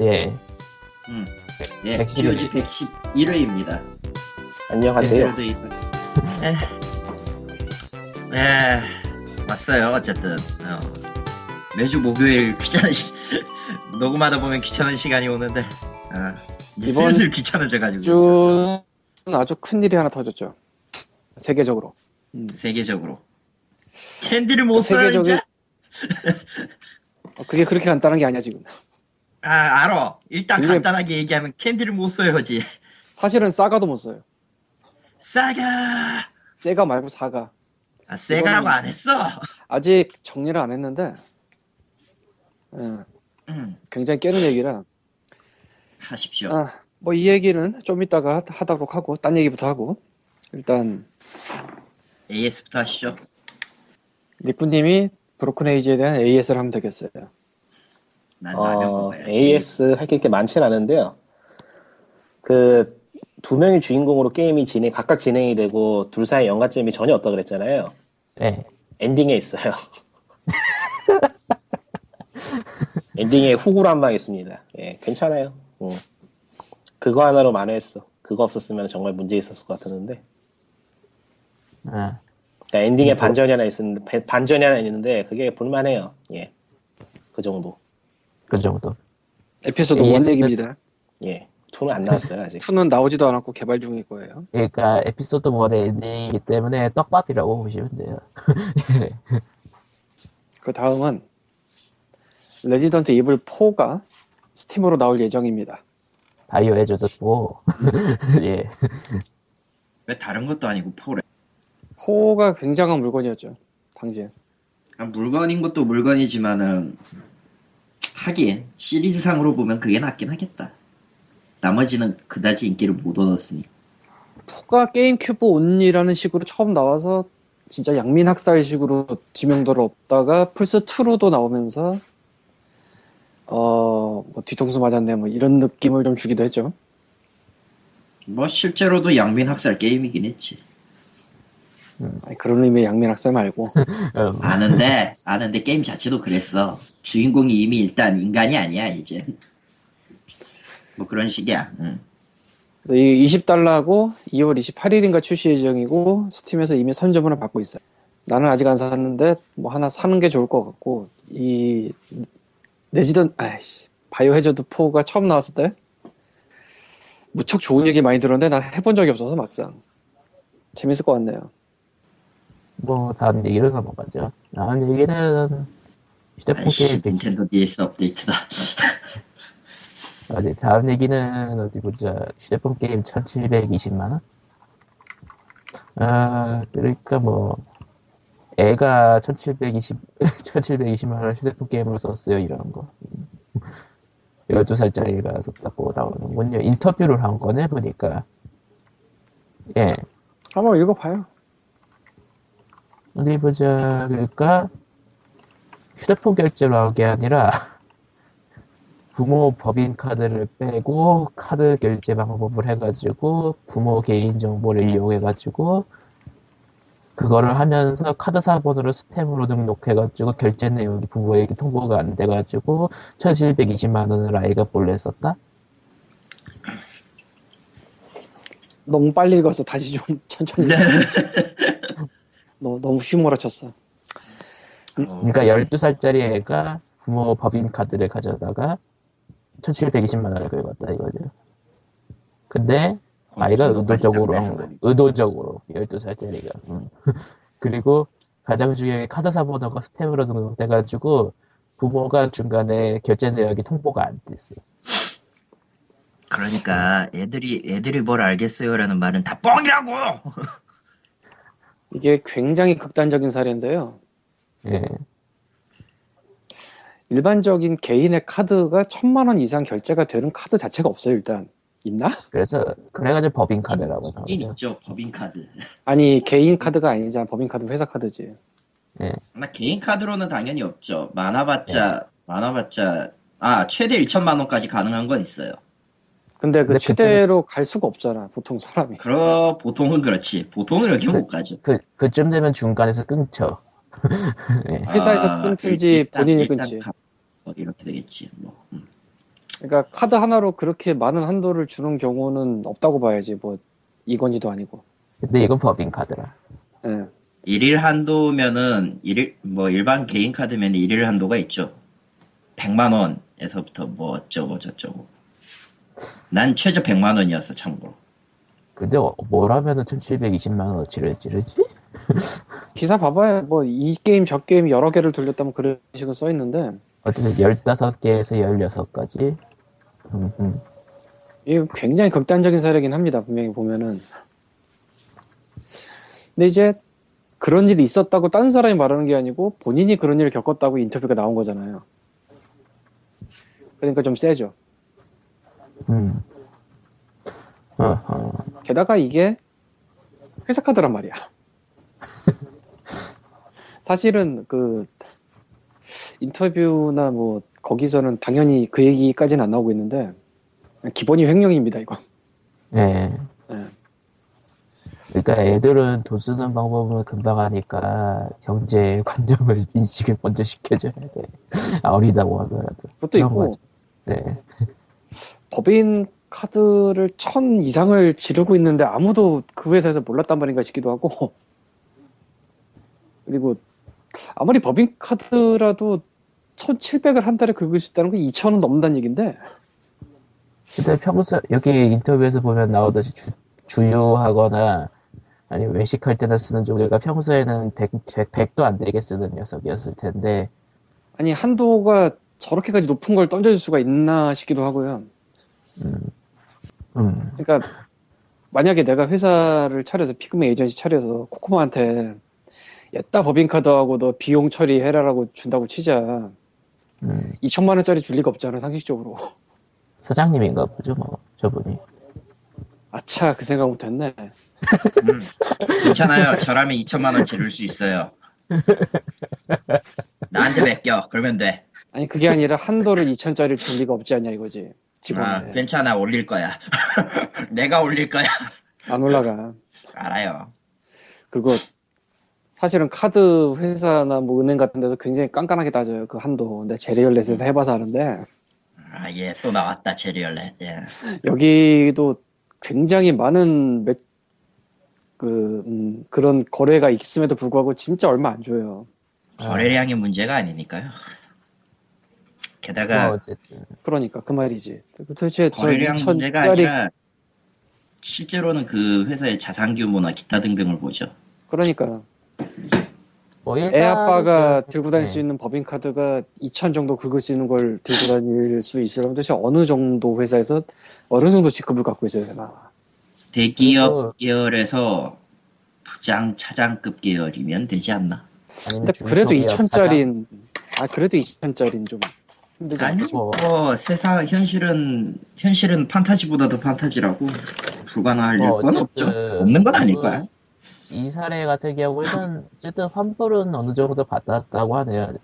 예. 0.00 0.32
음. 1.08 1.26
예, 1.84 1.98
111회. 1.98 2.50
POG 2.50 2.86
111회입니다. 3.14 3.82
안녕하세요. 4.70 5.34
에, 8.32 8.38
에, 8.38 8.80
왔어요, 9.48 9.88
어쨌든. 9.94 10.32
어. 10.64 10.80
매주 11.76 12.00
목요일 12.00 12.56
귀찮은 12.58 12.92
시, 12.92 13.12
녹음하다 14.00 14.40
보면 14.40 14.60
귀찮은 14.60 14.96
시간이 14.96 15.28
오는데, 15.28 15.60
어. 15.60 16.34
이제 16.76 16.90
이번 16.90 17.12
슬슬 17.12 17.30
귀찮아져가지고. 17.30 18.02
주는 18.04 19.38
아주 19.38 19.54
큰 19.56 19.82
일이 19.82 19.96
하나 19.96 20.08
터졌죠. 20.08 20.54
세계적으로. 21.38 21.94
음. 22.34 22.48
세계적으로. 22.54 23.20
캔디를 24.22 24.64
못 24.66 24.80
써요, 24.82 25.08
세계적인- 25.10 25.20
이제? 25.22 25.40
어, 27.38 27.42
그게 27.46 27.64
그렇게 27.64 27.86
간단한 27.86 28.18
게 28.18 28.24
아니야 28.26 28.40
지금. 28.40 28.62
아, 29.46 29.84
알아. 29.84 30.18
일단 30.30 30.58
이게- 30.62 30.68
간단하게 30.74 31.16
얘기하면 31.18 31.52
캔디를 31.56 31.92
못 31.92 32.08
써요지. 32.08 32.62
사실은 33.12 33.50
사가도 33.50 33.86
못 33.86 33.96
써요. 33.96 34.22
싸가! 35.20 36.28
세가 36.60 36.84
말고 36.84 37.08
사가. 37.08 37.50
아, 38.08 38.16
세가라고 38.16 38.68
안 38.68 38.86
했어. 38.86 39.10
아직 39.68 40.08
정리를 40.22 40.60
안 40.60 40.72
했는데 40.72 41.14
예, 42.74 42.98
음, 43.48 43.76
굉장히 43.90 44.18
깨는 44.20 44.40
얘기라. 44.42 44.82
하십시오. 45.98 46.50
아, 46.52 46.72
뭐 46.98 47.14
이 47.14 47.28
얘기는 47.28 47.80
좀 47.84 48.02
이따가 48.02 48.36
하- 48.38 48.42
하도록 48.48 48.94
하고 48.94 49.16
딴 49.16 49.36
얘기부터 49.36 49.66
하고 49.66 50.00
일단 50.52 51.06
AS부터 52.30 52.80
하시죠. 52.80 53.16
니꾸님이 54.44 55.10
브로큰 55.38 55.68
에이지에 55.68 55.96
대한 55.96 56.16
AS를 56.16 56.58
하면 56.58 56.70
되겠어요. 56.70 57.10
난 58.38 58.54
어. 58.56 59.12
AS 59.26 59.94
할 59.98 60.06
게 60.06 60.28
많진 60.28 60.62
않은데요. 60.62 61.16
그 62.42 62.94
두 63.42 63.58
명의 63.58 63.80
주인공으로 63.80 64.30
게임이 64.30 64.64
진행 64.64 64.90
각각 64.90 65.20
진행이 65.20 65.54
되고 65.54 66.10
둘 66.10 66.26
사이 66.26 66.48
연관점이 66.48 66.90
전혀 66.90 67.14
없다 67.14 67.30
그랬잖아요. 67.30 67.84
예. 68.40 68.64
엔딩에 68.98 69.36
있어요. 69.36 69.72
엔딩에 73.16 73.54
후구로 73.54 73.88
한방 73.88 74.14
있습니다. 74.14 74.62
예, 74.78 74.98
괜찮아요. 75.00 75.54
음. 75.82 75.90
그거 76.98 77.24
하나로 77.26 77.52
만회했어. 77.52 78.06
그거 78.22 78.44
없었으면 78.44 78.88
정말 78.88 79.12
문제 79.12 79.36
있었을 79.36 79.66
것 79.66 79.78
같았는데. 79.78 80.22
아, 81.86 82.18
그러니까 82.68 82.78
엔딩에 82.80 83.12
음, 83.12 83.16
저- 83.16 83.20
반전이 83.20 83.50
하나 83.50 83.64
있었는데 83.64 84.26
반전이 84.26 84.64
하나 84.64 84.78
있는데 84.78 85.24
그게 85.24 85.54
볼만해요. 85.54 86.14
예, 86.34 86.52
그 87.32 87.42
정도. 87.42 87.78
그 88.46 88.58
정도. 88.58 88.96
에피소드 89.66 90.02
AS 90.02 90.30
1 90.30 90.36
얘기입니다. 90.36 90.76
예, 91.24 91.48
2는 91.72 91.90
안 91.90 92.04
나왔어요 92.04 92.42
아직. 92.42 92.58
2는 92.58 92.88
나오지도 92.88 93.26
않았고 93.28 93.52
개발 93.52 93.80
중일 93.80 94.04
거예요. 94.04 94.46
그러니까 94.52 95.02
에피소드 95.04 95.48
1의 95.48 95.88
엔딩이기 95.88 96.40
때문에 96.40 96.90
떡밥이라고 96.94 97.62
보시면 97.62 97.88
돼요. 97.96 98.18
그 100.62 100.72
다음은 100.72 101.22
레지던트 102.62 103.12
이블 103.12 103.38
4가 103.38 104.02
스팀으로 104.54 104.96
나올 104.96 105.20
예정입니다. 105.20 105.82
바이오 106.48 106.76
해저드 106.76 107.18
고 107.18 107.58
예. 108.42 108.68
왜 110.06 110.18
다른 110.18 110.46
것도 110.46 110.68
아니고 110.68 110.92
four래? 110.96 111.20
4가 111.96 112.58
굉장한 112.58 113.00
물건이었죠. 113.00 113.56
당시에. 113.94 114.30
아, 114.98 115.04
물건인 115.04 115.62
것도 115.62 115.84
물건이지만은 115.84 116.96
하긴 118.16 118.64
시리즈상으로 118.78 119.54
보면 119.54 119.78
그게 119.78 120.00
낫긴 120.00 120.30
하겠다. 120.30 120.72
나머지는 121.60 122.16
그다지 122.26 122.66
인기를 122.66 122.94
못 122.94 123.18
얻었으니. 123.18 123.64
4가 124.46 124.92
게임 124.92 125.18
큐브 125.18 125.46
only라는 125.46 126.14
식으로 126.14 126.44
처음 126.44 126.72
나와서 126.72 127.26
진짜 127.68 127.96
양민 127.96 128.28
학살식으로 128.28 129.06
지명도를 129.32 129.82
얻다가 129.82 130.50
플스 130.50 130.80
2로도 130.80 131.30
나오면서 131.30 131.98
어, 133.46 134.24
뭐 134.32 134.42
뒤통수 134.44 134.80
맞았네 134.80 135.16
뭐 135.16 135.28
이런 135.28 135.58
느낌을 135.58 136.04
좀 136.04 136.14
주기도 136.14 136.42
했죠. 136.44 136.72
뭐 138.26 138.48
실제로도 138.48 139.14
양민 139.16 139.48
학살 139.48 139.78
게임이긴 139.78 140.24
했지. 140.24 140.58
아니, 142.26 142.36
그런 142.38 142.62
의미의 142.64 142.86
양민 142.86 143.08
학살 143.10 143.32
말고 143.32 143.72
음, 144.16 144.38
아는데 144.42 145.16
아는데 145.24 145.62
게임 145.62 145.82
자체도 145.82 146.20
그랬어. 146.20 146.78
주인공이 147.06 147.54
이미 147.54 147.78
일단 147.78 148.20
인간이 148.20 148.58
아니야 148.58 148.88
이제. 148.88 149.24
뭐 150.96 151.06
그런 151.06 151.28
식이야. 151.28 151.72
응. 151.78 152.00
이 152.88 153.24
20달러고 153.24 154.12
2월 154.32 154.58
28일인가 154.58 155.22
출시 155.22 155.50
예정이고 155.50 156.28
스팀에서 156.32 156.74
이미 156.74 156.92
선점을 156.92 157.34
받고 157.38 157.60
있어요. 157.60 157.80
나는 158.24 158.48
아직 158.48 158.66
안 158.66 158.76
샀는데 158.76 159.36
뭐 159.54 159.70
하나 159.72 159.88
사는 159.88 160.18
게 160.18 160.28
좋을 160.28 160.48
것 160.48 160.64
같고 160.64 161.08
이 161.30 161.92
레지던 162.90 163.34
아이씨 163.36 163.86
바이오 164.10 164.34
해저드 164.34 164.64
4가 164.64 165.06
처음 165.06 165.28
나왔을 165.28 165.54
때 165.54 165.74
무척 167.30 167.60
좋은 167.60 167.86
얘기 167.86 168.02
많이 168.02 168.18
들었는데 168.18 168.48
난 168.48 168.64
해본 168.64 168.96
적이 168.96 169.10
없어서 169.10 169.36
막상 169.36 169.80
재밌을 170.74 171.04
것 171.04 171.12
같네요. 171.12 171.50
뭐 172.76 173.12
다음 173.12 173.46
얘기를 173.46 173.70
넘어가죠. 173.70 174.32
다음 174.56 174.92
얘기는 174.92 175.66
휴대폰 176.38 176.64
아이씨 176.64 176.88
게임 176.88 177.02
백- 177.02 177.10
닌텐도 177.12 177.46
DS 177.48 177.80
업데이트다. 177.82 178.32
어디 180.34 180.54
다음 180.56 180.88
얘기는 180.90 181.60
어디 181.60 181.80
보자. 181.80 182.26
휴대폰 182.38 182.76
게임 182.78 183.02
1720만 183.02 184.00
원? 184.10 184.20
아 185.96 186.62
그러니까 186.72 187.18
뭐 187.18 187.56
애가 188.58 189.20
1720 189.20 189.96
1720만 190.20 191.22
원 191.22 191.32
휴대폰 191.34 191.68
게임을 191.68 191.98
썼어요 191.98 192.38
이런 192.38 192.72
거. 192.72 192.90
12살짜리가 194.50 195.42
썼다고 195.44 195.92
나오는군요. 195.94 196.60
인터뷰를 196.60 197.22
한 197.22 197.38
거네 197.38 197.68
보니까. 197.68 198.24
예. 199.76 199.96
한번 200.54 200.80
읽어봐요. 200.80 201.24
어디 203.14 203.38
보자. 203.38 204.06
그러니까 204.08 204.68
휴대폰 205.96 206.34
결제로 206.34 206.76
한 206.76 206.94
게 206.94 207.04
아니라 207.04 207.50
부모 209.14 209.52
법인 209.52 209.96
카드를 209.96 210.46
빼고 210.58 211.32
카드 211.36 211.76
결제 211.80 212.14
방법을 212.14 212.68
해가지고 212.68 213.56
부모 213.66 214.00
개인 214.02 214.38
정보를 214.38 214.90
이용해가지고 214.90 215.86
그거를 217.14 217.58
하면서 217.58 218.12
카드사 218.12 218.58
번호를 218.60 218.92
스팸으로 218.92 219.48
등록해가지고 219.48 220.32
결제 220.32 220.68
내역이 220.68 221.06
부모에게 221.06 221.54
통보가 221.54 221.98
안 221.98 222.14
돼가지고 222.14 222.90
1720만 223.16 224.10
원을 224.10 224.36
아이가 224.36 224.66
몰래 224.70 224.98
썼다? 224.98 225.36
너무 228.84 229.12
빨리 229.12 229.38
읽어서 229.38 229.64
다시 229.64 229.92
좀 229.92 230.20
천천히. 230.28 230.68
너, 232.58 232.78
너무 232.80 232.98
휘몰아쳤어. 232.98 233.72
그러니까 234.96 235.44
12살짜리 235.44 236.20
애가 236.20 236.80
부모 236.98 237.34
법인 237.34 237.70
카드를 237.70 238.08
가져다가 238.08 238.78
1720만 239.62 240.24
원을 240.24 240.48
긁었다 240.48 240.92
이거죠. 240.92 241.30
근데 242.48 242.98
아이가 243.36 243.66
의도적으로 243.66 244.36
한 244.36 244.56
거. 244.56 244.68
의도적으로 244.82 245.60
12살짜리가. 245.70 246.70
음. 246.70 246.88
그리고 247.58 248.06
가장 248.42 248.74
중요한 248.74 249.02
게 249.02 249.06
카드 249.06 249.30
사 249.30 249.44
번호가 249.44 249.80
스팸으로 249.80 250.26
등록돼가지고 250.26 251.34
부모가 251.76 252.30
중간에 252.30 253.00
결제 253.00 253.30
내역이 253.30 253.62
통보가 253.62 254.06
안 254.06 254.20
됐어. 254.24 254.54
그러니까 256.30 257.08
애들이 257.14 257.62
애들이 257.66 258.00
뭘 258.00 258.20
알겠어요라는 258.22 258.98
말은 258.98 259.24
다 259.24 259.38
뻥이라고. 259.40 259.92
이게 261.94 262.22
굉장히 262.24 262.76
극단적인 262.76 263.30
사례인데요. 263.30 263.98
예. 264.66 264.82
일반적인 267.08 267.76
개인의 267.76 268.26
카드가 268.26 268.84
천만 268.84 269.28
원 269.28 269.38
이상 269.38 269.64
결제가 269.64 270.04
되는 270.04 270.32
카드 270.32 270.58
자체가 270.58 270.88
없어요, 270.88 271.14
일단. 271.14 271.48
있나? 271.84 272.18
그래서 272.30 272.64
그래가지고 272.92 273.32
법인 273.32 273.62
카드라고 273.62 274.08
있긴 274.08 274.40
나오죠. 274.40 274.52
있죠 274.52 274.80
법인 274.80 275.12
카드. 275.12 275.46
아니, 275.84 276.20
개인 276.24 276.58
카드가 276.58 276.90
아니잖아. 276.90 277.26
법인 277.26 277.46
카드 277.46 277.64
회사 277.66 277.84
카드지. 277.84 278.34
나 279.34 279.50
개인 279.52 279.78
카드로는 279.78 280.28
당연히 280.28 280.62
없죠. 280.62 281.10
많아봤자 281.14 282.08
많아봤자 282.24 283.10
아 283.38 283.66
최대 283.66 284.02
1천만 284.02 284.38
원까지 284.38 284.68
가능한 284.68 285.06
건 285.06 285.20
있어요. 285.20 285.52
근데 286.38 286.62
그 286.62 286.68
근데 286.68 286.78
최대로 286.78 287.42
갈 287.42 287.64
수가 287.64 287.86
없잖아, 287.86 288.28
보통 288.34 288.58
사람이. 288.58 288.98
그러 288.98 289.58
보통은 289.58 290.02
그렇지. 290.02 290.50
보통은 290.50 290.88
이렇게 290.88 291.08
못 291.08 291.26
가죠. 291.26 291.58
그, 291.62 291.78
그쯤 291.96 292.30
되면 292.30 292.52
중간에서 292.52 293.04
끊죠. 293.04 293.58
예. 294.70 294.84
회사에서 294.92 295.28
아, 295.28 295.42
끊든지 295.42 295.88
일단- 295.92 296.24
본인이 296.24 296.42
일단 296.42 296.56
끊지. 296.58 296.78
가- 296.78 296.92
어, 297.44 297.52
이렇게 297.56 297.84
되겠지. 297.84 298.30
뭐. 298.36 298.54
음. 298.72 298.82
그러니까 299.60 299.84
카드 299.90 300.14
하나로 300.14 300.52
그렇게 300.52 300.92
많은 300.94 301.24
한도를 301.24 301.66
주는 301.66 301.96
경우는 301.98 302.62
없다고 302.66 303.00
봐야지 303.00 303.36
뭐 303.40 303.58
이건희도 304.04 304.50
아니고. 304.50 304.82
근데 305.20 305.44
이건 305.44 305.58
법인 305.58 305.90
카드라. 305.90 306.34
예. 306.86 307.04
일일 307.44 307.78
한도면은 307.78 308.98
일일 309.02 309.36
뭐 309.42 309.70
일반 309.70 310.06
개인 310.06 310.32
카드면 310.32 310.74
일일 310.74 311.06
한도가 311.06 311.36
있죠. 311.38 311.72
100만 312.56 312.92
원에서부터 313.38 313.86
뭐 313.86 314.10
어쩌고 314.16 314.58
저쩌고. 314.58 315.06
난 316.28 316.54
최저 316.56 316.82
100만 316.82 317.16
원이었어 317.16 317.54
참고로. 317.54 317.94
근데 318.76 318.98
어- 318.98 319.14
뭘 319.30 319.52
하면은 319.52 319.84
1720만원 319.84 320.78
어치를 320.80 321.18
찌르지? 321.18 321.64
기사 322.74 322.98
봐봐요. 322.98 323.42
뭐이 323.42 323.96
게임 324.04 324.26
저 324.26 324.36
게임 324.38 324.68
여러 324.68 324.90
개를 324.90 325.12
돌렸다면 325.12 325.54
그런 325.54 325.78
식으로 325.94 326.12
써 326.12 326.30
있는데 326.30 326.72
어쨌든 327.02 327.32
15개에서 327.32 328.32
16가지. 328.32 329.36
음, 330.12 330.30
음. 330.38 330.60
이게 331.46 331.64
굉장히 331.74 332.10
극단적인 332.10 332.58
사례긴 332.58 332.92
합니다. 332.92 333.22
분명히 333.24 333.50
보면은. 333.54 334.02
근데 336.34 336.46
이제 336.46 336.74
그런 337.38 337.70
일이 337.70 337.82
있었다고 337.82 338.28
다른 338.28 338.50
사람이 338.50 338.74
말하는 338.74 339.06
게 339.06 339.14
아니고 339.14 339.56
본인이 339.58 339.96
그런 339.96 340.20
일을 340.20 340.30
겪었다고 340.30 340.76
인터뷰가 340.76 341.14
나온 341.14 341.34
거잖아요. 341.34 341.82
그러니까 343.80 344.02
좀 344.02 344.16
세죠. 344.16 344.52
음. 345.88 346.22
어허. 347.78 348.32
게다가 348.64 348.96
이게 348.96 349.36
회사 350.48 350.62
카드란 350.62 350.92
말이야. 350.92 351.12
사실은 353.82 354.44
그 354.48 354.86
인터뷰나 356.20 357.10
뭐 357.10 357.42
거기서는 357.62 358.18
당연히 358.20 358.68
그 358.70 358.84
얘기까지는 358.84 359.44
안 359.44 359.50
나오고 359.50 359.70
있는데 359.72 360.12
기본이 360.94 361.26
횡령입니다 361.26 361.80
이거. 361.80 361.96
예. 362.74 363.12
예. 363.50 363.66
그러니까 365.08 365.42
애들은 365.42 366.02
돈 366.04 366.18
쓰는 366.18 366.52
방법을 366.52 367.04
금방 367.04 367.38
하니까 367.38 368.28
경제 368.42 369.02
관념을 369.04 369.62
인식을 369.74 370.18
먼저 370.20 370.44
시켜줘야 370.44 370.92
돼. 370.92 371.22
아, 371.82 371.90
어리다고 371.90 372.40
하더라도. 372.42 372.74
그것도 372.96 373.18
있고 373.18 373.34
거죠. 373.34 373.60
네. 374.04 374.42
법인 375.50 376.06
카드를 376.30 377.10
천 377.16 377.62
이상을 377.62 378.14
지르고 378.14 378.56
있는데 378.56 378.84
아무도 378.84 379.42
그 379.54 379.74
회사에서 379.74 380.00
몰랐단 380.00 380.38
말인가 380.38 380.62
싶기도 380.62 380.90
하고. 380.90 381.32
그리고 383.24 383.56
아무리 384.34 384.58
법인 384.60 384.94
카드라도 384.98 386.02
1700을 386.56 387.20
한 387.20 387.36
달에 387.36 387.52
긁을 387.52 387.78
수 387.80 387.92
있다는 387.92 388.10
건 388.10 388.20
2000원 388.20 388.60
넘는다는 388.60 388.96
얘긴데. 388.96 389.36
근데 390.74 390.98
평소 390.98 391.40
여기 391.50 391.70
인터뷰에서 391.70 392.40
보면 392.40 392.70
나오듯이 392.70 393.12
주, 393.12 393.30
주유하거나 393.66 394.88
아니면 395.48 395.74
외식할 395.74 396.16
때나 396.16 396.38
쓰는 396.38 396.64
종류가 396.64 396.98
평소에는 396.98 397.72
100, 397.74 397.90
100, 398.32 398.56
도안 398.56 398.78
되게 398.78 399.00
쓰는 399.00 399.34
녀석이었을 399.34 399.94
텐데. 399.94 400.48
아니 401.18 401.32
한도가 401.32 402.12
저렇게까지 402.38 402.86
높은 402.86 403.14
걸 403.14 403.28
던져줄 403.28 403.58
수가 403.58 403.78
있나 403.78 404.34
싶기도 404.34 404.64
하고요. 404.64 405.02
음, 405.82 406.00
음, 406.96 407.32
그러니까 407.36 407.60
만약에 408.50 408.84
내가 408.84 409.08
회사를 409.08 409.84
차려서 409.84 410.14
피그메 410.18 410.48
에이전시 410.48 410.76
차려서 410.76 411.26
코코마한테 411.30 412.16
옛다 412.94 413.22
법인카드하고 413.22 413.98
너 413.98 414.14
비용 414.18 414.50
처리해라라고 414.50 415.28
준다고 415.32 415.66
치자 415.66 416.30
음. 417.02 417.32
2천만 417.42 417.70
원짜리 417.70 418.00
줄 418.00 418.16
리가 418.16 418.30
없잖아 418.30 418.60
상식적으로 418.60 419.16
사장님인가 420.00 420.66
보죠 420.66 420.94
뭐 420.94 421.18
저분이 421.36 421.76
아차 422.92 423.34
그 423.36 423.44
생각 423.44 423.68
못했네 423.68 424.14
음, 425.08 425.20
괜찮아요. 425.82 426.38
저라면 426.40 426.76
2천만 426.78 427.14
원 427.14 427.26
지를 427.26 427.50
수 427.50 427.62
있어요. 427.62 428.10
나한테 430.30 430.62
맡겨. 430.62 431.08
그러면 431.10 431.36
돼. 431.36 431.64
아니 431.92 432.06
그게 432.08 432.28
아니라 432.28 432.56
한도를 432.56 433.06
2천짜리 433.06 433.58
줄 433.58 433.78
리가 433.78 433.94
없지 433.94 434.14
않냐 434.14 434.30
이거지 434.30 434.72
아, 434.96 435.00
직원한테 435.00 435.52
괜찮아. 435.52 435.96
올릴 435.96 436.26
거야. 436.26 436.50
내가 437.50 437.82
올릴 437.82 438.08
거야. 438.08 438.24
안 438.88 439.02
올라가 439.02 439.52
알아요. 439.94 440.52
그거 441.30 441.56
사실은 442.52 442.88
카드 442.88 443.54
회사나 443.56 444.20
뭐 444.20 444.40
은행 444.40 444.56
같은 444.56 444.80
데서 444.80 444.96
굉장히 444.96 445.30
깐깐하게 445.30 445.70
따져요 445.70 446.06
그 446.06 446.16
한도 446.18 446.60
근데 446.60 446.76
제리얼렛에서 446.76 447.44
해봐서 447.44 447.74
아는데 447.74 448.16
아, 448.92 449.10
예, 449.12 449.34
또 449.42 449.52
나왔다. 449.52 449.94
제리얼렛. 449.96 450.54
예. 450.62 450.80
여기도 451.24 452.22
굉장히 452.62 453.12
많은 453.12 453.84
매- 453.84 453.94
그 455.18 455.62
음, 455.66 456.04
그런 456.08 456.42
거래가 456.50 456.88
있음에도 456.90 457.34
불구하고 457.34 457.74
진짜 457.74 458.08
얼마 458.08 458.30
안 458.30 458.42
줘요 458.42 458.86
거래량이 459.38 459.94
문제가 459.94 460.36
아니니까요. 460.36 460.88
게다가 462.66 463.06
뭐 463.06 463.16
어쨌든 463.16 463.58
그러니까 463.82 464.20
그 464.20 464.32
말이지 464.32 464.82
도대체 465.06 465.50
저 465.50 465.62
거래량 465.62 465.96
문제가 466.04 466.40
2천짜리 466.40 466.50
아니라 466.50 466.88
실제로는 468.00 468.66
그 468.66 469.06
회사의 469.06 469.38
자산 469.38 469.74
규모나 469.74 470.12
기타 470.12 470.40
등등을 470.40 470.78
보죠. 470.78 471.06
그러니까 471.48 472.02
뭐애 473.44 473.66
일단 473.66 473.84
아빠가 473.96 474.62
그- 474.62 474.72
들고 474.72 474.90
다닐 474.90 475.06
네. 475.06 475.12
수 475.12 475.20
있는 475.20 475.38
법인 475.38 475.62
카드가 475.62 476.22
2천 476.42 476.74
정도 476.74 476.96
긁을 476.96 477.20
수 477.20 477.32
있는 477.32 477.46
걸 477.46 477.78
들고 477.84 478.12
다닐 478.14 478.60
수 478.62 478.80
있으려면 478.80 479.14
도대체 479.14 479.32
어느 479.32 479.64
정도 479.64 480.20
회사에서 480.20 480.62
어느 481.08 481.30
정도 481.30 481.50
직급을 481.50 481.84
갖고 481.84 482.06
있어야 482.06 482.26
되나 482.26 482.52
대기업 483.32 483.92
그리고- 483.94 484.12
계열에서 484.18 485.18
부장 485.84 486.36
차장급 486.36 487.00
계열이면 487.00 487.68
되지 487.68 487.92
않나? 487.92 488.24
아니면 488.68 488.86
근데 488.86 489.04
그래도 489.04 489.28
중소기업 489.30 489.60
2천짜리는 489.60 490.26
아 490.80 490.86
그래도 490.88 491.16
2천짜리는 491.16 491.88
좀 491.88 492.00
힘들지 492.58 492.84
아니 492.84 492.92
않겠어 492.94 493.16
뭐. 493.16 493.30
뭐 493.42 493.76
세상 493.76 494.24
현실은 494.26 495.16
현실은 495.36 495.88
판타지보다도 495.88 496.60
판타지라고 496.60 497.26
불가능할 497.86 498.38
뭐건 498.38 498.76
어쨌든 498.76 498.82
없죠. 499.06 499.40
없는 499.40 499.64
건 499.64 499.74
아닐 499.74 499.94
거야. 499.94 500.24
이 500.90 501.10
사례 501.10 501.44
같은 501.46 501.76
경우에는 501.76 502.48
어쨌든 502.56 502.86
환불은 502.86 503.54
어느 503.54 503.74
정도 503.74 504.04
받았다고 504.04 504.76
하네요. 504.78 505.14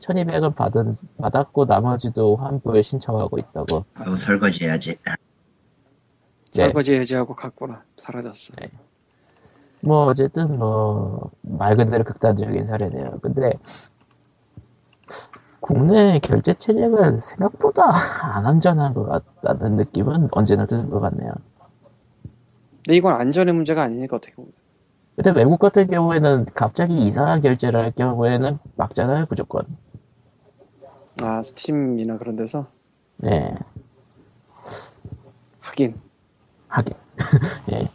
1200은 0.00 0.54
받은, 0.54 0.94
받았고 1.20 1.66
나머지도 1.66 2.36
환불 2.36 2.82
신청하고 2.82 3.38
있다고. 3.38 3.84
아우 3.94 4.16
설거지 4.16 4.64
해야지. 4.64 4.96
네. 5.04 5.14
설거지 6.52 6.94
해제하고 6.94 7.34
갔구나 7.34 7.84
사라졌어 7.96 8.54
뭐 9.82 10.06
어쨌든 10.06 10.58
뭐 10.58 11.30
말 11.42 11.76
그대로 11.76 12.04
극단적인 12.04 12.64
사례네요. 12.64 13.18
근데 13.20 13.52
국내 15.60 16.18
결제 16.20 16.54
체제가 16.54 17.20
생각보다 17.20 17.84
안 18.34 18.46
안전한 18.46 18.94
것 18.94 19.04
같다는 19.04 19.76
느낌은 19.76 20.28
언제나 20.32 20.66
드는 20.66 20.90
것 20.90 21.00
같네요. 21.00 21.32
근데 22.84 22.96
이건 22.96 23.14
안전의 23.14 23.54
문제가 23.54 23.82
아니니까 23.82 24.16
어떻게 24.16 24.34
보면 24.34 24.52
근데 25.16 25.32
외국 25.32 25.58
같은 25.58 25.86
경우에는 25.86 26.46
갑자기 26.54 26.96
이상한 27.04 27.42
결제를 27.42 27.84
할 27.84 27.90
경우에는 27.92 28.58
막잖아요, 28.76 29.26
무조건. 29.28 29.64
아 31.22 31.42
스팀이나 31.42 32.16
그런 32.16 32.36
데서 32.36 32.66
네, 33.18 33.54
하긴 35.60 36.00
하긴. 36.68 36.94
예. 37.72 37.88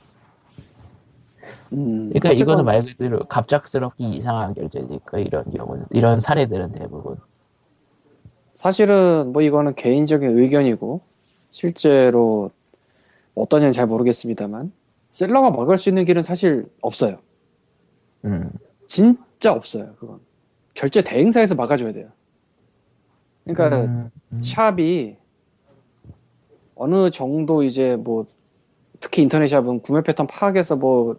음, 1.73 2.09
그러니까 2.09 2.29
어쨌건 2.29 2.39
이거는 2.39 2.65
말 2.65 2.83
그대로 2.85 3.19
갑작스럽게 3.19 4.07
이상한 4.09 4.53
결제니까 4.53 5.17
이런 5.17 5.51
경우는 5.51 5.85
이런 5.89 6.21
사례들은 6.21 6.73
대부분 6.73 7.17
사실은 8.55 9.33
뭐 9.33 9.41
이거는 9.41 9.75
개인적인 9.75 10.37
의견이고 10.39 11.01
실제로 11.49 12.51
어떠냐는 13.35 13.73
잘 13.73 13.85
모르겠습니다만 13.85 14.71
셀러가 15.11 15.51
막을 15.51 15.77
수 15.77 15.89
있는 15.89 16.05
길은 16.05 16.23
사실 16.23 16.65
없어요. 16.81 17.17
음, 18.23 18.49
진짜 18.87 19.51
없어요. 19.51 19.93
그건 19.99 20.19
결제 20.73 21.01
대행사에서 21.01 21.55
막아줘야 21.55 21.91
돼요. 21.91 22.07
그러니까 23.43 23.85
음, 23.85 24.09
음. 24.31 24.41
샵이 24.41 25.17
어느 26.75 27.11
정도 27.11 27.63
이제 27.63 27.95
뭐 27.97 28.25
특히 28.99 29.21
인터넷 29.21 29.47
샵은 29.47 29.81
구매 29.81 30.01
패턴 30.01 30.27
파악해서 30.27 30.77
뭐 30.77 31.17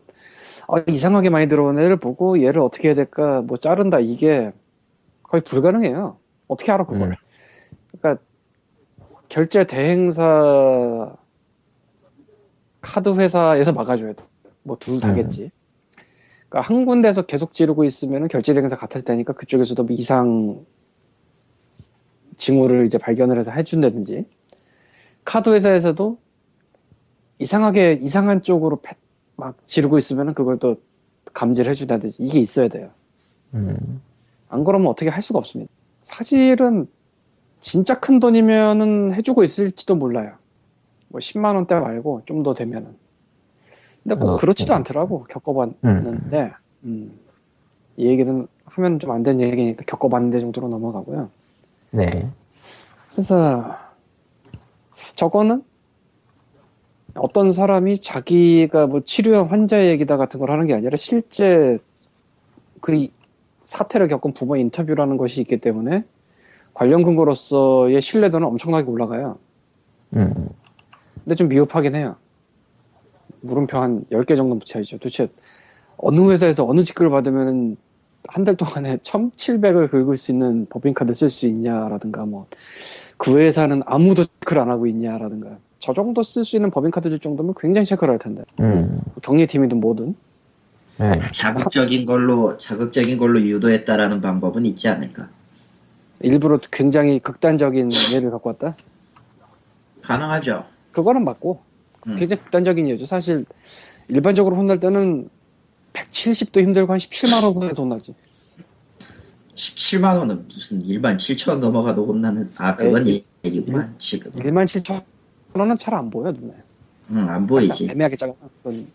아, 0.69 0.83
이상하게 0.89 1.31
많이 1.31 1.49
들어오는 1.49 1.83
애를 1.83 1.97
보고 1.99 2.43
얘를 2.43 2.61
어떻게 2.61 2.89
해야 2.89 2.95
될까 2.95 3.43
뭐 3.43 3.59
자른다 3.59 4.01
이게 4.01 4.53
거의 5.23 5.43
불가능해요. 5.43 6.19
어떻게 6.49 6.73
알아 6.73 6.87
그걸? 6.87 7.09
음. 7.11 7.26
그러니까 8.01 8.23
결제 9.29 9.65
대행사 9.67 11.15
카드 12.81 13.09
회사에서 13.15 13.73
막아줘야 13.73 14.13
돼. 14.13 14.25
뭐 14.63 14.77
둘 14.79 15.01
다겠지. 15.01 15.51
그러니까 16.49 16.61
한 16.73 16.85
군데에서 16.85 17.23
계속 17.23 17.53
지르고 17.53 17.85
있으면 17.85 18.29
결제 18.29 18.53
대행사 18.55 18.77
같을 18.77 19.03
테니까 19.03 19.33
그쪽에서도 19.35 19.83
뭐 19.85 19.97
이상 19.97 20.65
징후를 22.37 22.87
이제 22.87 22.99
발견을 22.99 23.39
해서 23.39 23.51
해준다든지 23.51 24.27
카드 25.25 25.51
회사에서도 25.51 26.19
이상하게 27.39 28.01
이상한 28.03 28.43
쪽으로 28.43 28.81
패- 28.81 28.97
막 29.37 29.59
지르고 29.67 29.99
있으면 29.99 30.35
그걸 30.35 30.59
또 30.59 30.77
감지를 31.33 31.71
해준다든지 31.71 32.17
이게 32.23 32.39
있어야 32.39 32.69
돼요. 32.69 32.91
음, 33.55 34.01
안 34.49 34.65
그러면 34.65 34.89
어떻게 34.89 35.11
할 35.11 35.21
수가 35.23 35.39
없습니다. 35.39 35.71
사실은 36.03 36.87
진짜 37.67 37.99
큰 37.99 38.21
돈이면은 38.21 39.13
해주고 39.15 39.43
있을지도 39.43 39.97
몰라요. 39.97 40.35
뭐 41.09 41.19
10만 41.19 41.57
원대 41.57 41.75
말고 41.75 42.23
좀 42.25 42.45
더 42.45 42.55
되면은. 42.55 42.95
근데 44.05 44.15
꼭 44.15 44.29
어, 44.29 44.37
그렇지도 44.37 44.73
음. 44.73 44.77
않더라고 44.77 45.25
겪어봤는데 45.25 46.53
음. 46.85 47.19
이 47.97 48.07
얘기는 48.07 48.47
하면 48.67 48.99
좀 49.01 49.11
안 49.11 49.25
되는 49.25 49.41
얘기니까 49.41 49.83
겪어봤는데 49.85 50.39
정도로 50.39 50.69
넘어가고요. 50.69 51.29
네. 51.91 52.31
그래서 53.11 53.77
저거는 55.17 55.65
어떤 57.17 57.51
사람이 57.51 58.01
자기가 58.01 58.87
뭐 58.87 59.01
치료한 59.05 59.49
환자 59.49 59.85
얘기다 59.89 60.19
같은 60.19 60.39
걸 60.39 60.53
하는 60.53 60.69
게 60.69 60.75
아니라 60.75 60.97
실제 60.97 61.79
그 62.81 62.95
이- 62.95 63.11
사태를 63.65 64.07
겪은 64.07 64.35
부모 64.35 64.55
인터뷰라는 64.55 65.17
것이 65.17 65.41
있기 65.41 65.57
때문에 65.59 66.05
관련 66.77 67.03
근거로서의 67.03 68.03
신뢰도는 68.03 68.47
엄청나게 68.47 68.89
올라가요. 68.91 69.39
음, 70.15 70.49
근데 71.25 71.35
좀 71.35 71.49
미흡하긴 71.49 71.95
해요. 71.95 72.17
물음표 73.41 73.79
한 73.79 74.05
10개 74.13 74.37
정도 74.37 74.59
붙여야죠. 74.59 74.99
도대체 74.99 75.29
어느 75.97 76.31
회사에서 76.31 76.67
어느 76.67 76.83
직급을 76.83 77.11
받으면 77.11 77.77
한 78.29 78.45
달 78.45 78.57
동안에 78.57 78.99
1700을 78.99 79.89
긁을 79.91 80.17
수 80.17 80.33
있는 80.33 80.67
법인카드 80.69 81.15
쓸 81.15 81.31
수 81.31 81.47
있냐라든가 81.47 82.27
뭐 82.27 82.47
그 83.19 83.39
회사는 83.39 83.83
아무도 83.87 84.25
체크를 84.25 84.61
안 84.61 84.69
하고 84.69 84.87
있냐라든가 84.87 85.57
저 85.79 85.95
정도 85.95 86.23
쓸 86.23 86.45
수 86.45 86.57
있는 86.57 86.71
법인카드 86.71 87.09
줄 87.09 87.19
정도면 87.19 87.55
굉장히 87.59 87.87
체크를 87.87 88.13
할 88.13 88.19
텐데 88.19 88.43
음, 88.61 89.01
경리팀이든 89.23 89.81
뭐든 89.81 90.15
네. 90.99 91.23
자극적인 91.33 92.05
걸로 92.05 92.59
자극적인 92.59 93.17
걸로 93.17 93.41
유도했다라는 93.41 94.21
방법은 94.21 94.67
있지 94.67 94.89
않을까? 94.89 95.31
일부러 96.21 96.59
굉장히 96.71 97.19
극단적인 97.21 97.91
예를 98.15 98.31
갖고 98.31 98.51
왔다? 98.51 98.77
가능하죠. 100.03 100.65
그거는 100.93 101.25
맞고 101.25 101.61
음. 102.07 102.17
굉장히 102.17 102.43
극단적인 102.43 102.89
예죠. 102.89 103.07
사실 103.07 103.45
일반적으로 104.09 104.57
혼날 104.57 104.79
때는 104.81 105.29
170도 105.93 106.61
힘들고 106.63 106.93
한 106.93 106.99
17만 106.99 107.43
원 107.43 107.53
선에서 107.53 107.83
혼나지. 107.83 108.15
17만 109.55 110.19
원은 110.19 110.47
무슨 110.49 110.85
일반 110.85 111.17
7천 111.17 111.49
원 111.51 111.61
넘어가도 111.61 112.07
혼나는 112.07 112.51
아 112.59 112.77
그건 112.77 113.05
네. 113.05 113.25
얘기구만 113.45 113.95
지금. 113.99 114.31
1만 114.33 114.65
7천 114.65 115.03
원은 115.55 115.77
잘 115.79 115.95
안 115.95 116.11
보여 116.11 116.31
눈에. 116.33 116.53
응안 117.11 117.47
보이지. 117.47 117.89
애매하게. 117.91 118.17
그건 118.17 118.87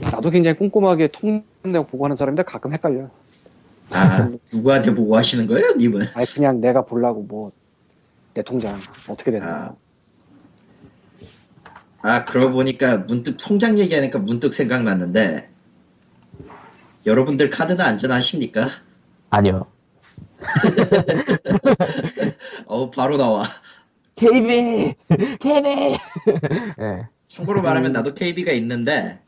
나도 0.00 0.30
굉장히 0.30 0.56
꼼꼼하게 0.56 1.08
통내역 1.08 1.90
보고 1.90 2.04
하는 2.04 2.16
사람인데 2.16 2.44
가끔 2.44 2.72
헷갈려. 2.72 3.10
아 3.90 4.30
누구한테 4.52 4.94
보고 4.94 5.16
하시는 5.16 5.46
거예요, 5.46 5.74
님은? 5.74 6.02
아니 6.14 6.26
그냥 6.26 6.60
내가 6.60 6.84
보려고 6.84 7.22
뭐 7.22 7.52
내 8.34 8.42
통장 8.42 8.78
어떻게 9.08 9.30
되나. 9.30 9.46
아. 9.46 9.74
아 12.04 12.24
그러고 12.24 12.54
보니까 12.54 12.96
문득 12.98 13.36
통장 13.38 13.78
얘기하니까 13.78 14.18
문득 14.18 14.54
생각났는데 14.54 15.48
여러분들 17.06 17.48
카드는 17.50 17.84
안전하십니까? 17.84 18.70
아니요. 19.30 19.66
어 22.66 22.90
바로 22.90 23.18
나와. 23.18 23.44
KB! 24.16 24.94
KB! 25.40 25.98
네. 26.78 27.08
참고로 27.28 27.62
말하면 27.62 27.90
음. 27.90 27.92
나도 27.92 28.14
KB가 28.14 28.50
있는데 28.52 29.20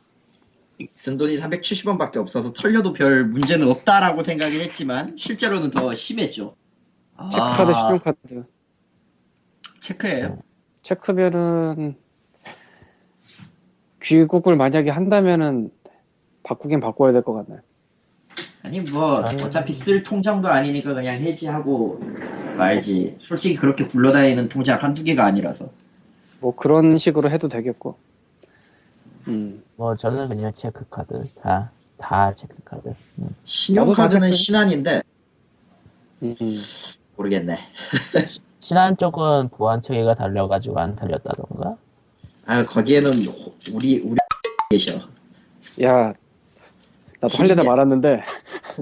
든 1.03 1.17
돈이 1.17 1.37
370원밖에 1.37 2.17
없어서 2.17 2.51
털려도 2.53 2.93
별 2.93 3.25
문제는 3.25 3.69
없다라고 3.69 4.23
생각을 4.23 4.59
했지만 4.61 5.15
실제로는 5.17 5.71
더 5.71 5.93
심했죠. 5.93 6.55
체크카드, 7.31 7.71
아, 7.71 7.73
신용카드. 7.73 8.43
체크예요. 9.79 10.39
체크면은 10.81 11.95
귀국을 14.01 14.55
만약에 14.55 14.89
한다면은 14.91 15.71
바꾸긴 16.43 16.79
바꿔야 16.79 17.11
될 17.11 17.23
것 17.23 17.33
같네. 17.33 17.59
아니 18.63 18.81
뭐 18.81 19.21
저는- 19.21 19.43
어차피 19.45 19.73
쓸 19.73 20.03
통장도 20.03 20.47
아니니까 20.47 20.93
그냥 20.93 21.21
해지하고 21.21 21.99
말지. 22.57 23.17
솔직히 23.21 23.55
그렇게 23.55 23.85
굴러다니는 23.85 24.49
통장 24.49 24.81
한두 24.81 25.03
개가 25.03 25.23
아니라서. 25.23 25.69
뭐 26.39 26.55
그런 26.55 26.97
식으로 26.97 27.29
해도 27.29 27.47
되겠고. 27.47 27.97
음. 29.27 29.63
뭐 29.75 29.95
저는 29.95 30.27
그냥 30.29 30.51
체크카드 30.53 31.27
다, 31.41 31.71
다 31.97 32.33
체크카드. 32.35 32.93
음. 33.19 33.35
신용카드는 33.45 34.31
신한인데 34.31 35.01
음. 36.23 36.35
모르겠네. 37.15 37.59
신한 38.59 38.97
쪽은 38.97 39.49
보안처리가 39.49 40.15
달려가지고 40.15 40.79
안 40.79 40.95
달렸다던가? 40.95 41.77
아 42.47 42.63
거기에는 42.65 43.11
호- 43.25 43.53
우리 43.73 43.99
우리 43.99 44.17
계셔. 44.69 44.99
야, 45.83 46.13
나도 47.19 47.37
할려다 47.37 47.63
말았는데 47.63 48.23
우 48.77 48.81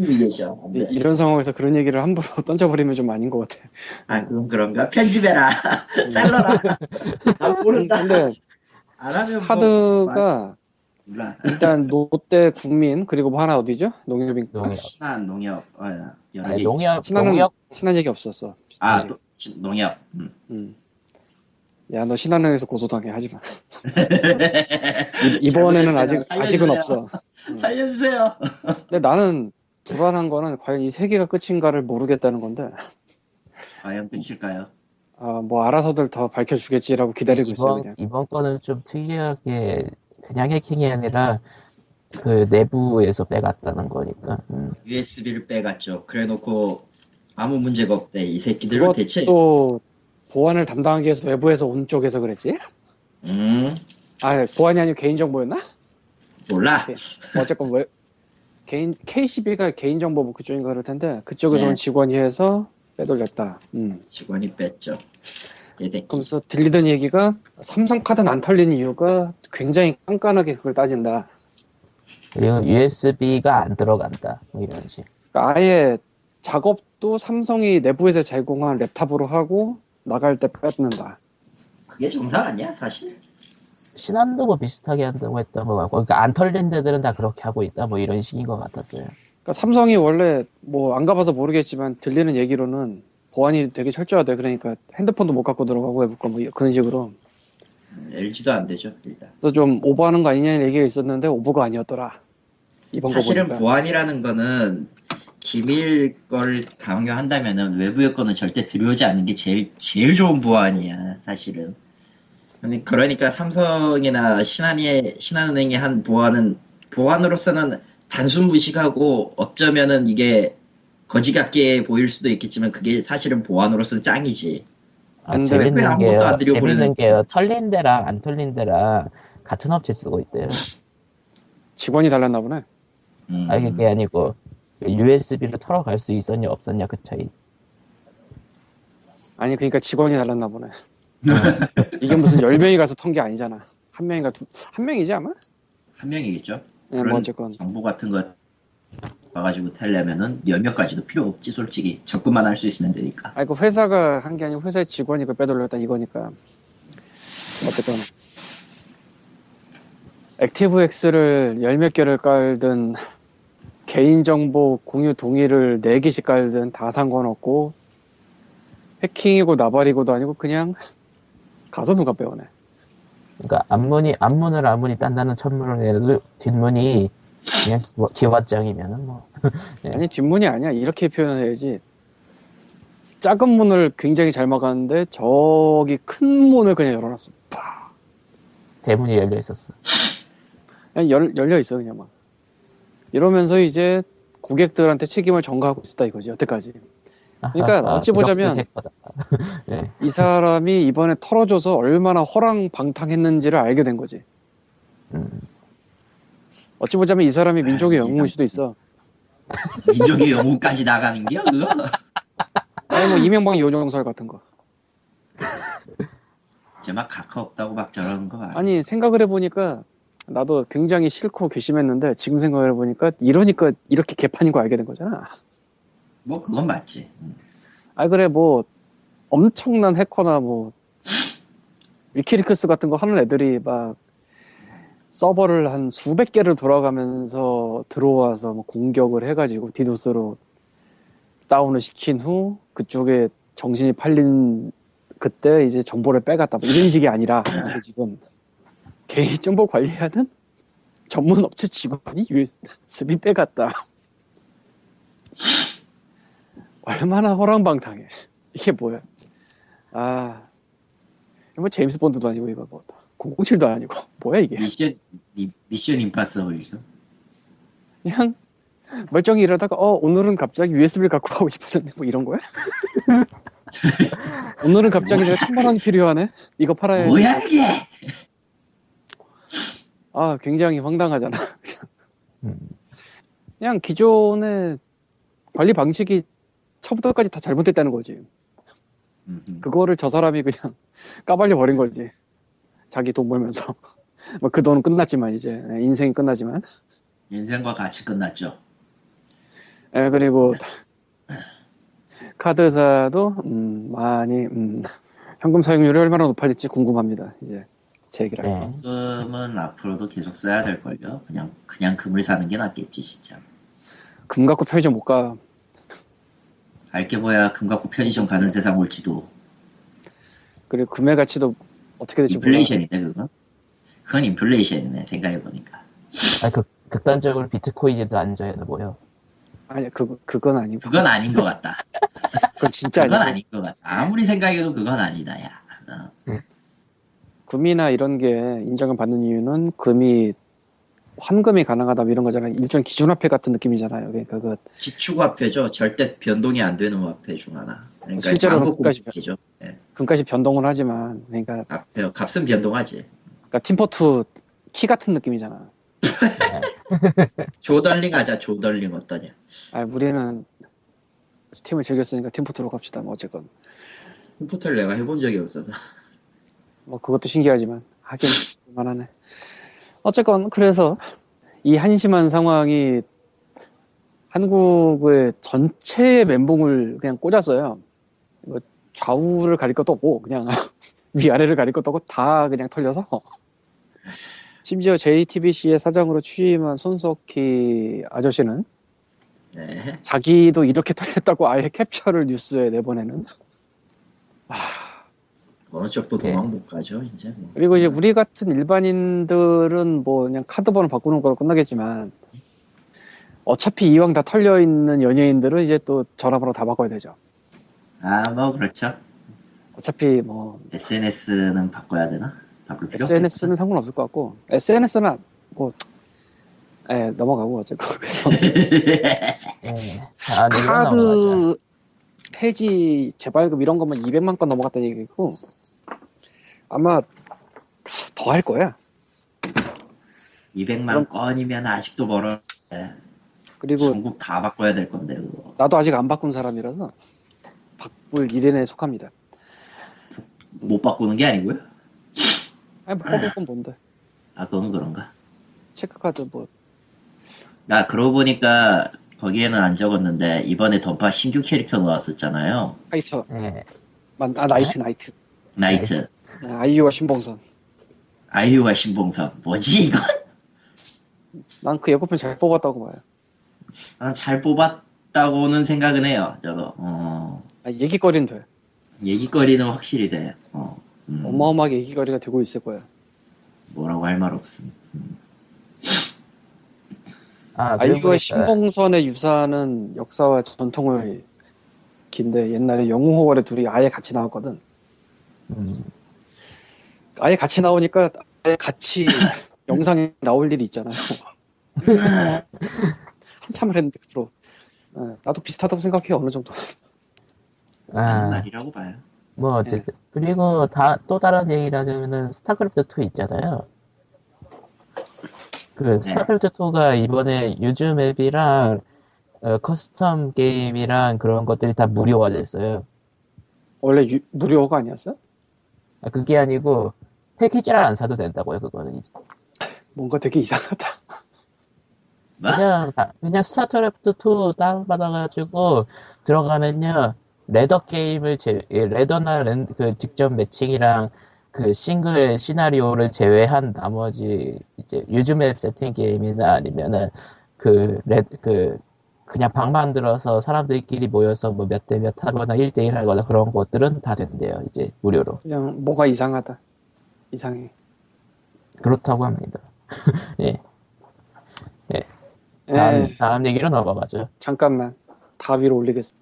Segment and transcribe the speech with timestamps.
[0.00, 0.86] 안 돼.
[0.90, 3.60] 이런 상황에서 그런 얘기를 함부로 던져버리면 좀 아닌 것 같아.
[4.06, 4.88] 아 그럼 그런가?
[4.88, 5.50] 편집해라.
[6.12, 6.58] 잘라라.
[7.40, 8.00] 아 모른다.
[8.00, 8.32] 근데
[8.96, 10.56] 안 하면 뭐 카드가
[11.04, 11.36] 몰라.
[11.44, 13.92] 일단 롯데 국민 그리고 뭐 하나 어디죠?
[14.06, 14.50] 농협인가?
[14.60, 14.76] 농협.
[14.76, 15.84] 신한 농협 어,
[16.34, 18.54] 여러 아니, 개 농협, 신한은 농협, 신한 얘기 없었어.
[18.80, 19.04] 아.
[19.04, 19.96] 노- 신- 농협.
[20.14, 20.30] 음.
[20.50, 20.76] 음.
[21.94, 23.40] 야, 너 신한은행에서 고소당해 하지 마.
[25.24, 26.42] 이- 이번에는 아직 잘못했어요.
[26.42, 26.98] 아직은 살려주세요.
[26.98, 27.56] 없어.
[27.56, 28.34] 살려주세요.
[28.90, 29.52] 근데 나는
[29.88, 32.70] 불안한 거는 과연 이세 개가 끝인가를 모르겠다는 건데,
[33.82, 34.66] 과연 끝일까요?
[35.18, 37.72] 아, 뭐 알아서들 더 밝혀주겠지라고 기다리고 있어요.
[37.72, 37.94] 이번, 그냥.
[37.98, 39.88] 이번 거는 좀 특이하게
[40.22, 41.40] 그냥 해킹이 아니라
[42.20, 44.38] 그 내부에서 빼갔다는 거니까.
[44.50, 44.72] 음.
[44.86, 46.04] USB를 빼갔죠.
[46.06, 46.82] 그래놓고
[47.34, 48.24] 아무 문제가 없대.
[48.24, 49.24] 이 새끼들은 대체.
[49.24, 49.80] 또
[50.30, 52.58] 보안을 담당하기 위해서 외부에서 온 쪽에서 그랬지?
[53.24, 53.74] 음
[54.22, 55.58] 아, 보안이 아니고 개인 정보였나?
[56.50, 56.86] 몰라.
[57.40, 57.84] 어쨌건 왜
[58.68, 61.70] 개인 KCB가 개인정보부 그쪽인가 그럴 텐데 그쪽에서 네.
[61.70, 63.58] 온 직원이 해서 빼돌렸다.
[63.74, 64.04] 음.
[64.06, 64.98] 직원이 뺐죠.
[65.78, 71.28] 그러면서 들리던 얘기가 삼성카드는 안 털리는 이유가 굉장히 깐깐하게 그걸 따진다.
[72.34, 74.42] 그리고 USB가 안 들어간다.
[74.52, 75.06] 뭐 이런 식.
[75.32, 75.98] 그러니까 아예
[76.42, 81.18] 작업도 삼성이 내부에서 제공한 랩탑으로 하고 나갈 때 뺏는다.
[81.86, 83.16] 그게 정상 아니야 사실?
[83.98, 87.86] 신한도 뭐 비슷하게 한다고 했던 것 같고, 그러니까 안 털린 데들은 다 그렇게 하고 있다.
[87.86, 89.02] 뭐 이런 식인 것 같았어요.
[89.42, 93.02] 그러니까 삼성이 원래 뭐 안 가봐서 모르겠지만 들리는 얘기로는
[93.34, 94.36] 보안이 되게 철저하대.
[94.36, 97.12] 그러니까 핸드폰도 못 갖고 들어가고 외부 거뭐 그런 식으로.
[97.92, 99.30] 음, LG도 안 되죠 일단.
[99.40, 102.20] 그래서 좀 오버하는 거 아니냐는 얘기가 있었는데 오버가 아니었더라.
[102.92, 103.48] 이번 거 사실은.
[103.48, 104.88] 보안이라는 거는
[105.40, 111.74] 기밀 걸 강요한다면은 외부의 거는 절대 들여오지 않는 게 제일 제일 좋은 보안이야 사실은.
[112.62, 116.58] 아니, 그러니까 삼성이나 신한이 신한은행이 한 보안은
[116.90, 120.56] 보안으로서는 단순 무식하고 어쩌면은 이게
[121.06, 124.64] 거지 같게 보일 수도 있겠지만 그게 사실은 보안으로서는 짱이지.
[125.24, 126.54] 아, 재밌는 왜 아무것도 게요.
[126.54, 127.22] 재밌는 게요.
[127.28, 129.08] 털린 데랑 안 털린 데랑
[129.44, 130.48] 같은 업체 쓰고 있대요.
[131.76, 132.62] 직원이 달랐나 보네.
[133.30, 133.48] 음.
[133.50, 134.34] 아 그게 아니고
[134.82, 137.28] USB로 털어갈 수 있었냐 없었냐 그 차이.
[139.36, 140.68] 아니 그러니까 직원이 달랐나 보네.
[142.00, 143.60] 이게 무슨 열 명이 가서 턴 게 아니잖아.
[143.92, 145.30] 한 명인가 두, 한 명이지 아마?
[145.96, 146.60] 한 명이겠죠.
[146.90, 148.24] 네, 뭐 어쨌건 정보 같은 거
[149.34, 153.32] 와가지고 타려면은 열 명까지도 필요 없지 솔직히 접근만 할 수 있으면 되니까.
[153.34, 156.30] 아니 그 회사가 한 게 아니고 회사의 직원이 그 빼돌렸다 이거니까
[157.66, 157.96] 어쨌건
[160.38, 162.94] 액티브엑스를 열 몇 개를 깔든
[163.86, 167.72] 개인정보 공유 동의를 네 개씩 깔든 다 상관없고
[169.02, 170.74] 해킹이고 나발이고도 아니고 그냥
[171.70, 172.42] 가서 누가 빼오네.
[173.38, 177.10] 그러니까 앞문이 앞문을 아무리 딴다는 천문을 내도 뒷문이
[177.64, 177.82] 그냥
[178.14, 179.26] 기왓장이면은 뭐.
[179.82, 179.92] 네.
[179.94, 180.70] 아니 뒷문이 아니야.
[180.70, 181.80] 이렇게 표현해야지.
[183.20, 187.32] 작은 문을 굉장히 잘 막았는데 저기 큰 문을 그냥 열어놨어.
[188.82, 189.74] 대문이 열려 있었어.
[190.92, 192.08] 그냥 열, 열려 있어 그냥 막.
[193.12, 194.02] 이러면서 이제
[194.40, 196.72] 고객들한테 책임을 전가하고 있었다 이거지 여태까지
[197.40, 198.64] 그러니까 아하, 어찌 보자면.
[199.66, 199.92] 네.
[200.02, 204.22] 이 사람이 이번에 털어줘서 얼마나 허랑방탕했는지를 알게 된 거지
[205.14, 205.40] 음,
[206.78, 208.74] 어찌 보자면 이 사람이 민족의 아, 영웅일 수도 있어
[209.90, 211.66] 민족의 영웅까지 나가는 게요 그거?
[212.88, 214.40] 아니 뭐 이명박 요정설 같은 거
[216.80, 218.52] 이제 막 각하 없다고 막 저러는 거 봐.
[218.54, 219.82] 아니 생각을 해보니까
[220.26, 225.28] 나도 굉장히 싫고 괘씸했는데 지금 생각을 해보니까 이러니까 이렇게 개판인 거 알게 된 거잖아
[226.28, 227.08] 뭐 그건 맞지.
[227.22, 227.34] 음.
[227.94, 228.64] 아 그래 뭐
[229.30, 230.72] 엄청난 해커나 뭐
[232.12, 233.96] 위키리크스 같은 거 하는 애들이 막
[235.10, 240.36] 서버를 한 수백 개를 돌아가면서 들어와서 뭐 공격을 해가지고 디도스로
[241.48, 244.70] 다운을 시킨 후 그쪽에 정신이 팔린
[245.18, 247.42] 그때 이제 정보를 빼갔다 뭐 이런 식이 아니라
[247.82, 248.18] 지금
[249.06, 250.28] 개인 정보 관리하는
[251.08, 253.86] 전문 업체 직원이 USB 빼갔다
[256.88, 258.08] 얼마나 허랑방탕해
[258.54, 259.02] 이게 뭐야
[259.92, 260.48] 아
[261.58, 262.84] 뭐 제임스 본드도 아니고 이거 뭐
[263.18, 264.98] 007도 아니고 뭐야 이게 미션
[265.34, 266.78] 미, 미션 임파서블이죠.
[268.02, 268.34] 그냥
[269.10, 272.38] 멀쩡히 이러다가 어 오늘은 갑자기 USB를 갖고 가고 싶어졌네 뭐 이런 거야?
[274.64, 277.86] 오늘은 갑자기 내가 천만 원이 필요하네 이거 팔아야지 뭐야 이게?
[280.14, 281.36] 아 굉장히 황당하잖아
[282.44, 282.56] 음.
[283.58, 284.78] 그냥 기존의
[285.52, 286.22] 관리 방식이
[286.80, 288.24] 처음부터까지 다 잘못됐다는 거지
[289.26, 289.58] 음.
[289.60, 290.74] 그거를 저 사람이 그냥
[291.26, 292.10] 까발려 버린 거지
[292.90, 293.74] 자기 돈 벌면서
[294.40, 296.62] 뭐 그 돈은 끝났지만 이제 인생이 끝나지만
[297.30, 298.58] 인생과 같이 끝났죠.
[299.94, 300.54] 예, 그리고
[302.38, 304.82] 카드사도 음, 많이 음,
[305.40, 307.34] 현금 사용률이 얼마나 높아질지 궁금합니다.
[307.42, 307.64] 이제
[308.10, 308.44] 제 얘기를.
[308.44, 308.72] 네.
[308.82, 311.22] 금은 앞으로도 계속 써야 될 걸요.
[311.26, 313.38] 그냥 그냥 금을 사는 게 낫겠지 진짜.
[314.26, 315.36] 금 갖고 편의점 못 가.
[316.92, 319.26] 알게 뭐야 금 갖고 편의점 가는 세상 올지도.
[320.68, 321.54] 그리고 금의 가치도
[321.98, 322.46] 어떻게 될지 몰라.
[322.48, 323.28] 인플레이션인데 그건?
[324.04, 325.82] 그건 인플레이션이네 생각해 보니까.
[326.42, 328.96] 아니 그 극단적으로 비트코인에도 앉아야 보여.
[329.68, 330.80] 아니 그 그건 아니고.
[330.80, 331.76] 그건 아닌 것 같다.
[332.54, 333.22] 그건 진짜 그건.
[333.22, 333.76] 아닌 것 같다.
[333.82, 335.60] 아무리 생각해도 그건 아니다 야.
[335.90, 336.10] 어.
[337.46, 338.28] 금이나 이런 게
[338.62, 340.34] 인정을 받는 이유는 금이
[341.20, 342.54] 환금이 가능하다 뭐 이런 거잖아요.
[342.54, 344.08] 일종 기준화폐 같은 느낌이잖아요.
[344.12, 345.70] 그러니까 그 기축화폐죠.
[345.70, 347.88] 절대 변동이 안 되는 화폐 중 하나.
[348.00, 349.36] 그러니까 실제로는 한국 끝까지 국기죠.
[349.58, 349.78] 네.
[349.94, 353.04] 금값이 변동을 하지만 그러니까, 값- 값은 변동하지.
[353.48, 354.24] 그러니까 팀포트
[354.72, 355.70] 키 같은 느낌이잖아.
[357.60, 358.38] 조덜링 하자.
[358.38, 359.28] 조덜링 어떠냐?
[359.72, 360.44] 아 우리는
[361.52, 363.00] 스팀을 즐겼으니까 팀포트로 갑시다.
[363.02, 363.48] 뭐 어쨌건
[364.38, 365.72] 컴퓨터를 내가 해본 적이 없어서.
[366.84, 368.30] 뭐 그것도 신기하지만 하긴
[368.74, 369.08] 만하네.
[370.02, 370.96] 어쨌건 그래서
[371.62, 373.02] 이 한심한 상황이
[374.28, 377.78] 한국의 전체 멘붕을 그냥 꽂았어요.
[378.42, 378.60] 뭐
[378.94, 380.46] 좌우를 가릴 것도 없고 그냥
[381.12, 383.06] 위아래를 가릴 것도 없고 다 그냥 털려서
[384.62, 388.64] 심지어 JTBC의 사장으로 취임한 손석희 아저씨는
[389.54, 389.98] 네.
[390.02, 393.24] 자기도 이렇게 털렸다고 아예 캡처를 뉴스에 내보내는
[395.70, 396.32] 어느 쪽도 네.
[396.32, 397.02] 도망 못 가죠.
[397.14, 397.34] 이제.
[397.36, 397.50] 뭐.
[397.54, 402.12] 그리고 이제 우리 같은 일반인들은 뭐 그냥 카드 번호 바꾸는 거로 끝나겠지만
[403.44, 407.14] 어차피 이왕 다 털려 있는 연예인들은 이제 또 전화번호 다 바꿔야 되죠.
[408.00, 408.94] 아, 뭐 그렇죠.
[409.74, 412.34] 어차피 뭐 SNS는 바꿔야 되나?
[412.66, 415.18] 바꿀 필요 SNS는 상관없을 것 같고 SNS는
[415.50, 415.72] 뭐
[416.90, 419.36] 예, 넘어가고 어쨌건 그래서 네.
[420.30, 420.48] 아.
[420.48, 421.56] 카드
[422.32, 425.36] 폐지 재발급 이런 것만 200만 건 넘어갔다는 얘기고
[426.68, 427.00] 아마
[428.14, 428.76] 더 할 거야.
[430.54, 432.40] 200만 그럼- 건이면 아직도 멀어.
[433.58, 435.54] 그리고 전국 다 바꿔야 될 건데 그거.
[435.58, 436.92] 나도 아직 안 바꾼 사람이라서
[437.78, 439.10] 바꿀 일인에 속합니다.
[440.60, 441.58] 못 바꾸는 게 아니고요.
[442.86, 443.76] 아니 뭐 바꿀 건 뭔데?
[444.34, 445.12] 아 그건 그런가.
[445.74, 452.76] 체크카드 뭐아 그러고 보니까 거기에는 안 적었는데 이번에 던파 신규 캐릭터 나왔었잖아요.
[452.90, 453.64] 파이터 예.
[454.16, 455.10] 만- 아 나이트 나이트
[455.54, 455.94] 나이트.
[455.94, 456.06] 아,
[456.42, 457.38] 아이유와 신봉선
[458.30, 459.40] 아이유와 신봉선.
[459.42, 460.00] 뭐지 이건?
[461.62, 462.94] 난 그 예고편 잘 뽑았다고 봐요.
[463.98, 466.36] 아, 잘 뽑았다고는 생각은 해요.
[466.42, 466.72] 저도.
[466.76, 468.44] 어, 아, 얘기거리는 돼.
[469.04, 470.34] 얘기거리는 확실히 돼.
[470.52, 470.76] 어,
[471.08, 472.84] 음, 어마어마하게 얘기거리가 되고 있을 거야.
[473.68, 474.72] 뭐라고 할 말 없음.
[477.54, 481.24] 아, 그리고 아이유와 신봉선의 유사는 역사와 전통을
[482.10, 484.60] 긴데 옛날에 영웅호월에 둘이 아예 같이 나왔거든.
[485.50, 485.84] 음,
[487.20, 488.10] 아예 같이 나오니까
[488.44, 489.06] 아예 같이
[489.68, 490.94] 영상에 나올 일이 있잖아요.
[493.40, 494.30] 한참을 했는데 그로
[494.94, 496.52] 어, 나도 비슷하다고 생각해 어느 정도.
[497.92, 498.94] 아, 말이라고 봐요.
[499.34, 503.66] 뭐 어쨌든 그리고 다 또 다른 얘기를 하자면은 스타크래프트 2 있잖아요.
[505.76, 508.80] 그 스타크래프트 2가 이번에 use map이랑
[509.40, 512.84] 어, custom 게임이랑 그런 것들이 다 무료화 됐어요.
[513.80, 515.14] 원래 유- 무료가 아니었어?
[516.02, 516.92] 아, 그게 아니고
[517.38, 518.60] 패키지를 안 사도 된다고요.
[518.60, 519.12] 그거는 이제.
[519.94, 520.86] 뭔가 되게 이상하다.
[522.36, 522.52] 뭐?
[522.54, 525.86] 그냥 다- 그냥 스타크래프트 2 다운 받아가지고
[526.24, 527.14] 들어가면요
[527.48, 531.10] ladder 게임을 제 예, ladder나 랜, 그 직접 matching이랑
[531.50, 537.10] 그 싱글 시나리오를 제외한 나머지 이제 use map 세팅 게임이나 아니면은
[537.56, 538.78] 그 레, 그
[539.24, 544.14] 그냥 방 만들어서 사람들끼리 모여서 뭐 몇 대 몇 하거나 1대1 하거나 그런 것들은 다
[544.14, 546.60] 된대요 이제 무료로 그냥 뭐가 이상하다.
[547.30, 547.70] 이상해.
[548.82, 549.58] 그렇다고 합니다
[550.40, 550.54] 예
[552.66, 554.94] 다음, 에 다음 얘기로 넘어가죠 잠깐만
[555.38, 556.14] 다 위로 올리겠어.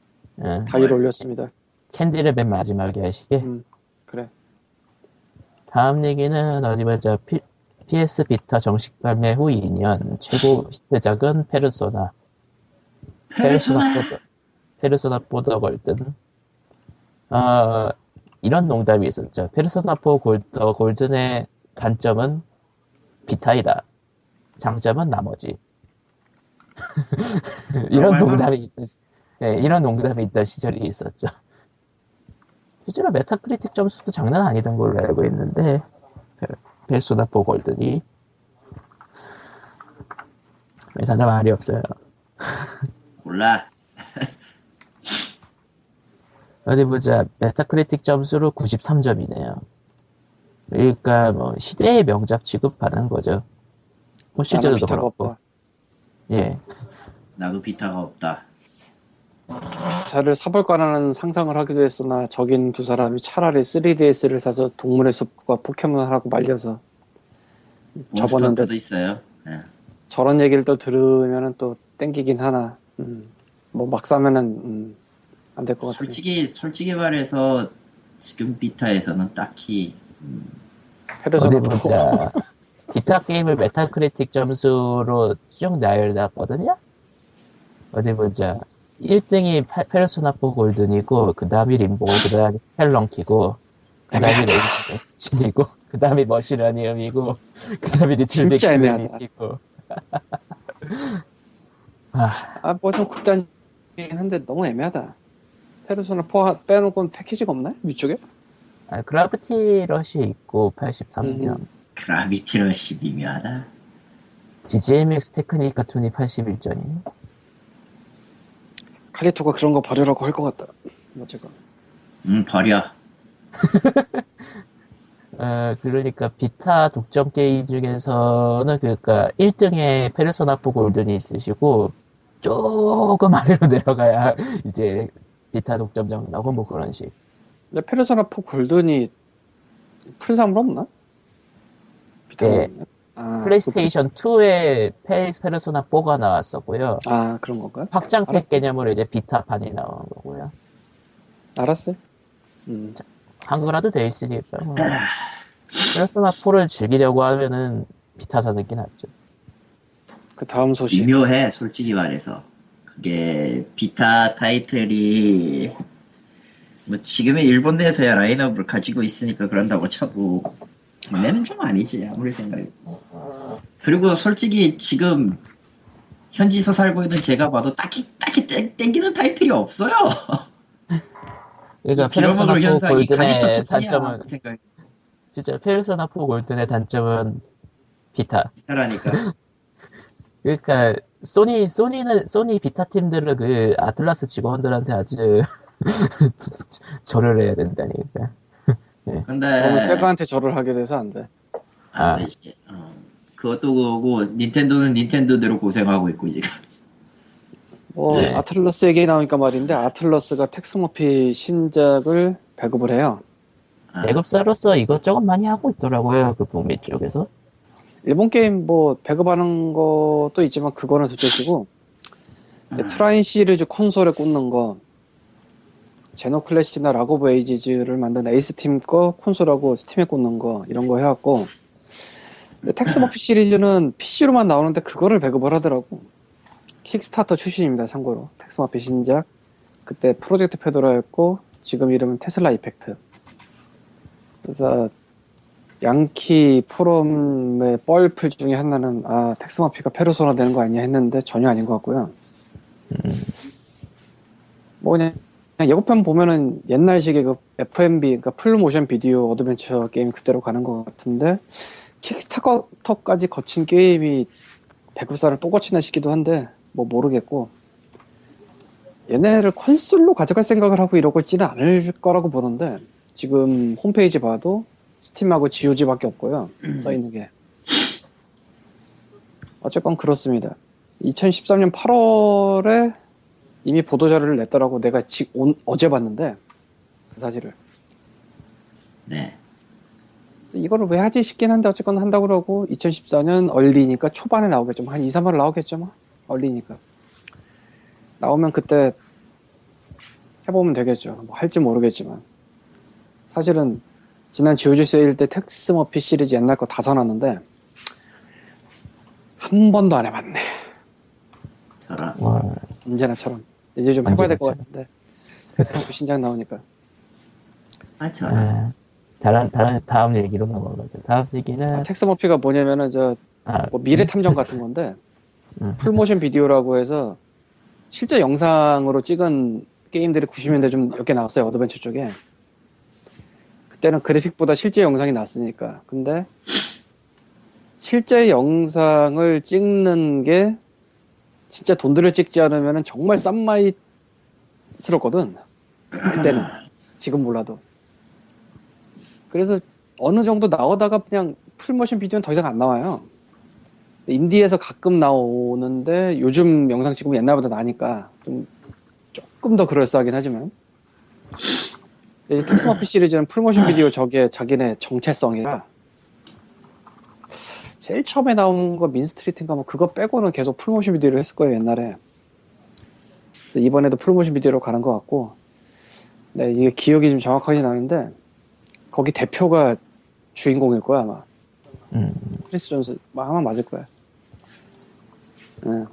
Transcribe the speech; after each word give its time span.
예. 0.45 0.65
다 0.69 0.79
위로 0.79 0.97
올렸습니다. 0.97 1.49
캔디를 1.93 2.35
맨 2.35 2.49
마지막에 2.51 3.01
하시게 3.01 3.39
음, 3.39 3.65
그래. 4.05 4.29
다음 5.67 6.05
얘기는 6.05 6.65
어디 6.65 6.85
보자. 6.85 7.17
P, 7.27 7.41
PS 7.87 8.25
비타 8.25 8.61
정식 8.61 9.01
발매 9.01 9.33
후 9.33 9.47
2년 9.47 10.21
최고 10.21 10.69
히트작은 10.71 11.49
페르소나. 11.49 12.13
페르소나. 13.35 13.95
보더, 13.95 14.19
페르소나 14.79 15.19
포 15.21 15.36
더 15.36 15.59
골든. 15.59 15.97
아, 17.31 17.93
이런 18.47 18.69
농담이 18.69 19.09
있었죠. 19.09 19.49
페르소나 19.53 19.97
4 19.97 20.19
더 20.19 20.75
골든의 20.75 21.49
단점은 21.75 22.43
비타이다. 23.27 23.83
장점은 24.59 25.11
나머지. 25.11 25.59
이런 27.91 28.15
할 28.15 28.21
농담이 28.21 28.57
있던, 28.57 28.87
네, 29.41 29.57
이런 29.57 29.83
농담이 29.83 30.23
있던 30.27 30.45
시절이 30.45 30.79
있었죠. 30.87 31.27
실제로 32.85 33.11
메타크리틱 33.11 33.75
점수도 33.75 34.13
장난 34.13 34.47
아니던 34.47 34.77
걸로 34.77 35.01
알고 35.01 35.25
있는데, 35.25 35.83
페- 36.39 36.47
페르소나 36.87 37.25
4 37.25 37.41
골든이. 37.43 38.01
왜 40.95 41.05
다들 41.05 41.27
말이 41.27 41.51
없어요. 41.51 41.83
몰라. 43.25 43.69
어디 46.67 46.85
보자. 46.85 47.25
메타크리틱 47.41 48.03
점수로 48.03 48.51
93점이네요. 48.51 49.61
그러니까 50.69 51.31
뭐 51.31 51.55
시대의 51.59 52.05
명작 52.05 52.45
취급받은 52.45 53.09
거죠. 53.09 53.45
뭐 54.35 54.45
실제로도 54.45 54.85
비타가 54.87 55.01
그렇고. 55.01 55.25
없다. 55.27 55.39
예. 56.33 56.59
나도 57.37 57.63
비타가 57.63 58.01
없다. 58.01 58.43
차를 60.09 60.35
사볼까라는 60.35 61.13
상상을 61.13 61.57
하기도 61.57 61.85
했으나 61.85 62.27
저긴 62.27 62.73
두 62.73 62.83
사람이 62.83 63.21
차라리 63.21 63.61
3DS를 63.61 64.41
사서 64.41 64.73
동물의 64.77 65.13
숲과 65.13 65.59
포켓몬을 65.63 66.11
하고 66.11 66.29
말려서 66.29 66.81
접었는데 68.17 68.63
몬스터도 68.63 68.75
있어요. 68.75 69.21
예. 69.47 69.61
저런 70.09 70.41
얘기를 70.41 70.65
또 70.65 70.77
들으면은 70.77 71.55
또 71.59 71.77
땡기긴 71.99 72.41
하나. 72.41 72.77
음, 72.99 73.25
뭐막 73.71 74.05
사면은 74.05 74.45
음, 74.65 74.97
안 75.57 75.65
될 75.67 75.77
것 75.77 75.99
같아. 75.99 76.01
솔직히 76.05 76.47
솔직히 76.49 76.95
말해서 76.95 77.71
지금 78.19 78.59
비타에서는 78.59 79.35
딱히 79.35 79.95
음, 80.23 80.45
페르소나 81.23 81.55
어디 81.55 81.61
보자. 81.61 82.31
기타 82.91 83.21
게임을 83.25 83.57
메타크리틱 83.57 84.33
점수로 84.33 85.37
쭉 85.51 85.79
나열해놨거든요? 85.79 86.79
어디 87.91 88.13
보자. 88.15 88.59
1등이 88.99 89.65
페르소나 89.91 90.33
4 90.33 90.39
골든이고, 90.55 91.35
그 91.35 91.49
다음이 91.49 91.77
림보, 91.79 92.21
그 92.21 92.31
다음이 92.31 92.59
스펠렁키고, 92.77 93.59
그 94.07 94.19
다음이 94.19 94.47
레이징이고, 94.47 95.65
그 95.89 95.99
다음이 95.99 96.25
머시나리움이고, 96.27 97.37
그 97.83 97.91
다음이 97.91 98.17
리틀 98.17 98.51
진짜 98.51 98.73
애매하다. 98.75 99.19
빅이고. 99.19 99.61
아, 102.13 102.57
아, 102.63 102.75
뭐 102.75 102.93
좀 102.93 103.09
극단이긴 103.09 103.49
한데 104.19 104.45
너무 104.45 104.67
애매하다. 104.67 105.19
페르소나 105.87 106.23
4 106.31 106.61
빼놓고는 106.67 107.11
패키지가 107.11 107.53
없나요? 107.53 107.75
위쪽에? 107.83 108.17
아, 108.89 109.03
그라비티 109.03 109.87
러시 109.87 110.21
있고, 110.21 110.73
83점. 110.77 111.45
음. 111.61 111.67
그라비티 111.95 112.59
러시 112.59 112.99
미묘하다. 113.01 113.67
DJMAX 114.67 115.31
테크니카 115.31 115.85
튠이 115.85 116.11
81점이네. 116.11 117.03
칼리토가 119.13 119.53
그런 119.53 119.73
거 119.73 119.81
버리라고 119.81 120.25
할 120.27 120.33
것 120.33 120.57
같다. 120.57 120.73
어쨌건. 121.21 121.51
음 122.27 122.45
버려. 122.45 122.83
어, 125.39 125.75
그러니까 125.83 126.29
비타 126.29 126.89
독점 126.89 127.31
게임 127.31 127.67
중에서는 127.67 128.79
그러니까 128.81 129.31
1등에 129.39 130.13
페르소나 130.15 130.57
4 130.63 130.71
골든이 130.71 131.15
있으시고 131.17 131.93
조금 132.41 133.35
아래로 133.35 133.67
내려가야 133.69 134.35
이제 134.67 135.09
비타 135.57 135.79
독점작 135.79 136.27
나오고 136.31 136.53
뭐 136.53 136.67
그런 136.67 136.93
식. 136.93 137.11
근데 137.71 137.81
페르소나 137.85 138.25
4 138.31 138.43
골든이 138.43 139.11
풀상으로 140.19 140.61
없나? 140.61 140.87
비타가 142.29 142.53
네. 142.57 142.65
없나? 142.65 142.85
아, 143.15 143.41
플레이스테이션 143.45 144.11
2에 144.11 144.93
페, 145.05 145.33
페르소나 145.41 145.83
4가 145.91 146.19
나왔었고요. 146.19 146.99
그 147.03 147.09
프- 147.09 147.15
아, 147.15 147.39
그런 147.41 147.59
건가? 147.61 147.87
확장팩 147.91 148.29
알았어. 148.29 148.49
개념으로 148.51 148.91
이제 148.93 149.05
비타판이 149.05 149.73
나온 149.73 149.89
거고요. 150.15 150.53
알았어요. 151.59 151.97
음. 152.69 152.95
한글화도 153.47 153.91
돼 153.91 154.07
있으니까 154.07 154.59
뭐. 154.65 154.75
페르소나 155.95 156.31
4를 156.33 156.69
즐기려고 156.69 157.23
하면은 157.25 157.87
비타 158.19 158.43
사는 158.43 158.67
게 158.67 158.75
낫죠. 158.75 159.09
그 160.37 160.45
다음 160.45 160.75
소식. 160.75 161.07
미묘해 161.07 161.49
솔직히 161.49 161.95
말해서 161.95 162.43
그게 162.97 163.67
비타 163.77 164.35
타이틀이 164.35 165.75
뭐 166.87 166.99
지금의 167.03 167.47
일본 167.47 167.77
내에서야 167.77 168.15
라인업을 168.15 168.67
가지고 168.67 169.03
있으니까 169.03 169.49
그런다고 169.49 169.89
쳐도 169.89 170.43
국내는 171.09 171.45
좀 171.45 171.61
아니지 171.61 172.09
아무리 172.13 172.33
생각해도. 172.33 172.71
그리고 173.83 174.15
솔직히 174.15 174.79
지금 174.79 175.37
현지에서 176.33 176.73
살고 176.73 177.03
있는 177.03 177.17
제가 177.19 177.51
봐도 177.51 177.75
딱히 177.75 178.09
딱히 178.19 178.47
땡, 178.47 178.77
땡기는 178.77 179.13
타이틀이 179.13 179.51
없어요. 179.51 179.93
그러니까 181.83 182.09
페르소나 182.09 182.55
4 182.55 182.61
현상이 182.61 183.07
골든의 183.07 183.65
단점은 183.65 184.27
생각 184.27 184.57
진짜 185.31 185.59
페르소나 185.59 186.09
4 186.13 186.15
골든의 186.15 186.67
단점은 186.67 187.41
비타. 188.13 188.51
하라니까. 188.67 189.13
그러니까 190.43 190.95
소니 191.27 191.69
소니는 191.69 192.27
소니 192.27 192.59
비타 192.61 192.85
팀들은 192.85 193.37
그 193.37 193.75
아틀라스 193.79 194.27
직원들한테 194.29 194.93
아주 194.93 195.43
절을 197.05 197.43
해야 197.43 197.55
된다니까. 197.55 198.31
근데 199.27 199.61
너무 199.61 199.79
세가한테 199.79 200.25
절을 200.25 200.57
하게 200.57 200.73
돼서 200.73 200.97
안 200.97 201.11
돼. 201.11 201.29
아. 201.93 202.13
안 202.13 202.19
되지 202.21 202.55
어. 202.69 202.91
그것도 203.37 203.75
그거고 203.75 204.25
닌텐도는 204.25 204.95
닌텐도대로 204.95 205.61
고생하고 205.61 206.09
있고 206.11 206.29
지금 206.29 206.49
뭐 207.89 208.21
네. 208.21 208.35
아틀러스 208.35 208.87
얘기 208.87 209.05
나오니까 209.07 209.37
말인데 209.37 209.75
아틀러스가 209.75 210.47
텍스 210.47 210.95
머피 210.95 211.35
신작을 211.35 212.37
배급을 212.57 212.91
해요. 212.91 213.21
아, 213.93 214.03
배급사로서 214.03 214.77
이것저것 214.77 215.21
많이 215.21 215.47
하고 215.47 215.71
있더라고요. 215.71 216.35
그 216.37 216.45
북미 216.45 216.79
쪽에서. 216.79 217.29
일본 218.07 218.31
게임 218.31 218.67
뭐 218.67 218.97
배급하는 219.03 219.73
것도 219.73 220.43
있지만 220.45 220.73
그거는 220.73 221.09
둘째치고 221.09 221.67
아. 222.71 222.77
트라인 222.87 223.23
시리즈 223.23 223.65
콘솔에 223.67 224.13
꽂는 224.13 224.51
거 224.51 224.79
제노클래시나 226.15 226.93
락 226.93 227.11
오브 227.11 227.31
에이지즈를 227.31 227.99
만든 227.99 228.27
에이스팀 228.27 228.81
거 228.81 229.15
콘솔하고 229.19 229.75
스팀에 229.75 230.05
꽂는 230.05 230.39
거 230.39 230.65
이런 230.69 230.87
거 230.89 230.99
해왔고 230.99 231.47
텍스 232.75 232.99
머피 232.99 233.19
시리즈는 233.19 233.93
PC로만 233.97 234.49
나오는데 234.49 234.81
그거를 234.81 235.21
배급을 235.21 235.53
하더라고. 235.55 236.03
킥스타터 236.83 237.37
출신입니다 237.37 237.87
참고로. 237.87 238.31
텍스머피 238.39 238.81
신작. 238.81 239.27
그때 239.85 240.15
프로젝트 240.15 240.57
페도라였고 240.59 241.39
지금 241.63 241.93
이름은 241.93 242.19
테슬라 242.19 242.51
이펙트. 242.51 242.97
그래서 244.43 244.89
양키 245.83 246.65
포럼의 246.69 247.79
뻘풀 247.85 248.31
중에 248.31 248.55
하나는 248.55 249.03
아 249.05 249.35
텍스머피가 249.39 249.91
페르소나 249.91 250.35
되는 250.35 250.53
거 250.53 250.63
아니야 250.63 250.81
했는데 250.81 251.21
전혀 251.21 251.49
아닌 251.49 251.67
것 251.67 251.75
같고요. 251.75 252.11
음, 252.93 253.23
뭐 254.81 254.93
그냥, 254.93 255.15
그냥 255.57 255.71
예고편 255.71 256.03
보면은 256.03 256.63
옛날식의 256.69 257.25
그 257.25 257.37
FMV, 257.59 258.09
그러니까 258.09 258.31
full 258.31 258.57
motion 258.57 258.87
video 258.87 259.31
어드벤처 259.31 259.89
게임 259.89 260.13
그대로 260.13 260.41
가는 260.41 260.63
것 260.63 260.85
같은데 260.85 261.39
킥스타터까지 262.01 263.27
거친 263.27 263.67
게임이 263.67 264.27
배급사를 264.95 265.37
또 265.39 265.51
거치나 265.51 265.81
싶기도 265.81 266.11
한데 266.11 266.49
뭐 266.73 266.87
모르겠고 266.87 267.49
얘네를 269.11 269.51
콘솔로 269.53 270.15
가져갈 270.15 270.43
생각을 270.43 270.81
하고 270.81 270.97
이러고 270.97 271.21
있지는 271.21 271.47
않을 271.47 271.93
거라고 272.01 272.31
보는데 272.31 272.79
지금 273.13 273.77
홈페이지 273.83 274.19
봐도 274.19 274.65
스팀하고 275.07 275.49
GOG밖에 275.49 276.07
없고요. 276.09 276.51
써 276.81 276.93
있는 276.93 277.11
게. 277.11 277.29
어쨌건 279.61 279.97
그렇습니다. 279.97 280.57
2013년 281.03 281.73
8월에 281.73 282.95
이미 283.65 283.83
보도자료를 283.83 284.37
냈더라고 284.37 284.81
내가 284.81 285.03
지, 285.03 285.29
온, 285.35 285.55
어제 285.65 285.89
봤는데 285.89 286.37
그 287.15 287.21
사실을. 287.21 287.53
네. 289.05 289.37
이거를 290.55 290.87
왜 290.87 290.99
하지 290.99 291.23
싶긴 291.23 291.51
한데 291.51 291.69
어쨌건 291.69 291.99
한다고 291.99 292.27
그러고 292.27 292.67
2014년 292.71 293.53
early니까 293.53 294.09
초반에 294.11 294.49
나오겠죠 294.49 294.85
뭐한 294.85 295.03
2, 295.03 295.07
3월 295.07 295.37
나오겠죠 295.37 295.79
뭐. 295.79 295.91
early니까. 296.29 296.79
나오면 298.19 298.53
그때 298.53 298.93
해보면 300.49 300.73
되겠죠. 300.73 301.23
뭐 301.27 301.37
할지 301.37 301.61
모르겠지만. 301.61 302.23
사실은 303.27 303.81
지난 304.37 304.55
세일 304.85 305.17
때 305.17 305.25
텍스 305.25 305.73
머피 305.73 305.99
시리즈 305.99 306.35
옛날 306.35 306.57
거 306.57 306.67
다 306.67 306.83
사놨는데 306.83 307.39
한 309.39 309.73
번도 309.73 309.97
안 309.97 310.05
해봤네. 310.05 310.39
저런 311.79 312.15
와, 312.19 312.43
언제나처럼. 312.87 313.43
이제 313.77 313.95
좀 313.95 314.07
해봐야 314.07 314.29
될 314.29 314.37
것. 314.37 314.49
같은데. 314.49 314.89
텍스머피 315.57 315.91
신작 315.95 316.21
나오니까. 316.21 316.61
아 317.99 318.13
저런 318.13 318.37
아, 318.37 318.73
다른 319.21 319.51
다른 319.51 319.81
다음 319.87 320.15
얘기로 320.17 320.45
넘어가죠. 320.45 320.99
다음 321.07 321.27
얘기는 321.33 321.67
아, 321.75 321.83
텍스 321.83 322.05
머피가 322.05 322.37
뭐냐면은 322.37 322.91
저 322.91 323.17
아, 323.47 323.67
뭐 323.71 323.81
미래 323.83 324.05
탐정 324.05 324.35
같은 324.35 324.61
건데 324.61 324.95
음, 325.63 325.75
full 325.79 325.96
motion 325.96 326.21
video라고 326.21 326.77
해서 326.77 327.17
실제 327.89 328.21
영상으로 328.21 329.01
찍은 329.01 329.65
게임들이 329.93 330.27
90년대 330.27 330.71
좀 330.71 330.91
몇 330.91 331.05
개 331.07 331.15
나왔어요 331.15 331.47
어드벤처 331.47 331.79
쪽에 331.79 332.11
그때는 333.77 334.01
그래픽보다 334.01 334.55
실제 334.55 334.83
영상이 334.83 335.13
낫으니까. 335.13 335.83
근데 335.87 336.27
실제 337.79 338.29
영상을 338.29 339.43
찍는 339.43 340.25
게 340.25 340.57
진짜 341.49 341.75
돈 341.75 341.95
들여 341.95 342.11
찍지 342.11 342.41
않으면 342.41 342.85
정말 342.85 343.19
싼마이스럽거든. 343.19 345.37
그때는. 345.91 346.43
지금 346.99 347.23
몰라도. 347.23 347.59
그래서 349.29 349.61
어느 349.99 350.23
정도 350.23 350.49
나오다가 350.49 350.99
그냥 350.99 351.37
full 351.59 351.75
motion 351.75 351.99
video는 351.99 352.23
더 352.23 352.33
이상 352.33 352.47
안 352.47 352.59
나와요. 352.59 353.03
인디에서 354.07 354.57
가끔 354.57 354.99
나오는데 354.99 356.21
요즘 356.21 356.71
영상 356.71 356.93
찍으면 356.93 357.19
옛날보다 357.19 357.49
나니까 357.49 358.11
좀 358.25 358.47
조금 359.13 359.57
더 359.57 359.67
그럴싸하긴 359.67 360.15
하지만. 360.15 360.51
이 361.35 361.66
텍스머피 362.29 362.85
시리즈는 362.87 363.27
full 363.27 363.43
motion 363.43 363.67
video 363.67 363.91
저게 363.91 364.29
자기네 364.29 364.77
정체성이라 364.79 365.65
제일 367.79 368.03
처음에 368.03 368.35
나온 368.35 368.77
거 368.77 368.89
민스트리트인가 368.89 369.55
뭐 369.55 369.65
그거 369.65 369.93
빼고는 369.93 370.33
계속 370.33 370.57
full 370.57 370.72
motion 370.72 370.95
video로 370.95 371.19
했을 371.19 371.37
거예요 371.37 371.55
옛날에 371.55 371.97
그래서 373.43 373.61
이번에도 373.61 373.97
full 373.97 374.12
motion 374.12 374.35
video로 374.35 374.61
가는 374.61 374.83
것 374.83 374.93
같고 374.93 375.35
네 376.33 376.53
이게 376.53 376.71
기억이 376.71 377.11
좀 377.11 377.21
정확하진 377.21 377.65
않은데 377.65 378.11
거기 378.91 379.13
대표가 379.13 379.77
주인공일 380.35 380.81
거야 380.81 381.01
아마 381.01 381.23
음, 381.93 382.13
크리스 382.49 382.69
존스 382.69 382.99
아마 383.17 383.41
맞을 383.41 383.65
거야. 383.65 383.87
응. 385.67 385.87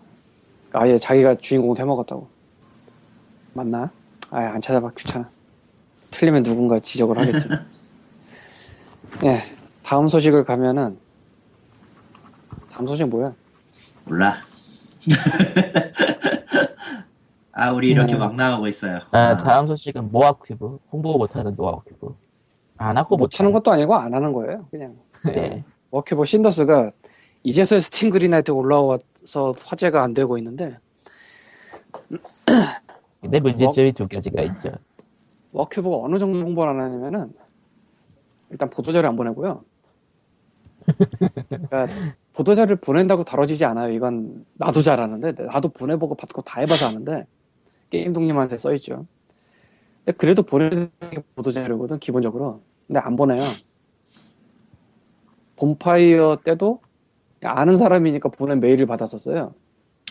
아예 0.74 0.98
자기가 0.98 1.36
주인공 1.36 1.78
해먹었다고. 1.78 2.28
맞나? 3.54 3.92
아예 4.32 4.48
안 4.48 4.60
찾아봐 4.60 4.92
귀찮아. 4.98 5.30
틀리면 6.14 6.44
누군가 6.44 6.80
지적을 6.80 7.20
하겠지. 7.20 7.48
예. 9.26 9.44
다음 9.84 10.08
소식을 10.08 10.46
가면은 10.46 10.98
다음 12.72 12.88
소식 12.88 13.08
뭐야? 13.10 13.34
몰라 14.06 14.38
아 17.52 17.72
우리 17.72 17.90
이렇게 17.90 18.16
음. 18.16 18.20
막 18.20 18.36
나오고 18.36 18.68
있어요 18.68 19.00
아, 19.12 19.38
다음 19.38 19.68
소식은 19.68 20.12
모아 20.12 20.34
큐브 20.34 20.80
홍보 20.92 21.18
못하는 21.18 21.56
모아 21.56 21.80
큐브 21.86 22.16
안 22.78 22.98
하고 22.98 23.16
못하는 23.16 23.52
것도 23.52 23.72
아니고 23.72 23.96
안 23.96 24.14
하는 24.14 24.34
거예요. 24.34 24.68
그냥 24.72 24.96
예. 25.30 25.64
모아 25.92 26.03
큐브 26.03 26.26
신더스가 26.26 26.92
이제서야 27.44 27.80
스팀 27.80 28.10
그린라이트 28.10 28.52
올라와서 28.52 29.54
화제가 29.64 30.02
안 30.02 30.14
되고 30.14 30.38
있는데 30.38 30.78
근데 33.22 33.40
문제점이 33.40 33.94
두 33.94 34.08
가지가 34.08 34.42
있죠. 34.42 34.72
워큐버가 35.54 36.06
어느 36.06 36.18
정도 36.18 36.40
홍보를 36.40 36.74
안 36.74 36.82
하냐면은 36.82 37.34
일단 38.50 38.70
보도자료 38.70 39.08
안 39.08 39.16
보내고요. 39.16 39.64
그러니까 41.48 41.88
보도자료를 42.34 42.76
보낸다고 42.78 43.24
다뤄지지 43.24 43.64
않아요. 43.66 43.94
이건 43.94 44.46
나도 44.56 44.82
잘 44.82 45.00
아는데 45.00 45.32
나도 45.32 45.70
보내보고 45.70 46.16
받고 46.16 46.42
다 46.42 46.60
해봐서 46.60 46.88
아는데 46.88 47.26
게임 47.90 48.12
독립한테 48.14 48.58
써있죠. 48.58 49.06
근데 50.04 50.18
그래도 50.18 50.44
보내는 50.44 50.92
게 51.12 51.24
보도자료거든 51.36 52.00
기본적으로. 52.00 52.62
근데 52.88 53.00
안 53.00 53.16
보내요. 53.16 53.44
본파이어 55.56 56.40
때도 56.44 56.82
아는 57.44 57.78
사람이니까 57.78 58.30
보낸 58.30 58.60
메일을 58.60 58.88
받았었어요. 58.88 59.54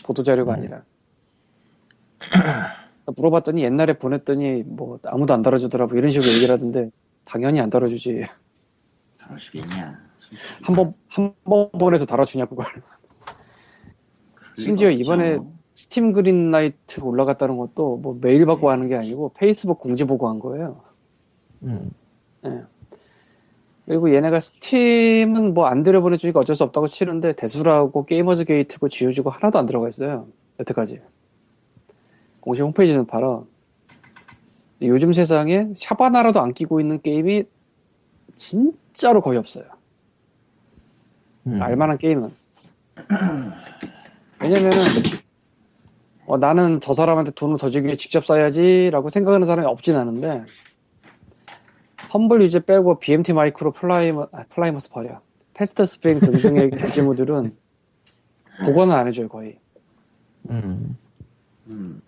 보도자료가 0.05 0.53
음. 0.53 0.57
아니라. 0.57 0.85
물어봤더니 3.07 3.63
옛날에 3.65 3.99
보냈더니 3.99 4.63
뭐 4.65 4.99
아무도 5.05 5.35
안 5.35 5.43
달아주더라고 5.43 5.97
이런 5.97 6.11
식으로 6.11 6.31
얘기를 6.31 6.55
하던데 6.55 6.91
당연히 7.25 7.61
안 7.61 7.71
달아주지 7.71 8.25
달아주겠냐 9.19 9.99
솔직히. 10.19 10.43
한번 10.63 10.95
한 11.09 11.35
번 11.45 11.71
보내서 11.73 12.07
달아주냐 12.07 12.47
그걸 12.47 12.67
심지어. 14.57 14.91
이번에 14.91 15.39
스팀 15.75 16.13
그린라이트 16.13 17.01
올라갔다는 17.01 17.57
것도 17.57 17.97
뭐 17.99 18.19
메일 18.21 18.45
받고 18.47 18.71
하는 18.71 18.89
게 18.89 18.95
아니고 18.97 19.33
페이스북 19.35 19.79
공지 19.81 20.05
보고 20.05 20.29
한 20.29 20.39
거예요. 20.39 20.83
음. 21.63 21.91
예. 22.47 22.63
그리고 23.87 24.15
얘네가 24.15 24.39
스팀은 24.41 25.55
뭐 25.55 25.67
안 25.67 25.83
들여보내주니까 25.83 26.41
어쩔 26.41 26.55
수 26.55 26.65
없다고 26.65 26.89
치는데 26.89 27.33
데수라고 27.33 28.05
게이머즈 28.05 28.45
게이트고 28.45 28.89
지워지고 28.89 29.31
하나도 29.31 29.59
안 29.59 29.67
들어가 29.67 29.89
있어요. 29.89 30.29
여태까지. 30.61 31.01
공식 32.43 32.63
홈페이지는 32.63 33.07
팔아. 33.07 33.45
요즘 34.83 35.13
세상에 35.13 35.69
샵 35.77 36.01
하나라도 36.01 36.41
안 36.41 36.53
끼고 36.53 36.81
있는 36.81 37.01
게임이 37.01 37.45
진짜로 38.35 39.21
거의 39.23 39.39
없어요. 39.39 39.65
음. 41.47 41.63
알만한 41.63 41.99
게임은. 41.99 42.31
왜냐면은, 44.41 44.79
어, 46.27 46.37
나는 46.37 46.81
저 46.81 46.93
사람한테 46.93 47.31
돈을 47.31 47.59
더 47.59 47.71
주기 47.71 47.87
위해 47.87 47.97
직접 47.97 48.27
써야지라고 48.27 49.09
생각하는 49.09 49.47
사람이 49.47 49.69
없진 49.69 49.97
않은데, 49.97 50.45
험블 52.13 52.43
위젯 52.43 52.61
빼고 52.61 52.99
BMT 52.99 53.35
Micro 53.35 53.71
플라이머, 53.71 54.29
아, 54.33 54.45
플라이머스 54.49 54.91
버려. 54.91 55.21
패스트 55.55 55.87
스프링 55.87 56.19
등등의 56.19 56.71
결제 56.77 57.12
모듈은 57.12 57.57
복원을 58.67 58.95
안 58.97 59.07
해줘요, 59.07 59.29
거의. 59.29 59.59
음. 60.51 60.97
음. 61.69 62.03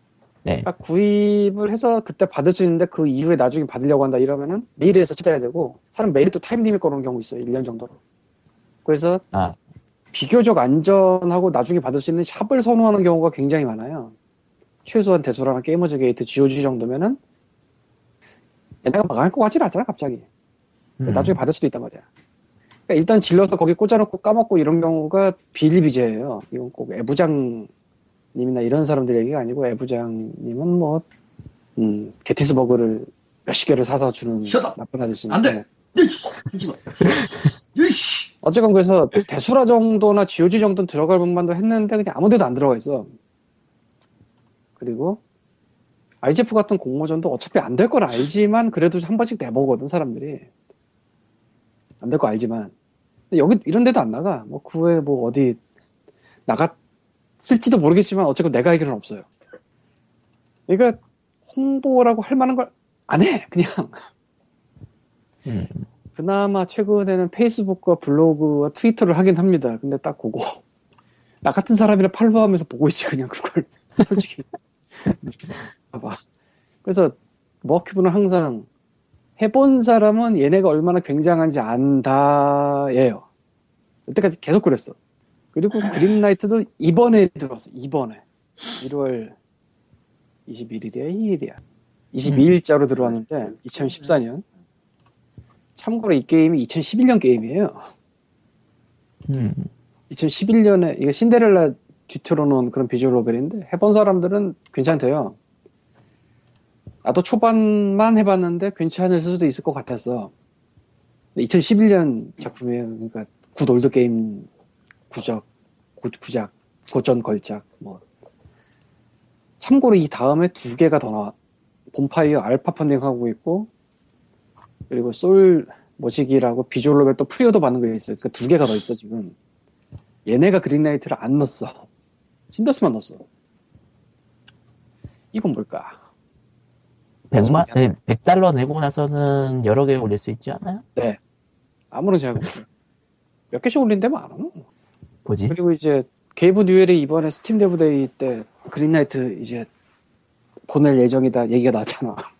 네. 0.44 0.60
그러니까 0.60 0.72
구입을 0.72 1.70
해서 1.70 2.00
그때 2.00 2.26
받을 2.26 2.52
수 2.52 2.64
있는데 2.64 2.84
그 2.84 3.06
이후에 3.06 3.34
나중에 3.34 3.66
받으려고 3.66 4.04
한다 4.04 4.18
이러면은 4.18 4.66
메일에서 4.74 5.14
찾아야 5.14 5.40
되고 5.40 5.78
사람 5.90 6.12
메일이 6.12 6.30
또 6.30 6.38
time 6.38 6.62
limit 6.62 6.80
걸어놓은 6.80 7.02
경우 7.02 7.18
있어요 7.18 7.42
1년 7.42 7.64
정도로 7.64 7.90
그래서 8.84 9.18
아. 9.32 9.54
비교적 10.12 10.58
안전하고 10.58 11.50
나중에 11.50 11.80
받을 11.80 11.98
수 11.98 12.10
있는 12.10 12.24
shop을 12.24 12.60
선호하는 12.60 13.02
경우가 13.02 13.30
굉장히 13.30 13.64
많아요 13.64 14.12
최소한 14.84 15.22
Desura나 15.22 15.62
GamersGate 15.62 16.26
GOG 16.26 16.60
정도면은 16.60 17.16
얘네가 18.86 19.04
망할 19.08 19.32
것 19.32 19.40
같진 19.40 19.62
않잖아 19.62 19.86
갑자기 19.86 20.20
음. 21.00 21.12
나중에 21.14 21.34
받을 21.34 21.54
수도 21.54 21.66
있단 21.66 21.80
말이야 21.80 22.02
그러니까 22.84 22.94
일단 22.94 23.22
질러서 23.22 23.56
거기 23.56 23.72
꽂아놓고 23.72 24.18
까먹고 24.18 24.58
이런 24.58 24.82
경우가 24.82 25.32
비일비재예요 25.54 26.42
이건 26.50 26.70
꼭 26.70 26.92
애부장 26.92 27.66
님이나 28.36 28.60
이런 28.62 28.84
사람들 28.84 29.16
얘기가 29.16 29.38
아니고 29.40 29.66
애부장님은 29.68 30.68
뭐 30.68 31.02
음, 31.78 32.12
게티스버그를 32.24 33.06
몇십 33.46 33.68
개를 33.68 33.84
사서 33.84 34.12
주는 34.12 34.42
Shut. 34.44 34.66
나쁜 34.76 35.02
아저씨니까 35.02 35.36
안 35.36 35.42
돼! 35.42 35.64
으이씨! 35.98 36.28
하지 36.52 36.66
마. 36.68 36.74
어쨌건 38.42 38.72
그래서 38.72 39.08
대수라 39.28 39.64
정도나 39.66 40.26
GOG 40.26 40.60
정도는 40.60 40.86
들어갈 40.86 41.18
법만도 41.18 41.54
했는데 41.54 41.96
그냥 41.96 42.14
아무 42.16 42.28
데도 42.28 42.44
안 42.44 42.54
들어가 42.54 42.76
있어 42.76 43.06
그리고 44.74 45.22
IGF 46.20 46.54
같은 46.54 46.78
공모전도 46.78 47.30
어차피 47.30 47.58
안 47.58 47.76
될 47.76 47.88
걸 47.88 48.04
알지만 48.04 48.70
그래도 48.70 48.98
한 49.00 49.16
번씩 49.16 49.38
내보거든 49.40 49.88
사람들이 49.88 50.40
안 52.02 52.10
될 52.10 52.18
거 52.18 52.28
알지만 52.28 52.70
여기 53.36 53.58
이런 53.66 53.84
데도 53.84 54.00
안 54.00 54.10
나가 54.10 54.44
뭐 54.48 54.60
그 54.62 54.78
외에 54.80 55.00
뭐 55.00 55.26
어디 55.26 55.56
나갔 56.46 56.76
을지도 57.50 57.78
모르겠지만 57.78 58.26
어쨌건 58.26 58.52
내가 58.52 58.70
알기로는 58.70 58.96
없어요 58.96 59.22
그러니까 60.66 61.00
홍보라고 61.56 62.22
할 62.22 62.36
만한 62.36 62.56
걸 62.56 62.70
안 63.06 63.22
해 63.22 63.46
그냥 63.50 63.68
음. 65.46 65.66
그나마 66.14 66.64
최근에는 66.64 67.30
페이스북과 67.30 67.96
블로그와 67.96 68.70
트위터를 68.70 69.18
하긴 69.18 69.36
합니다. 69.36 69.76
근데 69.78 69.96
딱 69.98 70.16
그거. 70.16 70.62
나 71.42 71.50
같은 71.50 71.74
사람이라 71.76 72.10
팔로우하면서 72.12 72.66
보고 72.66 72.88
있지, 72.88 73.04
그냥 73.06 73.28
그걸. 73.28 73.66
솔직히. 74.06 74.42
봐봐. 75.92 76.16
그래서 76.82 77.10
머큐브는 77.62 78.10
항상 78.10 78.64
해본 79.42 79.82
사람은 79.82 80.38
얘네가 80.38 80.68
얼마나 80.68 81.00
굉장한지 81.00 81.58
안다예요. 81.60 83.24
여태까지 84.08 84.40
계속 84.40 84.62
그랬어. 84.62 84.94
그리고 85.54 85.78
그린라이트도 85.78 86.64
이번에 86.78 87.28
들어왔어. 87.28 87.70
이번에. 87.74 88.20
1월 88.56 89.32
21일이야, 90.48 91.14
2일이야. 91.14 91.54
22일자로 92.12 92.88
들어왔는데 92.88 93.52
2014년. 93.64 94.42
참고로 95.76 96.14
이 96.14 96.26
게임이 96.26 96.66
2011년 96.66 97.20
게임이에요. 97.20 97.70
음. 99.30 99.54
2011년에 100.10 101.00
이거 101.00 101.12
신데렐라 101.12 101.74
뒤틀어 102.08 102.46
놓은 102.46 102.72
그런 102.72 102.88
비주얼 102.88 103.12
노벨인데 103.12 103.68
해본 103.72 103.92
사람들은 103.92 104.56
괜찮대요. 104.72 105.36
나도 107.04 107.22
초반만 107.22 108.18
해봤는데 108.18 108.72
괜찮을 108.76 109.22
수도 109.22 109.46
있을 109.46 109.62
것 109.62 109.72
같았어. 109.72 110.32
2011년 111.36 112.32
작품이에요. 112.40 112.86
그러니까 112.86 113.26
Good 113.54 113.70
Old 113.70 113.90
Game 113.90 114.48
구적, 115.14 115.46
구, 115.94 116.10
구작, 116.20 116.52
고전 116.92 117.22
걸작 117.22 117.64
뭐. 117.78 118.00
참고로 119.60 119.94
이 119.94 120.08
다음에 120.08 120.48
두 120.48 120.76
개가 120.76 120.98
더 120.98 121.10
나와. 121.10 121.32
봄파이어 121.94 122.40
알파 122.40 122.72
funding하고 122.72 123.28
있고 123.28 123.68
그리고 124.88 125.12
솔 125.12 125.66
모시기라고 125.96 126.64
visual 126.64 126.98
novel 126.98 127.16
또 127.16 127.24
preorder 127.24 127.60
받는 127.60 127.80
거 127.80 127.94
있어요. 127.94 128.16
그두 128.20 128.48
개가 128.48 128.66
더 128.66 128.74
있어 128.74 128.94
지금. 128.94 129.36
얘네가 130.26 130.60
Greenlight를 130.60 131.16
안 131.20 131.38
넣었어. 131.38 131.86
Cinders만 132.50 132.92
넣었어. 132.92 133.16
이건 135.32 135.52
뭘까? 135.52 136.00
100만, 137.30 137.66
네, 137.74 137.94
100달러 138.06 138.52
내고 138.54 138.80
나서는 138.80 139.64
여러 139.64 139.86
개 139.86 139.94
올릴 139.94 140.18
수 140.18 140.30
있지 140.30 140.50
않아요? 140.50 140.82
아무런 141.90 142.18
제약 142.18 142.36
없어요. 142.36 142.64
몇 143.50 143.62
개씩 143.62 143.80
올린 143.80 144.00
데 144.00 144.08
많아. 144.08 144.36
뭐지? 145.24 145.48
그리고 145.48 145.72
이제 145.72 146.02
게이브 146.34 146.64
뉴엘이 146.64 147.00
이번에 147.00 147.30
Steam 147.30 147.58
Dev 147.58 147.83
Day 147.83 148.08
때 148.18 148.44
Greenlight 148.70 149.38
이제 149.40 149.64
보낼 150.68 150.98
예정이다 150.98 151.50
얘기가 151.50 151.70
나왔잖아. 151.70 152.16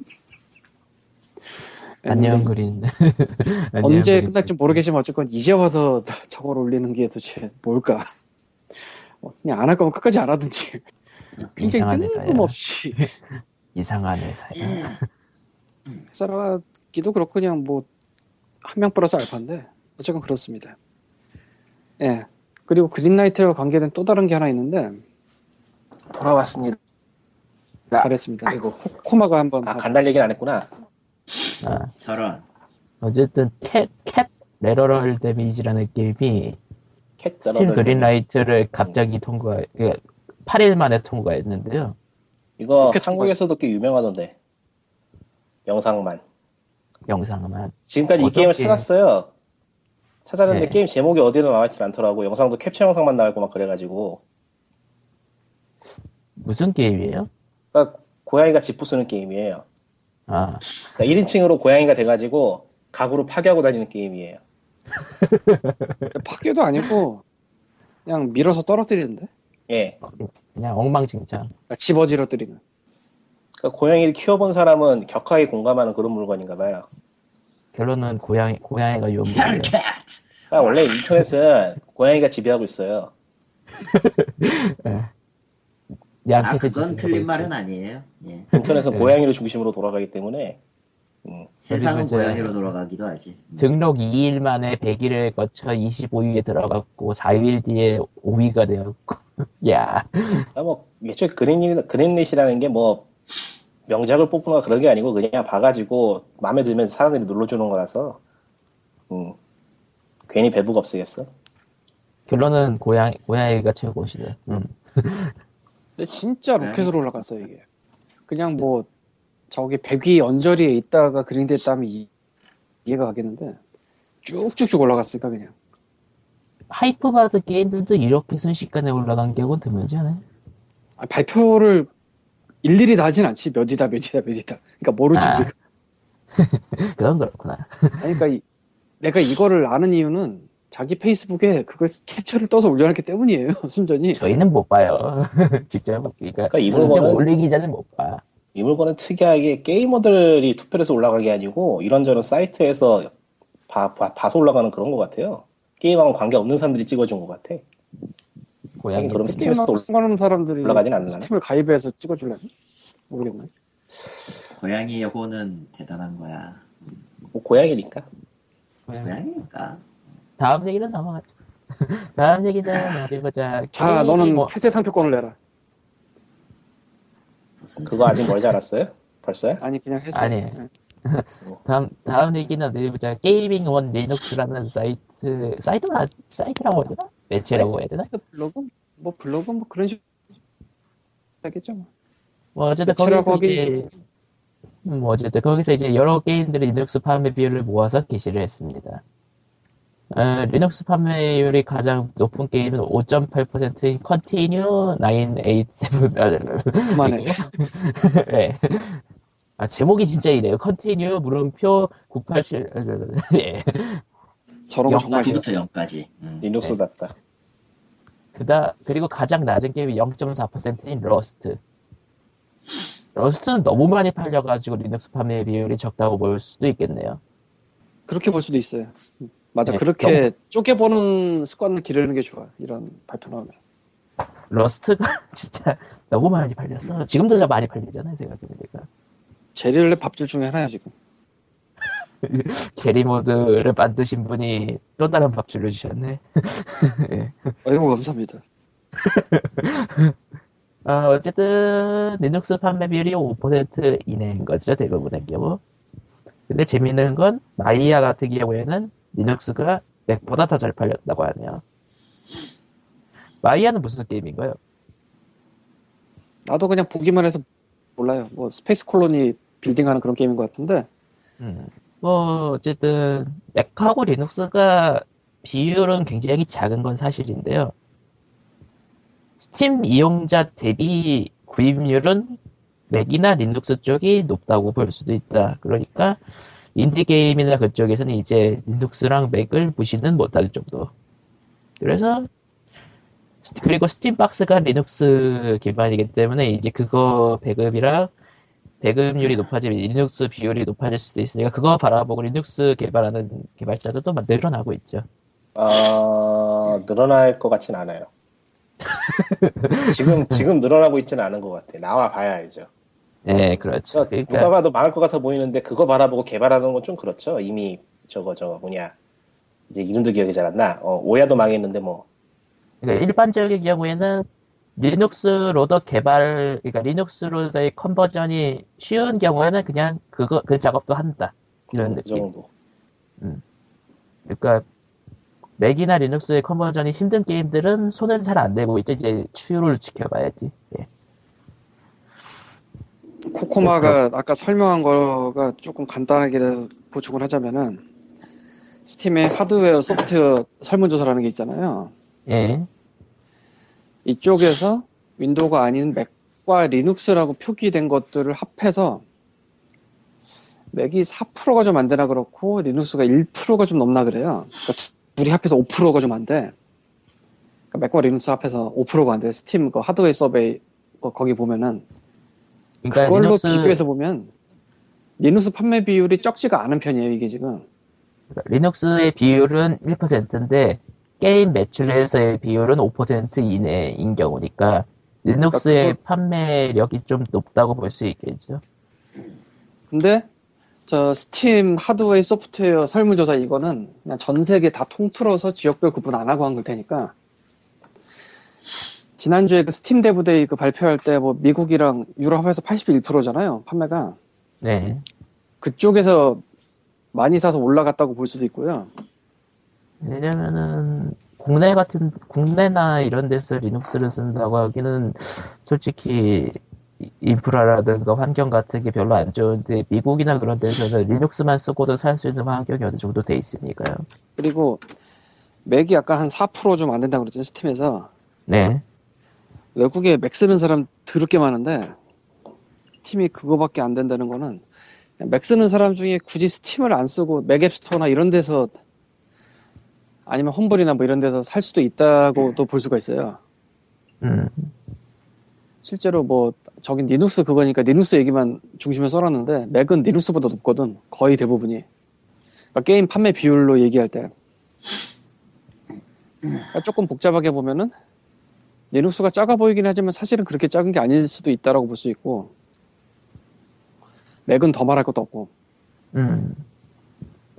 안녕 2.02 2.44
그린. 2.44 2.82
언제 3.82 4.16
그린. 4.20 4.30
끝날지 4.32 4.52
모르겠지만 4.54 5.00
어쨌건 5.00 5.28
이제 5.28 5.52
와서 5.52 6.04
저걸 6.28 6.58
올리는 6.58 6.92
게 6.92 7.08
도대체 7.08 7.50
뭘까? 7.62 8.04
어, 9.22 9.32
그냥 9.40 9.60
안 9.60 9.68
할 9.70 9.76
거면 9.76 9.92
끝까지 9.92 10.18
안 10.18 10.28
하든지. 10.30 10.80
굉장히. 11.56 12.06
뜬금없이 12.08 12.94
이상한 13.74 14.18
회사야. 14.20 14.98
회사라기도 16.10 17.12
그렇고 17.12 17.32
그냥 17.32 17.64
뭐 17.64 17.84
한 18.66 18.80
명 18.80 18.90
플러스 18.92 19.14
알파인데 19.16 19.66
어쨌건 20.00 20.22
그렇습니다. 20.22 20.78
예. 22.00 22.24
그리고 22.66 22.88
그린라이트와 22.88 23.52
관계된 23.54 23.90
또 23.92 24.04
다른 24.04 24.26
게 24.26 24.34
하나 24.34 24.48
있는데 24.48 24.90
돌아왔습니다. 26.12 26.76
잘했습니다. 27.90 28.48
아이고. 28.48 28.74
코마가 29.04 29.38
한번 29.38 29.66
아 29.68 29.72
하- 29.72 29.76
간달 29.76 30.06
얘기는 30.06 30.22
안 30.22 30.30
했구나. 30.30 30.68
아, 31.64 31.86
저런. 31.96 32.42
어쨌든 33.00 33.50
캣, 33.60 33.88
캣 34.04 34.28
레러럴 34.60 35.18
데미지라는 35.18 35.88
게임이 35.94 36.56
캣 37.18 37.36
스팀. 37.40 37.74
Greenlight를 37.74 38.68
갑자기 38.72 39.18
통과, 39.18 39.60
8일 40.46 40.74
만에 40.74 40.98
통과했는데요. 41.02 41.94
이거 42.58 42.90
캣 42.92 43.06
한국에서도 43.06 43.54
꽤 43.56 43.70
유명하던데. 43.70 44.36
영상만. 45.66 46.20
영상만. 47.08 47.72
지금까지 47.86 48.24
이 48.24 48.30
게임을 48.30 48.54
게임? 48.54 48.68
찾았어요. 48.68 49.28
찾았는데 50.24 50.66
네. 50.66 50.70
게임 50.70 50.86
제목이 50.86 51.20
어디로 51.20 51.52
나와있진 51.52 51.82
않더라고. 51.82 52.24
영상도 52.24 52.56
캡처 52.56 52.86
영상만 52.86 53.16
나오고 53.16 53.40
막 53.40 53.50
그래가지고. 53.50 54.22
무슨 56.34 56.72
게임이에요? 56.72 57.28
그러니까 57.72 57.98
고양이가 58.24 58.60
집 58.60 58.78
부수는 58.78 59.06
게임이에요. 59.06 59.64
아, 60.26 60.58
그러니까 60.94 61.22
1인칭으로 61.22 61.60
고양이가 61.60 61.94
돼가지고 61.94 62.70
가구로 62.90 63.26
파괴하고 63.26 63.62
다니는 63.62 63.90
게임이에요. 63.90 64.38
파괴도 66.24 66.62
아니고 66.62 67.22
그냥 68.04 68.32
밀어서 68.32 68.62
떨어뜨리는데 68.62 69.28
예. 69.70 69.98
그냥 70.52 70.78
엉망진창. 70.78 71.42
그러니까 71.42 71.74
집어지러 71.76 72.26
뜨리는 72.26 72.58
그러니까 73.58 73.78
고양이를 73.78 74.12
키워본 74.12 74.52
사람은 74.52 75.06
격하게 75.06 75.48
공감하는 75.48 75.94
그런 75.94 76.12
물건인가 76.12 76.56
봐요. 76.56 76.86
결론은 77.74 78.18
고양이, 78.18 78.58
고양이가 78.58 79.12
유혹이에요. 79.12 79.36
캣! 79.62 79.82
그러니까 80.48 80.62
원래 80.62 80.84
인터넷은 80.84 81.76
고양이가 81.94 82.30
지배하고 82.30 82.64
있어요. 82.64 83.12
예. 84.86 86.34
아, 86.34 86.56
그건 86.56 86.96
틀린 86.96 87.26
말은 87.26 87.52
아니에요. 87.52 88.02
예. 88.28 88.46
인터넷은 88.52 88.92
네. 88.92 88.98
고양이를 88.98 89.32
중심으로 89.32 89.72
돌아가기 89.72 90.10
때문에 90.10 90.60
음, 91.26 91.46
세상은 91.58 92.06
고양이로 92.06 92.52
돌아가기도 92.52 93.06
하지. 93.06 93.36
등록 93.56 93.96
2일 93.98 94.40
만에 94.40 94.76
100일을 94.76 95.34
거쳐 95.34 95.68
25위에 95.68 96.44
들어갔고 96.44 97.12
4일 97.14 97.64
뒤에 97.64 97.98
5위가 98.24 98.68
되었고 98.68 99.16
야, 99.68 100.06
아, 100.54 100.62
뭐 100.62 100.86
애초에 101.04 101.28
그린리, 101.28 101.82
그린릿이라는 101.88 102.60
게 102.60 102.68
뭐 102.68 103.08
명작을 103.86 104.30
뽑거나 104.30 104.62
그런 104.62 104.80
게 104.80 104.88
아니고 104.88 105.12
그냥 105.12 105.44
봐가지고 105.44 106.24
마음에 106.40 106.62
들면 106.62 106.88
사람들이 106.88 107.24
눌러주는 107.24 107.68
거라서 107.68 108.20
음, 109.12 109.34
괜히 110.28 110.50
배부가 110.50 110.80
없으겠어. 110.80 111.26
결론은 112.26 112.78
고양, 112.78 113.12
고양이가 113.26 113.72
최고시네. 113.72 114.36
음. 114.50 114.60
근데 114.94 116.06
진짜 116.10 116.56
네. 116.56 116.66
로켓으로 116.66 116.98
올라갔어 116.98 117.38
이게. 117.38 117.62
그냥 118.26 118.56
뭐 118.56 118.84
저기 119.50 119.76
백위 119.76 120.20
언저리에 120.20 120.70
있다가 120.70 121.24
그린됐다면 121.24 121.84
이- 121.84 122.08
이해가 122.86 123.06
가겠는데 123.06 123.56
쭉쭉쭉 124.22 124.80
올라갔으니까 124.80 125.28
그냥. 125.28 125.52
하이프 126.70 127.12
받은 127.12 127.42
게임들도 127.44 127.96
이렇게 127.96 128.38
순식간에 128.38 128.90
올라간 128.90 129.34
경우는 129.34 129.60
드물지 129.60 129.98
않아요? 129.98 130.18
아, 130.96 131.04
발표를 131.06 131.86
일일이 132.64 132.96
다 132.96 133.04
하진 133.04 133.26
않지 133.26 133.52
몇이다 133.54 133.88
몇이다 133.88 134.22
몇이다. 134.24 134.58
그러니까 134.80 134.92
모르지 134.96 135.24
아. 135.26 135.44
그건 136.96 137.18
그렇구나. 137.18 137.58
아니, 138.02 138.14
그러니까 138.14 138.26
이- 138.26 138.40
내가 138.98 139.20
이거를 139.20 139.66
아는 139.66 139.92
이유는 139.92 140.40
자기 140.70 140.98
페이스북에 140.98 141.62
그걸 141.64 141.88
캡처를 142.06 142.48
떠서 142.48 142.68
올려놨기 142.70 143.02
때문이에요 143.02 143.52
순전히. 143.68 144.14
저희는 144.14 144.50
못 144.52 144.68
봐요. 144.68 145.26
직접. 145.68 146.02
그러니까, 146.18 146.48
그러니까 146.48 146.58
이 146.58 146.70
물건은 146.70 147.10
올리기 147.12 147.48
전에 147.50 147.66
못 147.66 147.88
봐. 147.96 148.16
이 148.54 148.62
물건은 148.62 148.96
특이하게 148.96 149.62
게이머들이 149.62 150.56
투표를 150.56 150.82
해서 150.84 150.94
올라간 150.94 151.20
게 151.22 151.30
아니고 151.32 151.82
이런저런 151.82 152.22
사이트에서 152.22 153.10
봐, 153.68 153.94
봐, 153.94 154.14
봐서 154.14 154.38
올라가는 154.38 154.70
그런 154.70 154.90
것 154.90 154.96
같아요. 154.96 155.44
게임하고 155.80 156.14
관계 156.14 156.36
없는 156.38 156.56
사람들이 156.56 156.86
찍어준 156.86 157.20
것 157.20 157.26
같아. 157.26 157.60
고양이. 158.84 159.08
그럼 159.08 159.26
특징. 159.26 159.54
스팀하고 159.54 159.76
스팀에서도 159.76 159.86
상관없는 159.86 160.16
사람들이 160.18 160.62
올라가진 160.62 160.92
않나? 160.92 161.08
스팀을 161.08 161.40
가입해서 161.40 161.90
찍어줄래? 161.98 162.36
모르겠네. 163.08 163.48
고양이의 164.60 165.04
호는 165.04 165.68
대단한 165.72 166.18
거야. 166.18 166.60
뭐 167.32 167.42
고양이니까. 167.42 168.02
고양이. 168.86 169.04
고양이니까. 169.04 169.78
다음 170.36 170.68
얘기는 170.68 170.90
넘어가죠. 170.90 171.34
다음 172.14 172.44
얘기는 172.44 173.02
어디 173.04 173.20
보자. 173.22 173.64
자, 173.70 173.86
게임이 174.02 174.06
너는 174.06 174.34
뭐- 174.34 174.46
회색 174.54 174.70
상표권을 174.70 175.10
내라. 175.12 175.34
그거 177.86 178.06
아직 178.06 178.26
멀지 178.28 178.46
않았어요? 178.46 178.88
벌써요? 179.22 179.56
아니 179.62 179.78
그냥 179.78 180.00
회색. 180.00 180.22
아니. 180.22 180.42
네. 180.42 180.68
다음 181.64 181.88
다음 182.04 182.36
얘기는 182.36 182.66
어디 182.66 182.90
보자. 182.90 183.14
Gaming 183.14 183.66
On 183.66 183.92
Linux라는 183.92 184.68
사이트 184.68 185.54
사이트가 185.62 186.04
사이트라고 186.28 186.80
해야 186.84 186.88
되나? 186.94 187.10
매체라고 187.28 187.80
해야 187.80 187.88
되나? 187.88 188.04
그래서 188.04 188.22
블로그 188.30 188.66
뭐 188.96 189.14
블로그 189.16 189.50
뭐 189.50 189.66
그런 189.68 189.86
식으로 189.86 190.02
하겠죠. 191.42 191.72
뭐. 191.74 191.86
뭐 192.52 192.66
어쨌든 192.70 192.94
거기서 192.94 193.34
하기- 193.34 193.44
이제 193.44 193.88
음, 194.86 195.00
뭐 195.00 195.10
어쨌든 195.12 195.40
거기서 195.40 195.72
이제 195.72 195.94
여러 195.94 196.20
게임들의 196.20 196.68
리눅스 196.68 196.98
판매 197.00 197.34
비율을 197.34 197.62
모아서 197.62 198.02
게시를 198.02 198.40
했습니다. 198.42 199.02
어, 200.16 200.44
리눅스 200.50 200.84
판매율이 200.84 201.62
가장 201.64 202.12
높은 202.16 202.48
게임은 202.48 202.78
5.8%인 202.80 204.00
Continue 204.02 204.96
987 205.00 206.62
그만해. 206.90 207.24
네. 208.30 208.58
아, 209.56 209.66
제목이 209.66 210.06
진짜 210.06 210.30
이래요. 210.30 210.58
Continue 210.58 211.20
물음표 211.20 211.88
987 212.08 212.68
예. 213.38 213.62
저런 214.74 214.92
거 214.92 214.98
정말 214.98 215.22
싫어. 215.22 215.40
0까지부터 215.40 215.68
0까지. 215.68 216.06
음. 216.22 216.40
리눅스답다. 216.42 217.14
그다 218.32 218.74
그리고 218.82 219.06
가장 219.06 219.44
낮은 219.44 219.72
게임이 219.72 219.94
0.4%인 219.94 221.00
Rust. 221.00 221.56
Rust는 223.14 223.62
너무 223.62 223.86
많이 223.86 224.10
팔려가지고 224.10 224.76
리눅스 224.76 225.12
판매 225.12 225.44
비율이 225.44 225.76
적다고 225.76 226.18
볼 226.18 226.40
수도 226.40 226.66
있겠네요. 226.66 227.20
그렇게 228.06 228.32
볼 228.32 228.42
수도 228.42 228.58
있어요. 228.58 228.88
맞아. 229.52 229.70
네, 229.70 229.78
그렇게 229.78 230.32
쪼개보는 230.48 231.44
습관을 231.44 231.82
기르는 231.82 232.14
게 232.14 232.22
좋아. 232.22 232.48
이런 232.58 232.90
발표 233.06 233.30
나오면. 233.30 233.52
Rust가 234.48 235.04
진짜 235.32 235.78
너무 236.10 236.28
많이 236.30 236.52
팔렸어. 236.54 237.06
지금도 237.06 237.38
좀 237.38 237.46
많이 237.46 237.68
팔리잖아요, 237.68 238.16
생각해보니까. 238.16 238.80
제리얼의 239.52 239.96
밥줄 240.00 240.26
중에 240.26 240.46
하나야 240.46 240.66
지금. 240.66 240.90
게리 242.76 243.04
모드를 243.04 243.72
만드신 243.76 244.24
분이 244.24 244.78
또 244.96 245.08
다른 245.08 245.30
밥줄을 245.30 245.70
주셨네. 245.70 246.20
아이고 247.66 247.88
감사합니다. 247.88 248.42
어, 250.84 250.92
어쨌든 251.14 252.16
리눅스 252.20 252.56
판매 252.58 252.88
비율이 252.88 253.12
5% 253.14 254.02
이내인 254.06 254.44
거죠, 254.44 254.74
대부분의 254.74 255.26
경우. 255.26 255.58
근데 256.48 256.64
재밌는 256.64 257.14
건 257.14 257.40
Maia 257.56 258.00
같은 258.00 258.30
경우에는 258.30 258.90
리눅스가 259.14 259.80
맥보다 260.06 260.46
더 260.46 260.58
잘 260.58 260.72
팔렸다고 260.72 261.24
하네요. 261.24 261.62
Maia는 263.42 263.80
무슨 263.82 264.04
게임인가요? 264.06 264.54
나도 266.46 266.68
그냥 266.68 266.86
보기만 266.88 267.24
해서 267.24 267.38
몰라요. 267.96 268.28
뭐 268.32 268.50
space 268.50 268.84
colony 268.84 269.34
building하는 269.60 270.00
그런 270.00 270.14
게임인 270.14 270.36
것 270.36 270.42
같은데 270.50 270.86
음, 271.40 271.66
뭐 272.04 272.50
어쨌든 272.50 273.24
맥하고 273.54 274.04
리눅스가 274.04 275.00
비율은 275.42 276.04
굉장히 276.04 276.44
작은 276.44 276.82
건 276.82 276.98
사실인데요. 276.98 277.72
스팀 279.38 279.86
이용자 279.86 280.50
대비 280.50 281.30
구입률은 281.46 282.36
맥이나 282.88 283.36
리눅스 283.36 283.80
쪽이 283.80 284.24
높다고 284.24 284.72
볼 284.72 284.92
수도 284.92 285.14
있다. 285.14 285.56
그러니까 285.60 286.18
인디 286.74 287.04
게임이나 287.04 287.56
그쪽에서는 287.56 288.14
이제 288.16 288.60
리눅스랑 288.66 289.30
맥을 289.32 289.72
무시는 289.74 290.18
못할 290.18 290.50
정도. 290.52 290.90
그래서 291.80 292.26
스- 293.40 293.54
그리고 293.62 293.86
스팀박스가 293.86 294.58
리눅스 294.58 295.58
기반이기 295.62 296.12
때문에 296.12 296.50
이제 296.50 296.68
그거 296.68 297.38
배급이랑 297.42 298.08
배급률이 298.84 299.36
높아지면 299.36 299.78
리눅스 299.78 300.28
비율이 300.28 300.64
높아질 300.66 300.98
수도 300.98 301.20
있으니까 301.22 301.50
그거 301.50 301.78
바라보고 301.78 302.22
리눅스 302.22 302.74
개발하는 302.78 303.30
개발자들도 303.56 304.12
막 304.12 304.26
늘어나고 304.28 304.72
있죠. 304.74 305.02
어, 305.54 306.84
늘어날 306.86 307.38
것 307.38 307.48
같진 307.48 307.74
않아요. 307.76 308.06
지금, 309.94 310.26
지금 310.28 310.60
늘어나고 310.60 310.98
있지는 310.98 311.24
않은 311.24 311.40
것 311.40 311.50
같아. 311.50 311.78
나와 311.78 312.10
봐야 312.10 312.34
알죠. 312.34 312.66
네, 313.22 313.56
그렇죠. 313.56 314.04
저 314.04 314.08
그러니까 314.08 314.34
누가 314.34 314.50
봐도 314.50 314.70
망할 314.70 314.92
것 314.92 315.00
같아 315.00 315.18
보이는데 315.18 315.60
그거 315.62 315.86
바라보고 315.86 316.24
개발하는 316.24 316.72
건 316.74 316.82
좀 316.82 316.96
그렇죠. 316.96 317.40
이미 317.40 317.80
저거 318.08 318.34
저거 318.34 318.58
뭐냐 318.58 318.94
이제 319.70 319.82
이름도 319.82 320.12
기억이 320.12 320.32
잘 320.32 320.46
안 320.46 320.56
나. 320.56 320.78
어, 320.82 321.00
Ouya도 321.02 321.36
망했는데 321.36 321.78
뭐 321.80 322.06
그러니까 322.80 323.06
일반적인 323.06 323.62
경우에는 323.62 324.24
리눅스로더 324.76 325.80
개발, 325.80 326.60
그러니까 326.62 326.82
리눅스로더의 326.82 327.72
conversion이 327.76 328.64
쉬운 328.78 329.18
경우에는 329.18 329.64
그냥 329.64 330.00
그거 330.10 330.42
그 330.44 330.58
작업도 330.58 330.94
한다 330.94 331.32
이런 331.72 331.94
그 331.94 332.00
느낌. 332.00 332.16
정도. 332.16 332.48
그러니까 334.24 334.62
맥이나 335.56 335.98
리눅스의 335.98 336.42
conversion이 336.42 336.90
힘든 336.90 337.22
게임들은 337.22 337.92
손을 337.92 338.22
잘 338.24 338.38
안 338.38 338.54
대고 338.54 338.78
있죠. 338.80 338.92
이제 338.92 339.24
추후를 339.32 339.78
지켜봐야지. 339.78 340.50
예. 340.78 340.88
코코마가 343.32 344.10
아까 344.12 344.34
설명한 344.34 344.82
거가 344.82 345.52
조금 345.60 345.86
간단하게 345.86 346.68
보충을 346.90 347.22
하자면은 347.22 347.78
스팀의 348.84 349.28
하드웨어, 349.28 349.80
소프트웨어 349.80 350.44
설문조사라는 350.60 351.22
게 351.22 351.28
있잖아요. 351.28 351.90
예. 352.28 352.66
이쪽에서 354.04 354.84
윈도우가 355.18 355.62
아닌 355.62 355.94
맥과 355.94 356.66
리눅스라고 356.68 357.34
표기된 357.34 357.88
것들을 357.88 358.32
합해서 358.32 359.02
맥이 360.72 361.02
4%가 361.02 361.62
좀 361.64 361.76
안 361.76 361.88
되나 361.88 362.06
그렇고 362.06 362.60
리눅스가 362.60 363.04
1%가 363.04 363.64
좀 363.66 363.78
넘나 363.78 364.04
그래요. 364.04 364.46
그러니까 364.48 364.72
둘이 365.14 365.30
합해서 365.30 365.56
5%가 365.56 366.00
좀 366.00 366.12
안 366.12 366.26
돼. 366.26 366.50
그러니까 367.68 367.78
맥과 367.78 368.00
리눅스 368.00 368.30
합해서 368.30 368.72
5%가 368.76 369.12
안 369.14 369.20
돼. 369.20 369.30
스팀 369.32 369.70
그 369.70 369.78
하드웨어 369.78 370.12
survey 370.12 370.60
거- 371.00 371.12
거기 371.12 371.34
보면은 371.34 371.84
그러니까 372.82 373.04
그걸로 373.06 373.22
리눅스, 373.28 373.46
비교해서 373.48 373.84
보면 373.84 374.28
리눅스 375.18 375.50
판매 375.50 375.84
비율이 375.84 376.18
적지가 376.18 376.62
않은 376.64 376.80
편이에요 376.80 377.12
이게 377.12 377.28
지금 377.28 377.62
그러니까 378.28 378.42
리눅스의 378.54 379.12
비율은 379.12 379.78
1%인데 379.78 380.80
게임 381.24 381.54
매출에서의 381.54 382.38
비율은 382.38 382.76
5% 382.76 383.38
이내인 383.38 384.14
경우니까 384.14 384.84
리눅스의 385.24 385.74
그러니까 385.84 386.02
판매력이 386.04 387.00
좀 387.06 387.24
높다고 387.30 387.74
볼 387.74 387.90
수 387.90 388.04
있겠죠. 388.04 388.60
근데 389.88 390.28
저 390.86 391.14
스팀 391.14 391.76
하드웨어 391.80 392.20
소프트웨어 392.20 392.84
설문조사 392.86 393.36
이거는 393.36 393.94
그냥 394.02 394.18
전 394.18 394.44
세계 394.44 394.70
다 394.70 394.84
통틀어서 394.84 395.54
지역별 395.54 395.92
구분 395.92 396.14
안 396.14 396.28
하고 396.28 396.44
한 396.44 396.54
걸 396.56 396.62
테니까 396.64 397.14
지난주에 399.16 399.62
그 399.64 399.70
스팀 399.72 400.02
Dev 400.02 400.21
Days 400.21 400.46
그 400.46 400.56
발표할 400.56 400.98
때 400.98 401.18
뭐 401.18 401.34
미국이랑 401.40 402.04
유럽 402.20 402.38
합해서 402.44 402.60
81%잖아요 402.60 403.62
판매가 403.64 404.16
네. 404.60 405.00
그쪽에서 405.60 406.42
많이 407.12 407.38
사서 407.38 407.58
올라갔다고 407.58 408.14
볼 408.14 408.26
수도 408.26 408.44
있고요 408.44 408.88
왜냐면은 410.00 411.12
국내 411.36 411.74
같은 411.74 412.10
국내나 412.28 413.00
이런 413.00 413.28
데서 413.28 413.58
리눅스를 413.58 414.10
쓴다고 414.10 414.56
하기는 414.58 415.12
솔직히 415.64 416.50
이- 417.00 417.10
인프라라든가 417.20 418.16
환경 418.16 418.50
같은 418.50 418.82
게 418.82 418.90
별로 418.90 419.14
안 419.14 419.32
좋은데 419.32 419.84
미국이나 419.88 420.38
그런 420.38 420.58
데서는 420.58 421.08
리눅스만 421.08 421.58
쓰고도 421.58 421.96
살 421.96 422.18
수 422.18 422.28
있는 422.28 422.44
환경이 422.44 422.82
어느 422.84 422.96
정도 422.96 423.22
돼 423.22 423.36
있으니까요. 423.36 423.96
그리고 424.36 424.78
맥이 425.64 425.96
아까 425.96 426.18
한 426.18 426.28
4%좀 426.28 426.90
안 426.92 427.00
된다고 427.00 427.24
그랬죠 427.24 427.42
스팀에서 427.42 428.10
네. 428.46 428.82
외국에 429.74 430.16
맥 430.16 430.34
쓰는 430.34 430.58
사람 430.58 430.86
더럽게 431.04 431.38
많은데 431.38 431.90
스팀이 432.96 433.28
그거밖에 433.28 433.80
안 433.82 433.94
된다는 433.94 434.28
거는 434.28 434.60
맥 435.18 435.44
쓰는 435.44 435.68
사람 435.68 435.94
중에 435.94 436.18
굳이 436.18 436.48
스팀을 436.48 436.92
안 436.92 437.06
쓰고 437.06 437.42
맥 437.42 437.62
앱스토어나 437.62 438.08
이런 438.08 438.30
데서 438.30 438.68
아니면 440.26 440.52
Humble이나 440.52 440.94
뭐 440.94 441.04
이런 441.04 441.20
데서 441.20 441.42
살 441.42 441.62
수도 441.62 441.80
있다고도 441.80 442.64
볼 442.64 442.80
수가 442.80 442.96
있어요. 442.96 443.38
음. 444.22 444.48
실제로 445.80 446.22
뭐 446.22 446.54
저긴 446.80 447.06
리눅스 447.06 447.44
그거니까 447.44 447.82
리눅스 447.82 448.16
얘기만 448.16 448.60
중심에 448.78 449.08
써놨는데 449.08 449.66
맥은 449.66 450.02
리눅스보다 450.02 450.48
높거든 450.48 450.96
거의 451.10 451.36
대부분이 451.36 451.84
그러니까 452.70 452.80
게임 452.80 453.06
판매 453.06 453.32
비율로 453.32 453.80
얘기할 453.80 454.08
때 454.08 454.30
그러니까 456.40 456.80
조금 456.82 457.06
복잡하게 457.06 457.50
보면은 457.50 457.90
리눅스가 458.92 459.28
작아 459.28 459.56
보이긴 459.56 459.86
하지만 459.86 460.12
사실은 460.12 460.44
그렇게 460.46 460.68
작은 460.68 460.92
게 460.92 461.00
아닐 461.00 461.26
수도 461.28 461.50
있다라고 461.50 461.86
볼 461.86 461.96
수 461.96 462.08
있고 462.08 462.54
맥은 464.46 464.72
더 464.72 464.84
말할 464.84 465.04
것도 465.04 465.20
없고 465.20 465.48
음. 466.16 466.54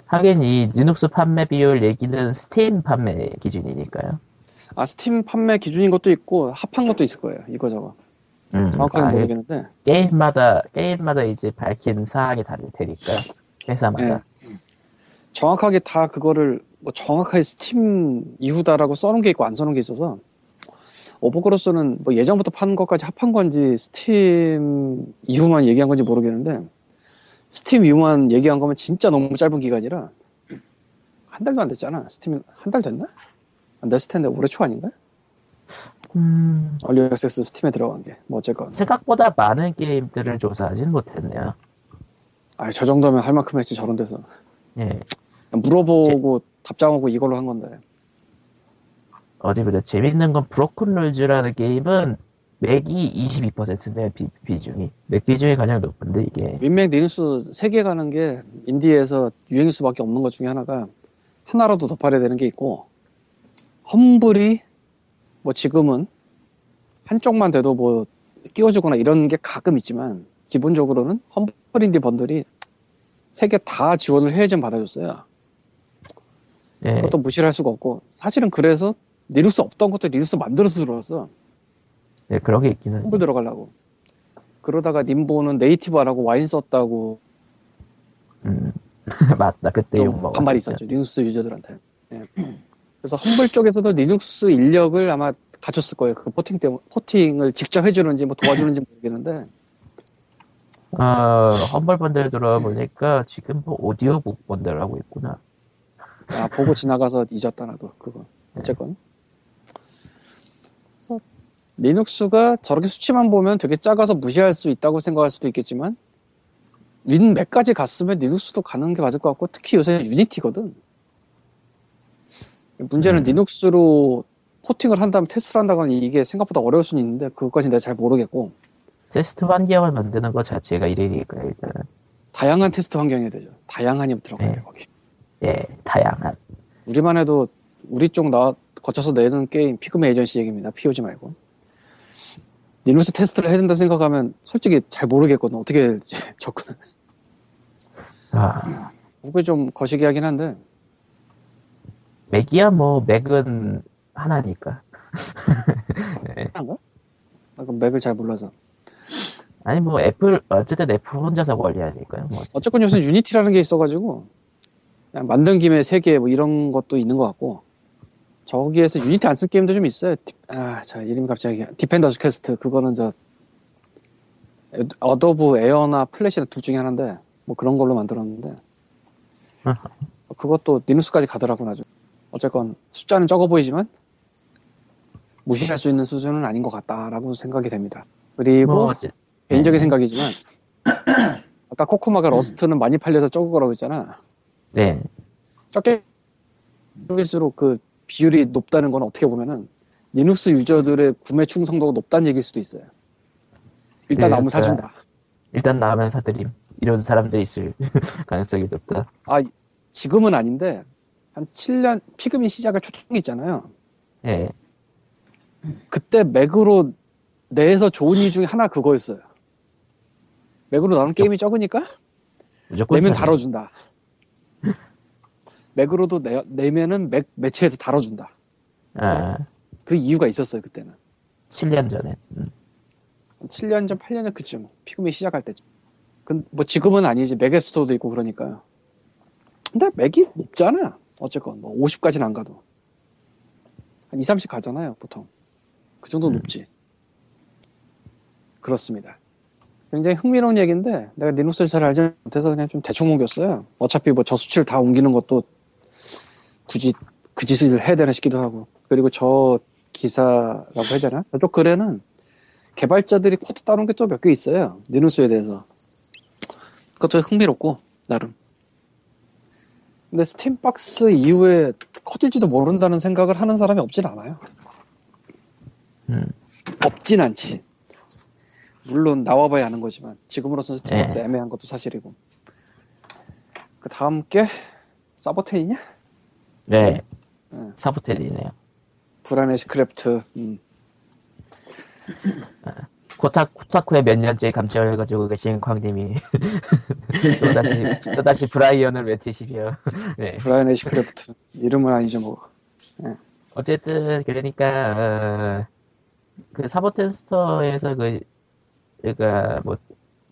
하긴 0.07 0.43
이 0.43 0.69
리눅스 0.73 1.07
판매 1.07 1.45
비율 1.45 1.83
얘기는 1.83 2.33
스팀 2.33 2.83
판매 2.83 3.29
기준이니까요. 3.39 4.19
아 4.75 4.85
스팀 4.85 5.23
판매 5.23 5.57
기준인 5.57 5.91
것도 5.91 6.11
있고 6.11 6.51
합한 6.51 6.87
것도 6.87 7.03
있을 7.03 7.21
거예요 7.21 7.39
이거 7.47 7.69
저거 7.69 7.95
음. 8.53 8.71
정확하게 8.71 9.05
아예 9.05 9.13
모르겠는데 9.13 9.67
게임마다 9.85 10.63
게임마다 10.73 11.23
이제 11.23 11.51
밝힌 11.51 12.05
사항이 12.05 12.43
다를 12.43 12.65
테니까 12.73 13.13
회사마다. 13.69 14.23
정확하게 15.33 15.79
다 15.79 16.07
그거를 16.07 16.59
뭐 16.79 16.93
정확하게 16.93 17.43
스팀 17.43 18.35
이후다라고 18.39 18.95
써놓은 18.95 19.21
게 19.21 19.29
있고 19.31 19.45
안 19.45 19.55
써놓은 19.55 19.73
게 19.73 19.79
있어서 19.79 20.17
Overgrowth는 21.21 21.99
뭐 22.03 22.13
예전부터 22.15 22.51
파는 22.51 22.75
것까지 22.75 23.05
합한 23.05 23.31
건지 23.33 23.77
스팀 23.77 25.13
이후만 25.27 25.65
얘기한 25.65 25.89
건지 25.89 26.03
모르겠는데 26.03 26.67
스팀 27.49 27.85
이후만 27.85 28.31
얘기한 28.31 28.59
거면 28.59 28.75
진짜 28.75 29.09
너무 29.09 29.35
짧은 29.37 29.59
기간이라 29.59 30.09
한 31.29 31.43
달도 31.43 31.61
안 31.61 31.67
됐잖아 31.67 32.05
스팀 32.09 32.41
한 32.47 32.71
달 32.71 32.81
됐나? 32.81 33.05
안 33.81 33.89
됐을 33.89 34.07
텐데 34.09 34.27
올해 34.27 34.47
초 34.47 34.63
아닌가? 34.63 34.89
음. 36.15 36.77
Early 36.83 37.01
Access 37.01 37.43
스팀에 37.43 37.71
들어간 37.71 38.03
게 38.03 38.15
뭐 38.27 38.39
어쨌건 38.39 38.71
생각보다 38.71 39.33
많은 39.35 39.73
게임들을 39.75 40.39
조사하진 40.39 40.91
못했네요. 40.91 41.53
아 42.57 42.71
저 42.71 42.85
정도면 42.85 43.21
할 43.21 43.33
만큼 43.33 43.59
했지 43.59 43.75
저런 43.75 43.95
데서 43.97 44.19
예. 44.79 44.99
물어보고 45.51 46.41
답장하고 46.63 47.09
이걸로 47.09 47.35
한 47.37 47.45
건데 47.45 47.79
어디 49.39 49.63
보자. 49.63 49.81
재밌는 49.81 50.33
건 50.33 50.45
Broken 50.49 50.95
Rules라는 50.95 51.53
게임은 51.53 52.15
맥이 52.65 53.11
22%네요, 53.27 54.09
비, 54.13 54.27
비중이. 54.45 54.89
맥 55.07 55.25
비중이 55.25 55.55
가장 55.55 55.81
높은데, 55.81 56.23
이게. 56.23 56.57
윈 56.61 56.73
맥 56.73 56.89
리눅스 56.91 57.51
세개 57.51 57.83
가는 57.83 58.09
게 58.09 58.41
인디에서 58.65 59.31
유행일 59.51 59.71
수밖에 59.71 60.01
없는 60.03 60.21
것 60.21 60.31
중에 60.31 60.47
하나가 60.47 60.87
하나라도 61.43 61.87
더 61.87 61.95
팔아야 61.95 62.19
되는 62.21 62.37
게 62.37 62.45
있고 62.47 62.87
Humble이 63.91 64.61
뭐 65.43 65.53
지금은 65.53 66.07
한쪽만 67.05 67.51
돼도 67.51 67.75
뭐 67.75 68.07
끼워주거나 68.53 68.95
이런 68.95 69.27
게 69.27 69.37
가끔 69.41 69.77
있지만 69.77 70.25
기본적으로는 70.47 71.19
Humble 71.35 71.53
Indie 71.83 71.99
Bundle이 71.99 72.45
세 73.29 73.47
개 73.47 73.57
다 73.59 73.95
지원을 73.97 74.33
해야 74.33 74.47
좀 74.47 74.61
받아줬어요. 74.61 75.23
예. 76.85 76.95
그것도 76.95 77.17
무시를 77.19 77.45
할 77.45 77.53
수가 77.53 77.69
없고 77.69 78.01
사실은 78.09 78.49
그래서 78.49 78.95
리눅스 79.29 79.61
없던 79.61 79.91
것도 79.91 80.07
리눅스 80.07 80.35
만들어서 80.37 80.79
들어왔어. 80.79 81.29
예, 82.31 82.39
그런 82.39 82.61
게 82.61 82.69
있기는. 82.69 83.03
Humble 83.03 83.19
들어가려고. 83.19 83.71
그러다가 84.61 85.03
Limbo는 85.03 85.57
native 85.57 85.97
안 85.99 86.07
하고 86.07 86.23
와인 86.23 86.47
썼다고 86.47 87.19
음. 88.45 88.71
맞다. 89.37 89.69
그때 89.69 89.99
욕좀 89.99 90.21
먹었어. 90.21 90.39
반발이 90.39 90.57
있었죠 90.57 90.85
리눅스 90.85 91.21
유저들한테. 91.21 91.77
예. 92.13 92.23
그래서 93.01 93.15
Humble 93.17 93.49
쪽에서도 93.49 93.91
리눅스 93.91 94.49
인력을 94.49 95.09
아마 95.09 95.33
갖췄을 95.61 95.95
거예요. 95.97 96.15
그 96.15 96.31
porting 96.31 96.57
때문에 96.57 96.81
porting을 96.91 97.51
직접 97.51 97.85
해주는지 97.85 98.25
뭐 98.25 98.35
도와주는지 98.35 98.81
모르겠는데 98.89 99.47
어, 100.91 101.55
Humble 101.73 101.97
Bundle 101.97 102.29
들어와 102.29 102.59
보니까 102.59 103.25
지금 103.27 103.61
뭐 103.65 103.75
오디오북 103.79 104.47
번들 104.47 104.81
하고 104.81 104.97
있구나. 104.97 105.39
아 106.29 106.47
보고 106.51 106.73
지나가서 106.73 107.25
잊었다 107.29 107.65
나도 107.65 107.91
그거 107.97 108.25
어쨌건. 108.57 108.95
리눅스가 111.77 112.57
저렇게 112.61 112.87
수치만 112.87 113.29
보면 113.29 113.57
되게 113.57 113.75
작아서 113.77 114.13
무시할 114.13 114.53
수 114.53 114.69
있다고 114.69 114.99
생각할 114.99 115.29
수도 115.29 115.47
있겠지만 115.47 115.97
윈 117.03 117.33
맥까지 117.33 117.73
갔으면 117.73 118.19
리눅스도 118.19 118.61
가는 118.61 118.93
게 118.93 119.01
맞을 119.01 119.19
것 119.19 119.29
같고 119.29 119.47
특히 119.47 119.77
요새 119.77 119.99
유니티거든. 120.03 120.73
문제는 122.77 123.21
음. 123.21 123.23
리눅스로 123.23 124.23
porting을 124.61 124.99
한 125.01 125.11
다음에 125.11 125.27
테스트를 125.27 125.59
한다거나 125.59 125.91
이게 125.91 126.23
생각보다 126.23 126.59
어려울 126.61 126.83
수는 126.83 127.03
있는데 127.03 127.29
그것까지 127.29 127.69
내가 127.69 127.79
잘 127.79 127.93
모르겠고 127.95 128.51
테스트 129.11 129.45
환경을 129.45 129.91
만드는 129.91 130.33
것 130.33 130.43
자체가 130.43 130.87
일이니까요, 130.87 131.47
일단은. 131.47 131.73
다양한 132.31 132.71
테스트 132.71 132.97
환경이 132.97 133.29
되죠. 133.29 133.49
다양한이 133.67 134.19
들어가야 134.21 134.49
돼 134.49 134.55
네. 134.55 134.61
거기. 134.63 134.85
예, 135.43 135.63
다양한. 135.83 136.35
우리만 136.87 137.17
해도 137.17 137.47
우리 137.87 138.09
쪽 138.09 138.29
나 138.29 138.55
거쳐서 138.81 139.13
내는 139.13 139.47
게임 139.47 139.77
피그민 139.77 140.09
에이전시 140.09 140.39
얘기입니다. 140.39 140.71
POG 140.71 141.01
말고. 141.01 141.33
리눅스 142.85 143.11
테스트를 143.11 143.49
해야 143.49 143.57
된다 143.57 143.75
생각하면 143.75 144.33
솔직히 144.43 144.81
잘 144.89 145.07
모르겠거든. 145.07 145.57
어떻게 145.57 145.97
접근. 146.39 146.75
아, 148.31 148.91
그게 149.21 149.43
좀 149.43 149.71
거시기 149.71 150.05
하긴 150.05 150.23
한데 150.23 150.57
맥이야 152.29 152.71
뭐, 152.71 153.01
맥은 153.05 153.81
하나니까. 154.13 154.81
하난가? 156.53 156.77
나 157.55 157.62
그 157.62 157.71
맥을 157.71 157.99
잘 157.99 158.13
몰라서. 158.13 158.51
아니 159.63 159.81
뭐 159.81 159.99
애플 159.99 160.41
어쨌든 160.49 160.91
애플 160.91 161.17
혼자서 161.19 161.57
관리하니까요. 161.57 162.27
뭐. 162.27 162.39
어쨌건 162.53 162.83
요새 162.83 162.99
유니티라는 162.99 163.51
게 163.51 163.59
있어가지고 163.59 164.27
그냥 165.11 165.27
만든 165.27 165.57
김에 165.57 165.81
세개뭐 165.81 166.27
이런 166.27 166.71
것도 166.71 166.97
있는 166.97 167.17
것 167.17 167.25
같고 167.25 167.63
저기에서 168.45 168.99
유니티 168.99 169.27
안 169.27 169.33
쓴 169.35 169.47
게임도 169.49 169.73
좀 169.73 169.85
있어요. 169.85 170.15
디- 170.23 170.33
아, 170.47 170.81
자 170.83 171.01
이름이 171.01 171.27
갑자기 171.27 171.65
Defender's 171.77 172.19
Quest 172.19 172.55
그거는 172.57 172.93
저 172.95 173.07
에- 174.73 174.79
Adobe 174.99 175.57
AIR나 175.57 176.05
플래시나 176.05 176.45
둘 176.45 176.61
중에 176.61 176.77
하나인데 176.77 177.17
뭐 177.45 177.55
그런 177.55 177.77
걸로 177.77 177.95
만들었는데 177.95 178.55
아하. 179.63 179.75
그것도 180.37 180.83
리눅스까지 180.85 181.27
가더라고 181.27 181.65
나중. 181.65 181.85
어쨌건 182.31 182.75
숫자는 182.91 183.27
적어 183.27 183.47
보이지만 183.47 183.87
무시할 185.45 185.77
수 185.77 185.89
있는 185.89 186.03
수준은 186.05 186.43
아닌 186.45 186.61
것 186.63 186.69
같다라고 186.69 187.33
생각이 187.33 187.69
됩니다. 187.69 188.05
그리고 188.35 188.73
뭐 188.73 188.93
개인적인 189.49 189.77
네. 189.77 189.79
생각이지만 189.79 190.31
아까 191.71 191.85
코코마가 191.85 192.29
Rust는 192.29 192.77
많이 192.77 192.97
팔려서 192.97 193.29
적은 193.29 193.49
거라고 193.51 193.71
했잖아. 193.71 194.19
네. 194.73 195.01
적게 195.71 196.03
적일수록 197.07 197.55
그 197.55 197.77
비율이 198.07 198.47
높다는 198.47 198.91
건 198.91 199.03
어떻게 199.03 199.25
보면은 199.25 199.67
리눅스 200.13 200.49
유저들의 200.49 201.15
구매 201.21 201.45
충성도가 201.45 201.91
높다는 201.91 202.27
얘기일 202.27 202.43
수도 202.43 202.59
있어요. 202.59 202.83
일단 204.09 204.29
네, 204.29 204.35
나오면 204.35 204.49
사준다. 204.49 204.93
일단 205.53 205.79
나면 205.79 206.09
사드림. 206.09 206.49
이런 206.81 207.01
사람들이 207.01 207.41
있을 207.41 207.73
가능성이 208.27 208.67
높다. 208.69 209.09
지금은 209.91 210.33
아닌데 210.33 210.83
한 211.33 211.45
7년 211.47 212.01
피그민 212.17 212.49
시작할 212.49 212.81
초창기 212.81 213.17
있잖아요. 213.17 213.69
예. 214.25 214.49
그때 215.89 216.23
맥으로 216.23 216.93
내서 217.49 217.89
좋은 217.89 218.17
이유 218.17 218.31
중에 218.31 218.45
하나 218.45 218.67
그거였어요. 218.67 219.19
맥으로 220.69 220.95
나오는 220.95 221.13
게임이 221.13 221.37
적으니까 221.37 221.85
내면. 222.89 223.13
다뤄준다. 223.13 223.71
맥으로도 225.75 226.21
내, 226.23 226.41
내면은 226.47 227.09
맥 227.09 227.27
매체에서 227.35 227.77
다뤄준다. 227.77 228.31
아, 228.95 229.37
그 229.83 229.95
이유가 229.95 230.27
있었어요 230.27 230.61
그때는. 230.61 230.93
7년 231.49 231.89
전에. 231.89 232.15
음. 232.37 232.47
7년 233.47 233.87
전, 233.87 233.99
8년 233.99 234.23
전 234.23 234.33
그쯤 234.33 234.67
피그민 234.85 235.11
시작할 235.11 235.41
때쯤. 235.43 235.65
근뭐 236.25 236.63
지금은 236.65 237.05
아니지 237.05 237.35
맥 237.35 237.53
앱 237.53 237.63
스토어도 237.63 237.93
있고 237.95 238.09
그러니까요. 238.09 238.61
근데 239.71 239.89
맥이 239.95 240.27
높잖아. 240.33 240.97
어쨌건 241.19 241.61
뭐 241.61 241.75
50까지는 241.77 242.23
안 242.23 242.33
가도 242.33 242.61
한 244.09 244.19
2, 244.19 244.23
30 244.23 244.49
가잖아요 244.49 244.95
보통. 244.99 245.27
그 245.99 246.09
정도 246.09 246.27
음. 246.29 246.33
높지. 246.33 246.65
그렇습니다. 248.61 249.17
굉장히 249.91 250.15
흥미로운 250.17 250.57
얘기인데 250.57 251.09
내가 251.15 251.31
리눅스를 251.31 251.67
잘 251.67 251.83
알지 251.83 252.11
못해서 252.23 252.49
그냥 252.49 252.67
좀 252.67 252.81
대충 252.81 253.11
옮겼어요. 253.11 253.65
어차피 253.77 254.11
뭐 254.11 254.23
저 254.23 254.35
수치를 254.35 254.65
다 254.65 254.79
옮기는 254.79 255.11
것도 255.11 255.43
굳이 256.75 256.91
그 257.33 257.45
짓을 257.45 257.79
해야 257.81 257.95
되나 257.95 258.11
싶기도 258.11 258.37
하고 258.39 258.67
그리고 258.89 259.09
저 259.09 259.59
기사라고 259.93 260.83
해야 260.91 260.99
되나? 260.99 261.23
저쪽 261.31 261.53
글에는 261.53 262.01
개발자들이 262.75 263.37
코드 263.37 263.61
따놓은 263.61 263.85
게 263.85 263.93
또 263.93 264.07
몇 264.07 264.19
개 264.19 264.29
있어요. 264.29 264.81
리눅스에 264.89 265.29
대해서. 265.29 265.63
그것도 266.95 267.19
흥미롭고 267.19 267.77
나름. 268.07 268.35
근데 270.09 270.25
Steam 270.25 270.79
Box 270.79 271.11
이후에 271.11 271.71
커질지도 272.03 272.49
모른다는 272.49 272.99
생각을 272.99 273.39
하는 273.39 273.55
사람이 273.55 273.79
없진 273.79 274.05
않아요. 274.05 274.37
음. 276.09 276.25
없진 276.83 277.21
않지. 277.21 277.63
물론 278.85 279.23
나와봐야 279.23 279.65
아는 279.65 279.79
거지만 279.79 280.17
지금으로서는 280.27 280.79
Steam 280.79 281.04
Box 281.04 281.19
네. 281.19 281.23
애매한 281.23 281.47
것도 281.47 281.67
사실이고. 281.67 282.13
그 283.79 283.87
다음 283.87 284.23
게 284.27 284.45
사버테이냐? 285.15 285.94
네. 286.67 287.01
음. 287.53 287.73
사보텔이네요. 287.77 288.51
불안의 289.23 289.57
스크래프트. 289.57 290.21
음. 290.37 290.59
코타, 293.17 293.45
코타쿠에 293.53 294.01
몇 294.01 294.17
년째 294.19 294.51
감점해가지고 294.51 295.29
계신 295.29 295.61
광님이 295.61 296.15
또다시, 297.39 297.83
또다시 298.15 298.47
브라이언을 298.47 299.05
외치시며. 299.05 299.77
네. 300.17 300.37
브라이언 300.37 300.75
스크래프트. 300.75 301.33
이름은 301.53 301.93
아니죠 301.93 302.19
뭐. 302.19 302.41
어쨌든, 303.55 304.23
그러니까, 304.25 304.97
어, 304.97 305.67
그 306.53 306.67
사보텐 306.67 307.13
스토어에서 307.13 307.95
그, 307.95 308.19
그니까, 309.01 309.61
뭐, 309.63 309.77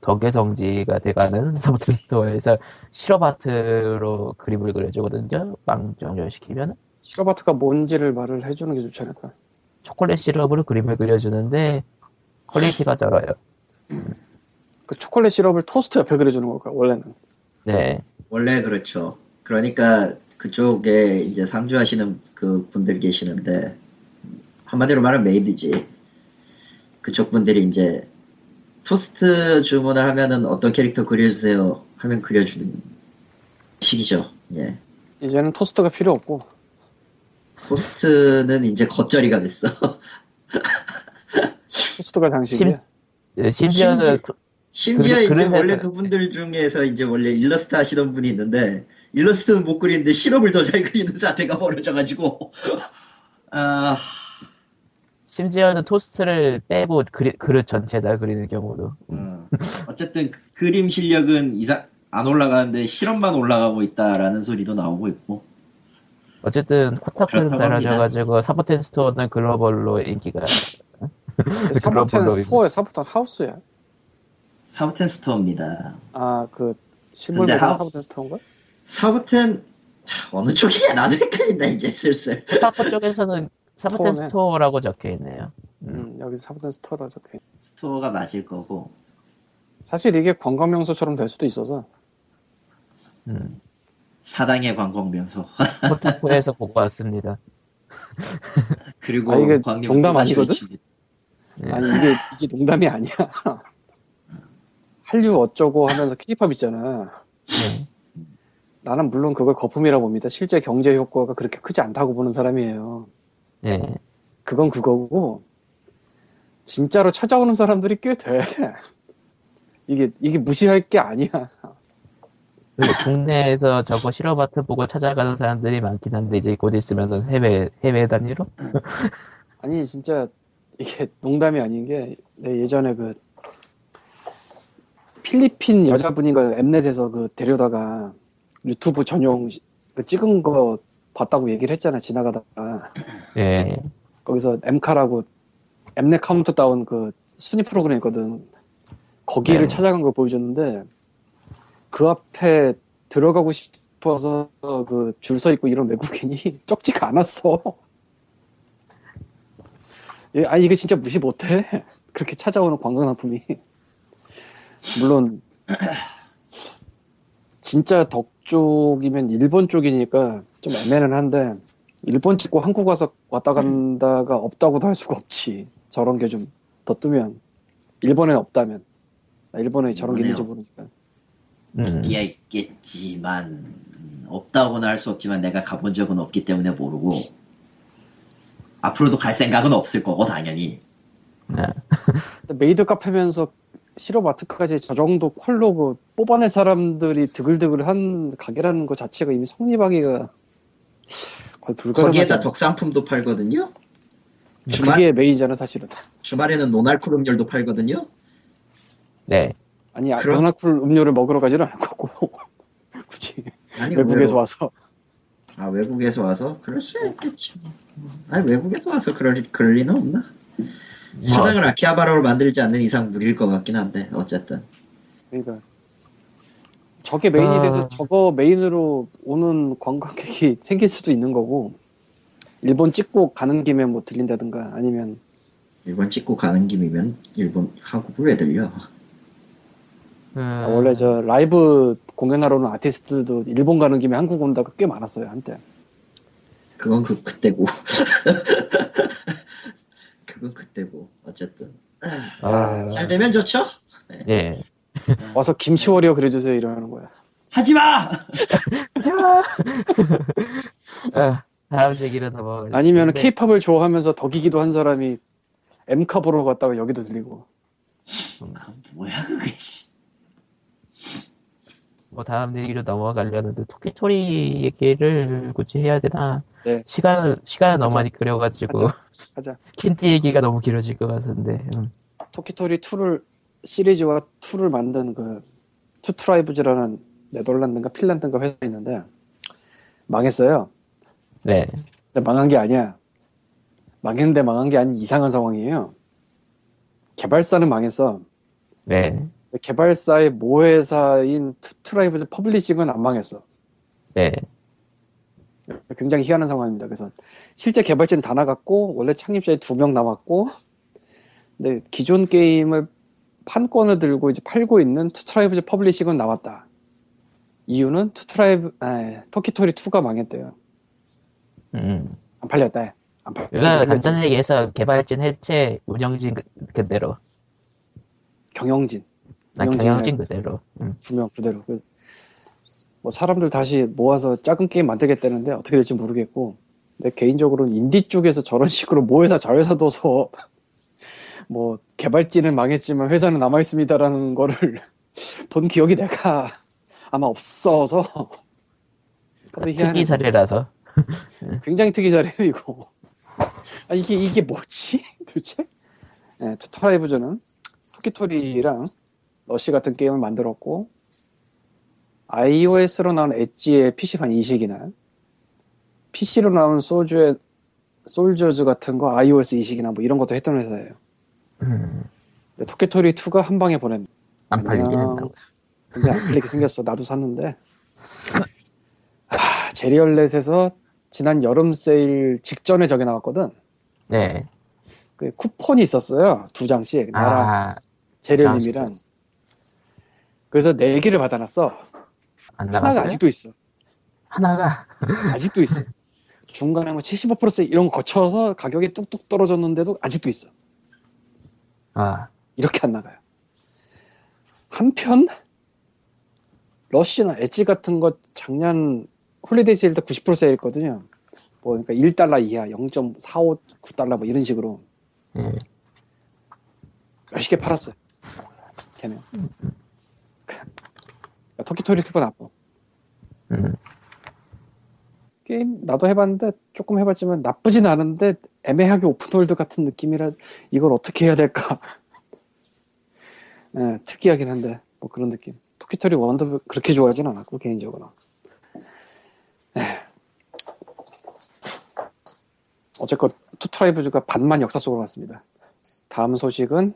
덕의 0.03 0.42
성지가 0.42 0.99
돼가는 0.99 1.55
사보텐 1.59 1.95
스토어에서 1.95 2.57
시럽 2.91 3.23
아트로 3.23 4.35
그림을 4.37 4.73
그려주거든요. 4.73 5.55
빵 5.65 5.95
정렬시키면. 5.99 6.75
시럽 7.01 7.27
아트가 7.27 7.53
뭔지를 7.53 8.13
말을 8.13 8.45
해주는 8.45 8.73
게 8.75 8.81
좋지 8.81 9.01
않을까. 9.01 9.31
초콜릿 9.81 10.19
시럽으로 10.19 10.63
그림을 10.63 10.95
그려주는데, 10.95 11.83
quality가 12.47 12.95
쩔어요. 12.95 13.25
그 14.85 14.95
초콜릿 14.95 15.31
시럽을 15.31 15.63
토스트 15.63 15.99
옆에 15.99 16.15
그려주는 16.15 16.47
걸까 16.47 16.71
원래는. 16.71 17.03
네. 17.65 17.99
원래 18.29 18.61
그렇죠. 18.61 19.17
그러니까 19.43 20.13
그쪽에 20.37 21.19
이제 21.19 21.45
상주하시는 21.45 22.19
그 22.33 22.67
분들 22.71 22.99
계시는데 22.99 23.77
한마디로 24.65 25.01
말하면 25.01 25.25
메이드지. 25.25 25.85
그쪽 27.01 27.31
분들이 27.31 27.63
이제 27.63 28.07
토스트 28.85 29.63
주문을 29.63 30.03
하면은 30.09 30.45
어떤 30.45 30.71
캐릭터 30.73 31.05
그려주세요 31.05 31.83
하면 31.97 32.21
그려주는 32.21 32.73
식이죠. 33.79 34.29
예. 34.57 34.77
이제는 35.21 35.53
토스트가 35.53 35.89
필요 35.89 36.11
없고 36.13 36.41
토스트는 37.67 38.65
이제 38.65 38.87
겉절이가 38.87 39.39
됐어. 39.39 39.67
토스트가 41.97 42.29
장식이야. 42.29 42.81
예, 43.39 43.51
심지어는, 43.51 44.05
심지- 44.05 44.21
심지어 45.03 45.15
그- 45.15 45.23
이제 45.23 45.57
원래 45.57 45.77
그분들 45.77 46.31
중에서 46.31 46.83
이제 46.83 47.03
원래 47.03 47.31
일러스트 47.31 47.75
하시던 47.75 48.13
분이 48.13 48.27
있는데 48.29 48.85
일러스트는 49.13 49.63
못 49.63 49.79
그리는데 49.79 50.11
시럽을 50.11 50.51
더 50.51 50.63
잘 50.63 50.83
그리는 50.83 51.17
사태가 51.17 51.57
벌어져가지고 51.59 52.51
아 53.51 53.95
심지어는 55.37 55.83
토스트를 55.85 56.61
빼고 56.67 57.03
그리, 57.11 57.31
그릇 57.33 57.65
전체 57.65 57.99
다 58.01 58.17
그리는 58.17 58.47
경우도. 58.47 58.93
음, 59.11 59.47
어쨌든 59.87 60.29
그 60.29 60.39
그림 60.53 60.89
실력은 60.89 61.55
이상 61.55 61.85
안 62.11 62.27
올라가는데 62.27 62.85
시럽만 62.85 63.33
올라가고 63.33 63.81
있다라는 63.81 64.43
소리도 64.43 64.75
나오고 64.75 65.07
있고 65.07 65.43
어쨌든 66.43 66.97
Kotaku에서. 66.97 67.57
사라져가지고 67.57 68.43
사보텐 68.43 68.83
스토어는 68.83 69.29
글로벌로 69.29 70.01
인기가 70.01 70.41
사보텐 71.81 71.81
글로벌로 72.19 72.29
스토어의 72.43 72.69
사보텐 72.69 73.03
하우스야. 73.07 73.55
사보텐 74.65 75.07
스토어입니다. 75.07 75.95
아 76.13 76.47
그 76.51 76.75
실물 77.13 77.41
모델 77.43 77.57
하우스- 77.57 77.79
사보텐 77.89 78.01
스토어인가? 78.03 78.37
사보텐 78.83 79.63
어느 80.31 80.53
쪽이냐 80.53 80.93
나도 80.93 81.15
헷갈린다 81.15 81.65
이제 81.65 81.89
슬슬. 81.89 82.45
Kotaku 82.45 82.91
쪽에서는 82.91 83.49
스토어네. 83.75 84.13
스토어라고 84.13 84.79
적혀 84.81 85.09
있네요. 85.11 85.51
음, 85.83 86.17
여기 86.19 86.37
사보텐 86.37 86.71
스토어라 86.71 87.09
적혀. 87.09 87.37
있- 87.37 87.41
스토어가 87.57 88.11
맞을 88.11 88.45
거고 88.45 88.91
사실 89.83 90.15
이게 90.15 90.33
관광 90.33 90.71
명소처럼 90.71 91.15
될 91.15 91.27
수도 91.27 91.45
있어서 91.45 91.85
음. 93.27 93.59
사당의 94.21 94.75
관광명소 94.75 95.45
Kotaku에서 95.89 96.53
보고 96.53 96.79
왔습니다. 96.81 97.37
그리고 98.99 99.33
아, 99.33 99.37
이게 99.37 99.59
농담 99.87 100.15
아니거든? 100.17 100.55
예. 101.65 101.71
아니 101.71 101.87
이게 101.87 102.15
이게 102.41 102.55
농담이 102.55 102.87
아니야. 102.87 103.11
한류 105.03 105.37
어쩌고 105.39 105.87
하면서 105.89 106.15
케이팝 106.15 106.51
있잖아. 106.53 107.11
네. 107.47 107.87
나는 108.81 109.09
물론 109.09 109.33
그걸 109.33 109.53
거품이라 109.55 109.99
봅니다. 109.99 110.29
실제 110.29 110.59
경제 110.59 110.95
효과가 110.95 111.33
그렇게 111.33 111.59
크지 111.59 111.81
않다고 111.81 112.15
보는 112.15 112.31
사람이에요. 112.31 113.07
네. 113.63 113.95
그건 114.43 114.69
그거고 114.69 115.41
진짜로 116.65 117.11
찾아오는 117.11 117.53
사람들이 117.53 117.97
꽤 118.01 118.15
돼. 118.15 118.39
이게 119.87 120.11
이게 120.19 120.37
무시할 120.37 120.81
게 120.81 120.99
아니야. 120.99 121.29
국내에서 123.05 123.83
저거 123.83 124.11
실업아트 124.11 124.63
보고 124.63 124.87
찾아가는 124.87 125.37
사람들이 125.37 125.79
많긴 125.79 126.15
한데 126.15 126.37
이제 126.37 126.55
곧 126.55 126.73
있으면 126.75 127.29
해외 127.29 127.69
해외 127.83 128.07
단위로 128.07 128.47
아니 129.61 129.85
진짜 129.85 130.27
이게 130.79 131.07
농담이 131.21 131.61
아닌 131.61 131.85
게 131.85 132.15
예전에 132.43 132.95
그 132.95 133.13
필리핀 135.21 135.87
여자분인가 135.87 136.57
Mnet에서 136.57 137.11
그 137.11 137.29
데려다가 137.35 138.11
유튜브 138.65 139.05
전용 139.05 139.49
시- 139.49 139.61
그 139.95 140.03
찍은 140.03 140.41
거 140.41 140.79
봤다고 141.13 141.49
얘기를 141.51 141.73
했잖아 141.73 141.99
지나가다가 141.99 142.91
예. 143.37 143.77
거기서 144.23 144.57
엠카라고 144.63 145.23
Mnet 145.95 146.21
카운트다운 146.21 146.85
그 146.85 147.11
순위 147.37 147.63
프로그램 147.63 147.97
있거든 147.97 148.47
거기를 149.25 149.61
네. 149.61 149.67
찾아간 149.67 150.01
걸 150.01 150.11
보여줬는데 150.13 150.83
그 151.89 152.07
앞에 152.09 152.73
들어가고 153.09 153.51
싶어서 153.51 154.49
그 154.61 155.13
줄 155.21 155.37
서 155.39 155.51
있고 155.53 155.67
이런 155.67 155.87
외국인이 155.87 156.35
적지가 156.65 157.07
않았어. 157.09 157.61
예, 160.35 160.45
아니 160.45 160.65
이거 160.65 160.75
진짜 160.75 160.95
무시 160.95 161.19
못해. 161.19 161.65
그렇게 162.11 162.35
찾아오는 162.35 162.77
관광 162.79 163.05
상품이. 163.05 163.43
물론 164.99 165.41
진짜 167.61 168.03
덕 168.09 168.32
쪽이면 168.43 169.29
일본 169.29 169.67
쪽이니까 169.67 170.43
좀 170.61 170.73
애매는 170.73 171.13
한데 171.13 171.55
일본 172.03 172.37
찍고 172.37 172.59
한국 172.59 172.87
와서 172.87 173.11
왔다 173.29 173.53
간다가 173.53 174.35
없다고도 174.37 174.87
할 174.87 174.95
수가 174.95 175.15
없지. 175.15 175.67
저런 175.89 176.17
게 176.17 176.27
좀 176.27 176.47
더 176.85 176.93
뜨면 176.95 177.39
일본에 178.01 178.33
없다면 178.33 178.83
나 179.53 179.59
일본에 179.59 179.93
저런 179.93 180.15
게 180.15 180.21
있는지 180.23 180.41
없- 180.41 180.47
모르니까. 180.49 180.85
음. 181.79 182.01
있기야 182.03 182.21
있겠지만 182.21 183.45
음, 183.95 184.25
없다고는 184.27 184.85
할 184.87 184.97
수 184.97 185.09
없지만 185.11 185.39
내가 185.41 185.63
가본 185.63 185.93
적은 185.93 186.19
없기 186.19 186.43
때문에 186.45 186.71
모르고 186.71 187.21
앞으로도 188.81 189.17
갈 189.17 189.33
생각은 189.33 189.71
없을 189.71 190.03
거고 190.03 190.25
당연히 190.25 190.77
네. 191.47 191.63
메이드 192.53 192.83
카페면서 192.83 193.47
시럽 193.97 194.25
아트까지 194.27 194.79
저 194.79 194.95
정도 194.95 195.29
퀄로 195.29 195.73
그 195.75 195.95
뽑아낼 196.15 196.49
사람들이 196.49 197.27
드글드글한 197.27 198.35
가게라는 198.37 198.85
것 198.85 198.97
자체가 198.97 199.31
이미 199.31 199.45
성립하기가 199.45 200.29
거의 201.61 201.75
불가능하지 201.75 202.19
거기에다? 202.19 202.39
덕상품도 202.39 203.05
팔거든요. 203.05 203.71
네, 204.65 204.71
주말 204.71 204.95
그게 204.95 205.11
메인이잖아 205.11 205.55
사실은. 205.55 205.87
주말에는 206.21 206.71
non-alcohol 206.71 207.13
음료도 207.13 207.45
팔거든요. 207.45 208.07
네. 209.25 209.53
아니 209.93 210.11
아, 210.11 210.17
그럼- 210.17 210.37
non-alcohol 210.37 210.71
음료를 210.71 211.11
먹으러 211.11 211.39
가지는 211.39 211.65
않을 211.67 211.77
거고 211.77 212.31
굳이 213.07 213.43
아니 213.77 213.95
외국에서 213.95 214.33
의외로- 214.33 214.37
와서 214.37 214.71
아 215.55 215.67
외국에서 215.67 216.23
와서 216.25 216.59
그럴 216.63 216.81
수 216.81 216.97
있겠지. 217.05 217.53
아니 218.29 218.49
외국에서 218.49 218.89
와서 218.89 219.13
그럴 219.13 219.43
그럴 219.51 219.75
리는 219.75 219.95
없나? 219.95 220.23
사당을 221.21 221.63
아키하바라로 221.65 222.21
만들지 222.21 222.61
않는 222.61 222.81
이상 222.81 223.11
무리일 223.11 223.35
것 223.35 223.47
같긴 223.47 223.75
한데 223.75 224.09
어쨌든. 224.13 224.61
그러니까. 225.29 225.59
저게 227.03 227.29
메인이 227.29 227.49
아. 227.49 227.61
돼서 227.61 227.87
저거 227.89 228.33
메인으로 228.35 229.07
오는 229.25 229.77
관광객이 229.79 230.57
생길 230.63 230.89
수도 230.89 231.11
있는 231.11 231.31
거고 231.31 231.73
일본 232.61 232.91
찍고 232.91 233.33
가는 233.33 233.63
김에 233.63 233.85
뭐 233.85 234.03
들린다든가 234.03 234.71
아니면. 234.73 235.19
일본 235.85 236.09
찍고 236.09 236.37
가는 236.37 236.67
김이면 236.67 237.17
일본 237.35 237.71
한국을 237.81 238.27
왜 238.27 238.37
들려? 238.37 238.71
음, 240.37 240.41
아, 240.41 240.67
원래 240.67 240.93
저 240.93 241.21
라이브 241.21 241.97
공연하러 242.15 242.55
오는 242.55 242.67
아티스트들도 242.67 243.43
일본 243.47 243.79
가는 243.79 243.99
김에 243.99 244.15
한국 244.15 244.41
온다고 244.41 244.71
꽤 244.77 244.85
많았어요 244.85 245.27
한때. 245.27 245.57
그건 246.77 247.03
그 247.03 247.21
그때고 247.21 247.65
그건 250.33 250.53
그때고 250.53 251.11
어쨌든 251.23 251.73
아, 252.41 252.85
잘 252.85 253.07
되면 253.07 253.31
좋죠. 253.31 253.65
예. 254.27 254.61
와서 255.33 255.53
김치 255.53 255.89
워리어 255.89 256.15
그려주세요 256.15 256.55
이러는 256.55 256.89
거야 256.89 257.09
하지마. 257.51 258.09
하지마! 258.95 259.43
아, 261.13 261.43
다음 261.69 261.95
얘기로 261.97 262.31
넘어가. 262.31 262.75
아니면 262.75 263.11
케이팝을 263.11 263.59
좋아하면서 263.59 264.15
덕이기도 264.15 264.59
한 264.59 264.71
사람이 264.71 265.17
엠카 265.87 266.21
보러 266.21 266.43
갔다가 266.43 266.77
여기도 266.77 267.03
들리고 267.03 267.45
그건 268.39 268.81
뭐야 268.93 269.25
그게? 269.27 269.53
씨. 272.13 272.15
뭐 272.15 272.23
다음 272.23 272.55
얘기로 272.57 272.83
넘어가려는데 272.83 273.65
Toki 273.65 274.14
Tori 274.14 274.63
얘기를 274.63 275.51
굳이 275.53 275.79
해야 275.79 275.99
되나? 275.99 276.41
네. 276.63 276.83
시간 276.85 277.37
시간을 277.43 277.79
너무 277.79 277.87
하자. 277.87 277.95
많이 277.95 278.09
끌여가지고 278.11 278.85
하자. 278.85 278.97
하자 279.35 279.57
킨티 279.75 280.11
얘기가 280.11 280.39
너무 280.39 280.59
길어질 280.59 280.97
것 280.97 281.07
같은데. 281.07 281.65
음. 281.75 281.91
Toki 282.31 282.54
Tori 282.54 282.77
2를 282.79 283.23
시리즈와 283.63 284.21
2를 284.39 284.69
만든 284.69 285.13
그 285.13 285.43
Two 286.03 286.22
Tribes라는 286.22 286.99
네덜란드인가 287.31 287.89
핀란드인가 287.89 288.39
회사 288.41 288.55
있는데 288.63 289.01
망했어요. 290.07 290.69
네. 291.43 291.65
근데 292.13 292.23
망한 292.25 292.47
게 292.47 292.57
아니야. 292.57 292.95
망했는데 294.01 294.43
망한 294.43 294.69
게 294.69 294.77
아닌 294.77 294.95
이상한 294.97 295.31
상황이에요. 295.31 295.93
개발사는 297.15 297.67
망했어. 297.67 298.19
네. 298.85 299.27
개발사의 299.61 300.31
모회사인 300.31 301.55
Two 301.61 301.83
Tribes 301.83 302.25
Publishing은 302.29 302.89
안 302.89 303.01
망했어. 303.01 303.43
네. 304.15 304.31
굉장히 305.97 306.23
희한한 306.25 306.47
상황입니다. 306.49 306.87
그래서 306.87 307.09
실제 307.55 307.81
개발자는 307.81 308.21
다 308.21 308.33
나갔고 308.33 308.95
원래 308.95 309.13
창립자에 309.13 309.57
두 309.57 309.75
명 309.75 309.93
남았고 309.93 310.49
근데 311.57 311.81
기존 311.91 312.27
게임을 312.27 312.87
판권을 313.45 313.99
들고 313.99 314.29
이제 314.29 314.41
팔고 314.43 314.81
있는 314.81 315.09
Two 315.11 315.28
Tribes 315.28 315.61
Publishing은 315.65 316.17
나왔다. 316.17 316.65
이유는 317.67 318.11
Two 318.13 318.36
Tribe 318.37 318.75
아, 318.79 319.23
Toki 319.31 319.51
Tori 319.51 319.71
2가 319.73 320.01
망했대요. 320.01 320.53
음. 321.75 322.15
안 322.41 322.47
팔렸다. 322.49 322.93
안 323.23 323.33
팔렸다. 323.33 323.49
그러니까 323.57 323.85
간단하게 323.85 324.25
얘기해서 324.25 324.71
개발진 324.71 325.21
해체, 325.21 325.79
운영진 325.85 326.33
그- 326.33 326.43
그대로. 326.73 327.15
경영진 328.53 329.03
아, 329.57 329.63
운영진 329.63 329.77
경영진 329.87 330.17
그대로. 330.17 330.59
음. 330.81 330.95
두명 331.01 331.29
그대로. 331.35 331.63
그- 331.65 331.81
뭐 333.01 333.11
사람들 333.11 333.49
다시 333.49 333.83
모아서 333.83 334.37
작은 334.37 334.69
게임 334.69 334.87
만들겠다는데 334.87 335.51
어떻게 335.51 335.75
될지 335.77 335.93
모르겠고 335.93 336.55
내 336.97 337.09
개인적으로는 337.09 337.73
인디 337.75 338.03
쪽에서 338.03 338.43
저런 338.43 338.67
식으로 338.69 339.01
모회사 339.01 339.37
자회사 339.37 339.75
둬서 339.75 340.29
뭐 341.49 341.79
개발진은 341.97 342.55
망했지만 342.55 343.09
회사는 343.09 343.39
남아 343.39 343.59
있습니다라는 343.59 344.35
거를 344.35 344.55
본 345.49 345.67
기억이 345.67 345.95
내가 345.97 346.47
아마 347.11 347.27
없어서 347.27 348.03
희한해. 349.57 349.75
특기 349.75 350.05
사례라서. 350.05 350.67
굉장히 351.63 351.91
특이 351.91 352.09
사례요 352.09 352.33
이거. 352.39 352.89
아 353.89 353.93
이게 353.95 354.15
이게 354.15 354.41
뭐지 354.41 355.03
도대체? 355.27 355.67
네, 356.39 356.55
투트라이브즈는 356.57 357.39
토끼토리랑 357.95 358.85
러시 359.45 359.71
같은 359.71 359.95
게임을 359.95 360.17
만들었고 360.19 360.89
iOS로 362.27 363.13
나온 363.13 363.33
엣지의 363.33 363.95
PC판 363.95 364.31
이식이나 364.31 364.89
PC로 366.11 366.49
나온 366.49 366.79
소주의 366.79 367.35
솔저즈 368.05 368.63
같은 368.65 368.97
거 368.97 369.17
iOS 369.17 369.55
이식이나 369.55 369.91
뭐 369.91 370.03
이런 370.03 370.17
것도 370.17 370.35
했던 370.35 370.57
회사예요. 370.57 370.91
음. 371.63 372.03
근데 372.55 372.65
토끼토리 372.65 373.13
2가 373.13 373.41
한 373.41 373.59
방에 373.59 373.77
보냈. 373.77 374.01
안 374.49 374.63
팔리긴 374.63 374.91
했나. 374.91 375.21
근데 375.89 376.11
안 376.11 376.19
팔리게 376.19 376.47
생겼어. 376.47 376.83
나도 376.83 377.03
샀는데. 377.03 377.55
하, 379.27 379.73
제리얼렛에서 379.73 380.71
지난 381.11 381.43
여름 381.43 381.73
세일 381.73 382.39
직전에 382.43 382.87
저게 382.87 383.05
나왔거든. 383.05 383.49
네. 384.07 384.45
그 385.15 385.31
쿠폰이 385.35 385.81
있었어요. 385.81 386.47
두 386.53 386.67
장씩. 386.67 387.11
나랑 387.11 387.49
아, 387.49 387.75
제리얼님이랑. 388.21 388.93
그래서 390.53 390.71
네 390.71 390.99
개를 390.99 391.17
받아놨어. 391.17 391.75
안 392.57 392.67
하나가 392.67 392.89
나갔어요? 392.89 393.05
아직도 393.05 393.27
있어. 393.27 393.49
하나가. 394.27 394.85
아직도 395.33 395.63
있어. 395.63 395.81
중간에 396.45 396.91
뭐 396.91 397.01
75% 397.01 397.49
세일 397.49 397.71
이런 397.71 397.87
거 397.89 397.97
거쳐서 397.97 398.53
가격이 398.53 398.93
뚝뚝 398.93 399.27
떨어졌는데도 399.29 399.97
아직도 399.99 400.29
있어. 400.29 400.51
아, 401.95 402.27
이렇게 402.55 402.81
안 402.83 402.91
나가요. 402.91 403.17
한편 404.69 405.27
RUSH나 406.89 407.35
EDGE 407.39 407.63
같은 407.63 407.99
거 407.99 408.15
작년 408.35 409.07
holiday 409.49 409.75
세일 409.75 409.95
때 409.95 410.01
90% 410.03 410.35
세일했거든요. 410.35 411.01
뭐 411.63 411.81
그러니까 411.81 411.95
1달러 411.95 412.47
이하 412.47 412.67
0.459달러 412.67 414.17
뭐 414.17 414.27
이런 414.27 414.43
식으로 414.43 414.83
예. 415.35 415.51
몇십 417.31 417.49
개 417.49 417.57
팔았어요. 417.57 417.95
걔는. 418.99 419.17
그러니까 419.31 419.82
Toki 420.47 421.63
Tori 421.65 422.01
2가 422.01 422.19
나빠. 422.19 422.49
음. 423.51 423.75
게임 425.45 425.81
나도 425.81 426.07
해봤는데 426.07 426.51
조금 426.73 426.99
해봤지만 426.99 427.41
나쁘진 427.41 427.85
않은데 427.85 428.35
애매하게 428.63 429.05
open 429.05 429.27
world 429.27 429.55
같은 429.55 429.83
느낌이라 429.83 430.31
이걸 430.71 430.93
어떻게 430.93 431.25
해야 431.25 431.35
될까 431.35 431.79
예, 433.77 433.99
특이하긴 434.05 434.49
한데 434.49 434.79
뭐 434.99 435.09
그런 435.09 435.29
느낌 435.29 435.59
Toki 435.79 435.97
Tori 435.97 436.15
one도 436.15 436.61
그렇게 436.67 436.93
좋아하진 436.93 437.27
않았고 437.27 437.57
개인적으로 437.57 438.11
예. 439.77 439.81
어쨌건 443.01 443.31
Two 443.59 443.76
Tribes가 443.76 444.21
반만 444.21 444.61
역사 444.61 444.79
속으로 444.79 445.01
갔습니다 445.01 445.43
다음 446.07 446.37
소식은 446.37 446.93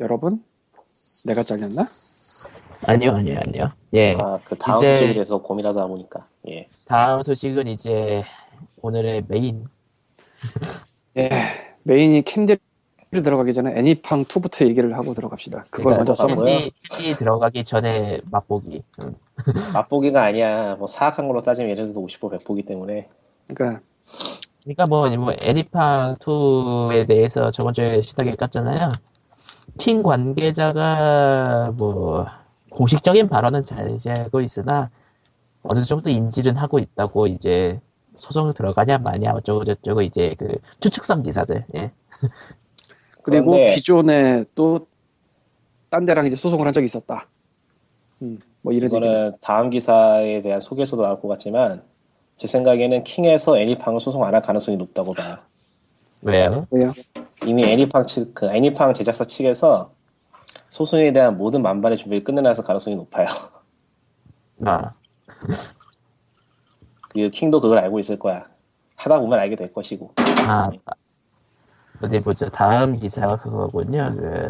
여러분 0.00 0.42
내가 1.24 1.42
잘렸나? 1.42 1.86
아니요, 2.86 3.12
아니요, 3.12 3.40
아니요. 3.44 3.72
예. 3.94 4.14
아, 4.18 4.38
그 4.44 4.56
다음 4.56 4.78
이제- 4.78 4.94
소식에 4.98 5.12
대해서 5.14 5.38
고민하다 5.38 5.86
보니까. 5.86 6.26
예. 6.48 6.68
다음 6.86 7.22
소식은 7.22 7.66
이제 7.66 8.24
오늘의 8.80 9.24
메인. 9.28 9.66
예, 11.16 11.30
메인이 11.82 12.22
캔디를 12.22 12.58
들어가기 13.10 13.52
전에 13.52 13.76
애니팡 13.76 14.24
2부터 14.24 14.66
얘기를 14.68 14.96
하고 14.96 15.14
들어갑시다. 15.14 15.64
그걸 15.70 15.96
먼저. 15.96 16.14
뭐야? 16.26 16.68
캔디, 16.90 17.16
들어가기 17.16 17.64
전에 17.64 18.20
맛보기. 18.30 18.82
음. 19.02 19.14
맛보기가 19.74 20.22
아니야. 20.22 20.76
뭐 20.76 20.86
사악한 20.86 21.26
걸로 21.26 21.40
따지면 21.40 21.70
예를 21.70 21.86
들어서 21.86 22.00
50보 22.00 22.30
100보기 22.38 22.66
때문에. 22.66 23.08
그러니까 23.48 23.80
그러니까 24.62 24.84
뭐, 24.86 25.08
뭐 25.16 25.32
애니팡 25.42 26.16
2에 26.20 27.08
대해서 27.08 27.50
저번 27.50 27.74
주에 27.74 28.00
실컷 28.02 28.36
깠잖아요. 28.36 28.92
팀 29.78 30.02
관계자가 30.02 31.72
뭐 31.76 32.26
공식적인 32.70 33.28
발언은 33.28 33.64
자제하고 33.64 34.40
있으나 34.40 34.90
어느 35.62 35.82
정도 35.84 36.10
인지는 36.10 36.56
하고 36.56 36.78
있다고 36.78 37.26
이제 37.26 37.80
소송을 38.18 38.54
들어가냐 38.54 38.98
마냐 38.98 39.32
어쩌고 39.32 39.64
저쩌고 39.64 40.02
이제 40.02 40.34
그 40.38 40.56
추측성 40.80 41.22
기사들. 41.22 41.64
예. 41.76 41.92
그리고 43.22 43.52
그런데- 43.52 43.74
기존에 43.74 44.44
또 44.54 44.86
딴 45.90 46.04
데랑 46.04 46.26
이제 46.26 46.36
소송을 46.36 46.66
한 46.66 46.74
적이 46.74 46.84
있었다. 46.84 47.28
음, 48.20 48.38
뭐 48.60 48.74
이런. 48.74 48.90
이거는 48.90 49.32
다음 49.40 49.70
기사에 49.70 50.42
대한 50.42 50.60
소개서도 50.60 51.00
나올 51.02 51.18
것 51.18 51.28
같지만 51.28 51.82
제 52.36 52.46
생각에는 52.46 53.04
킹에서 53.04 53.58
애니팡을 53.58 53.98
소송 53.98 54.22
안 54.24 54.34
할 54.34 54.42
가능성이 54.42 54.76
높다고 54.76 55.14
봐요. 55.14 55.38
왜요? 56.20 56.66
왜요? 56.70 56.92
이미 57.46 57.64
애니팡 57.64 58.06
측, 58.06 58.34
그 58.34 58.46
애니팡 58.50 58.94
제작사 58.94 59.24
측에서 59.24 59.90
소송에 60.68 61.12
대한 61.12 61.38
모든 61.38 61.62
만반의 61.62 61.98
준비를 61.98 62.24
끝내놔서 62.24 62.62
가능성이 62.62 62.96
높아요. 62.96 63.28
아, 64.66 64.92
그 67.08 67.30
킹도 67.30 67.60
그걸 67.60 67.78
알고 67.78 67.98
있을 68.00 68.18
거야. 68.18 68.46
하다 68.96 69.20
보면 69.20 69.38
알게 69.38 69.56
될 69.56 69.72
것이고. 69.72 70.12
아, 70.48 70.70
어디 72.02 72.20
보자. 72.20 72.48
다음 72.48 72.96
기사가 72.96 73.36
그거군요. 73.36 74.14
그 74.16 74.48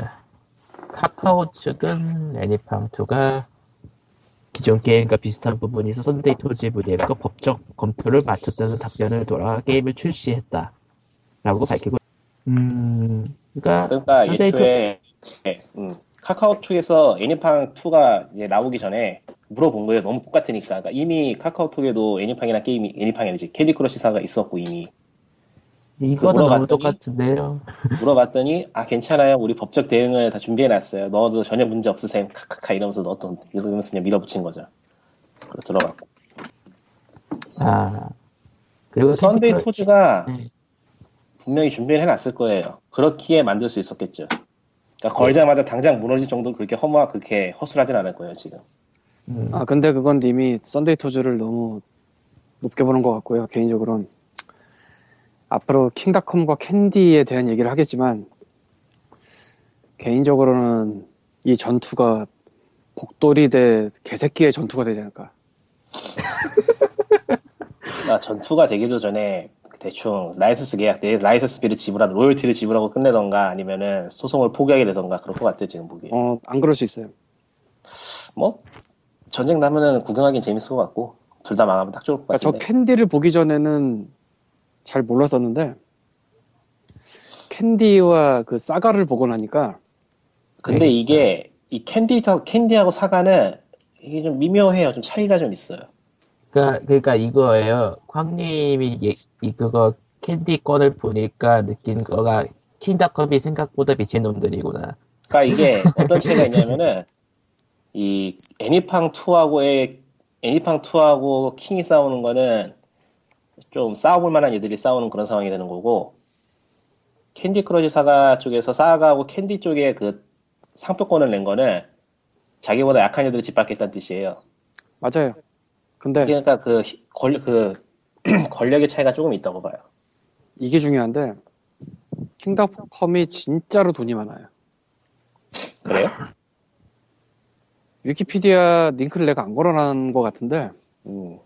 카카오 0.93 1.51
측은 1.51 2.35
애니팡2가 2.35 3.45
기존 4.53 4.81
게임과 4.81 5.19
비슷한 5.19 5.59
부분이 5.61 5.91
있어 5.91 6.03
썬데이토즈 6.03 6.71
부대과 6.71 7.15
법적 7.15 7.77
검토를 7.77 8.23
마쳤다는 8.23 8.79
답변을 8.79 9.27
들어 9.27 9.61
게임을 9.61 9.95
출시했다. 9.95 10.73
라고 11.45 11.65
밝히고 11.65 11.99
음 12.49 13.37
그러니까 13.55 13.89
그러니까 13.89 14.25
썬데이토즈 14.25 14.59
애초에 14.59 15.01
음, 15.77 15.97
카카오톡에서 16.23 17.19
애니팡 17.21 17.75
2가 17.75 18.29
이제 18.35 18.47
나오기 18.47 18.79
전에 18.79 19.23
물어본 19.49 19.87
거예요. 19.87 20.03
너무 20.03 20.21
똑같으니까. 20.23 20.67
그러니까 20.83 20.91
이미 20.91 21.35
카카오톡에도 21.35 22.21
애니팡이나 22.21 22.63
게임이 22.63 22.95
애니팡이 22.99 23.31
아니지 23.31 23.53
캔디 23.53 23.73
크러시사가 23.75 24.21
있었고 24.21 24.59
이미 24.59 24.89
이거는 26.01 26.35
너무 26.35 26.45
물어봤더니 26.67 26.69
똑같은데요. 26.69 27.61
물어봤더니 28.01 28.67
아 28.73 28.87
괜찮아요. 28.87 29.37
우리 29.37 29.55
법적 29.55 29.89
대응을 29.89 30.31
다 30.31 30.39
준비해놨어요. 30.39 31.09
너도 31.09 31.43
전혀 31.43 31.65
문제 31.67 31.89
없으셈. 31.91 32.29
카카카 32.29 32.75
이러면서 32.75 33.03
너또 33.03 33.39
이러면서 33.53 33.91
그냥 33.91 34.05
밀어붙인 34.05 34.43
거죠. 34.43 34.67
들어갔고 35.65 36.07
아 37.57 38.09
그리고 38.91 39.13
크러- 39.51 39.59
토즈가 39.59 40.27
네. 40.29 40.51
분명히 41.49 41.71
준비를 41.71 42.03
해놨을 42.03 42.35
거예요. 42.35 42.79
그렇기에 42.91 43.43
만들 43.43 43.71
수 43.71 43.81
있었겠죠. 43.81 44.29
그러니까 44.99 45.19
걸자마자 45.19 45.65
당장 45.65 45.99
무너질 45.99 46.29
정도로 46.29 46.55
그렇게 46.55 46.77
허무하 46.77 47.09
그렇게 47.09 47.55
허술하진 47.59 47.97
않을 47.97 48.17
거예요 48.17 48.35
지금. 48.35 48.59
음, 49.29 49.49
아 49.53 49.65
근데 49.65 49.93
그건 49.93 50.21
이미 50.25 50.59
썬데이 50.63 50.97
토즈를 50.97 51.39
너무 51.39 51.81
높게 52.61 52.85
보는 52.85 53.03
것 53.03 53.15
같고요. 53.15 53.47
개인적으로는 53.47 54.09
앞으로 55.49 55.91
킹닷컴과 55.95 56.57
캔디에 56.57 57.25
대한 57.25 57.49
얘기를 57.49 57.71
하겠지만 57.71 58.27
개인적으로는 59.97 61.07
이 61.45 61.57
전투가 61.57 62.27
복돌이 62.95 63.49
대 63.49 63.89
개새끼의 64.05 64.53
전투가 64.53 64.85
되지 64.85 65.01
않을까. 65.01 65.31
아, 68.11 68.21
전투가 68.21 68.69
되기도 68.69 68.99
전에 68.99 69.51
대충 69.79 70.33
라이선스 70.37 70.77
계약 70.77 71.01
내 71.01 71.19
라이선스 71.19 71.61
비를 71.61 71.77
지불하고 71.77 72.13
로열티를 72.15 72.55
지불하고 72.55 72.91
끝내던가 72.91 73.49
아니면은 73.49 74.11
소송을 74.11 74.53
포기하게 74.53 74.85
되던가 74.85 75.21
그럴 75.21 75.35
것 75.35 75.45
같아요 75.45 75.69
지금 75.69 75.89
보기. 75.89 76.09
어안 76.13 76.61
그럴 76.61 76.75
수 76.75 76.85
있어요. 76.85 77.09
뭐 78.35 78.63
전쟁 79.31 79.61
나면은 79.61 80.03
구경하기는 80.05 80.43
재밌을 80.43 80.71
것 80.71 80.77
같고 80.77 81.17
둘 81.45 81.57
다 81.57 81.65
망하면 81.65 81.93
딱 81.93 82.05
좋을 82.05 82.19
것 82.19 82.27
그러니까 82.27 82.39
저. 82.43 82.53
캔디를 82.53 83.07
보기 83.07 83.33
전에는 83.33 84.09
잘 84.85 85.03
몰랐었는데 85.03 85.75
캔디와 87.49 88.43
그 88.43 88.59
사가를 88.59 89.07
보고 89.07 89.27
나니까 89.27 89.79
근데 90.63 90.81
네. 90.87 90.89
이게 90.91 91.53
이 91.71 91.85
캔디 91.85 92.23
캔디하고 92.45 92.91
사가는 92.91 93.55
이게 94.01 94.23
좀 94.23 94.39
미묘해요. 94.39 94.93
좀 94.93 95.03
차이가 95.03 95.39
좀 95.39 95.53
있어요. 95.53 95.81
그러니까, 96.51 96.85
그러니까 96.87 97.15
이거예요. 97.15 97.97
광님이 98.07 98.99
예- 99.05 99.15
이 99.43 99.53
그거 99.53 99.95
캔디 100.21 100.59
건을 100.65 100.97
보니까 100.97 101.63
느낀 101.63 102.05
거가 102.05 102.45
킹닷컴이 102.81 103.41
생각보다 103.41 103.95
미친 103.95 104.23
놈들이구나. 104.23 104.97
그러니까 105.29 105.43
이게 105.45 105.91
어떤 105.95 106.21
차이가 106.21 106.45
있냐면은 106.45 107.05
이 107.93 108.37
애니팡 108.59 109.13
2하고의 109.13 109.99
애니팡 110.43 110.83
2하고 110.83 111.57
킹이 111.57 111.83
싸우는 111.83 112.23
거는 112.23 112.75
좀 113.71 113.95
싸워볼 113.95 114.31
만한 114.31 114.55
애들이 114.55 114.77
싸우는 114.77 115.11
그런 115.11 115.27
상황이 115.27 115.51
되는 115.51 115.69
거고 115.69 116.15
캔디 117.35 117.63
크러쉬 117.63 117.89
사가 117.89 118.39
쪽에서 118.39 118.73
사가하고 118.73 119.27
캔디 119.27 119.61
쪽에 119.61 119.95
그 119.95 120.25
상표권을 120.75 121.31
낸 121.31 121.45
거는 121.45 121.83
자기보다 122.61 123.01
약한 123.01 123.27
애들을 123.27 123.43
짓밟겠다는 123.43 123.93
뜻이에요. 123.93 124.43
맞아요. 125.01 125.35
근데 125.99 126.25
그러니까 126.27 126.61
그 126.61 126.81
히- 126.83 127.05
권, 127.15 127.41
그 127.41 127.75
권력의 128.51 128.89
차이가 128.89 129.13
조금 129.13 129.33
있다고 129.33 129.63
봐요. 129.63 129.75
이게 130.57 130.79
중요한데 130.79 131.35
킹닷컴이 132.39 133.27
진짜로 133.29 133.93
돈이 133.93 134.15
많아요. 134.15 134.47
그래요? 135.83 136.11
위키피디아 138.05 138.93
링크를 138.97 139.27
내가 139.27 139.43
안 139.43 139.55
걸어놓은 139.55 140.13
것 140.13 140.23
같은데 140.23 140.71
음. 141.07 141.39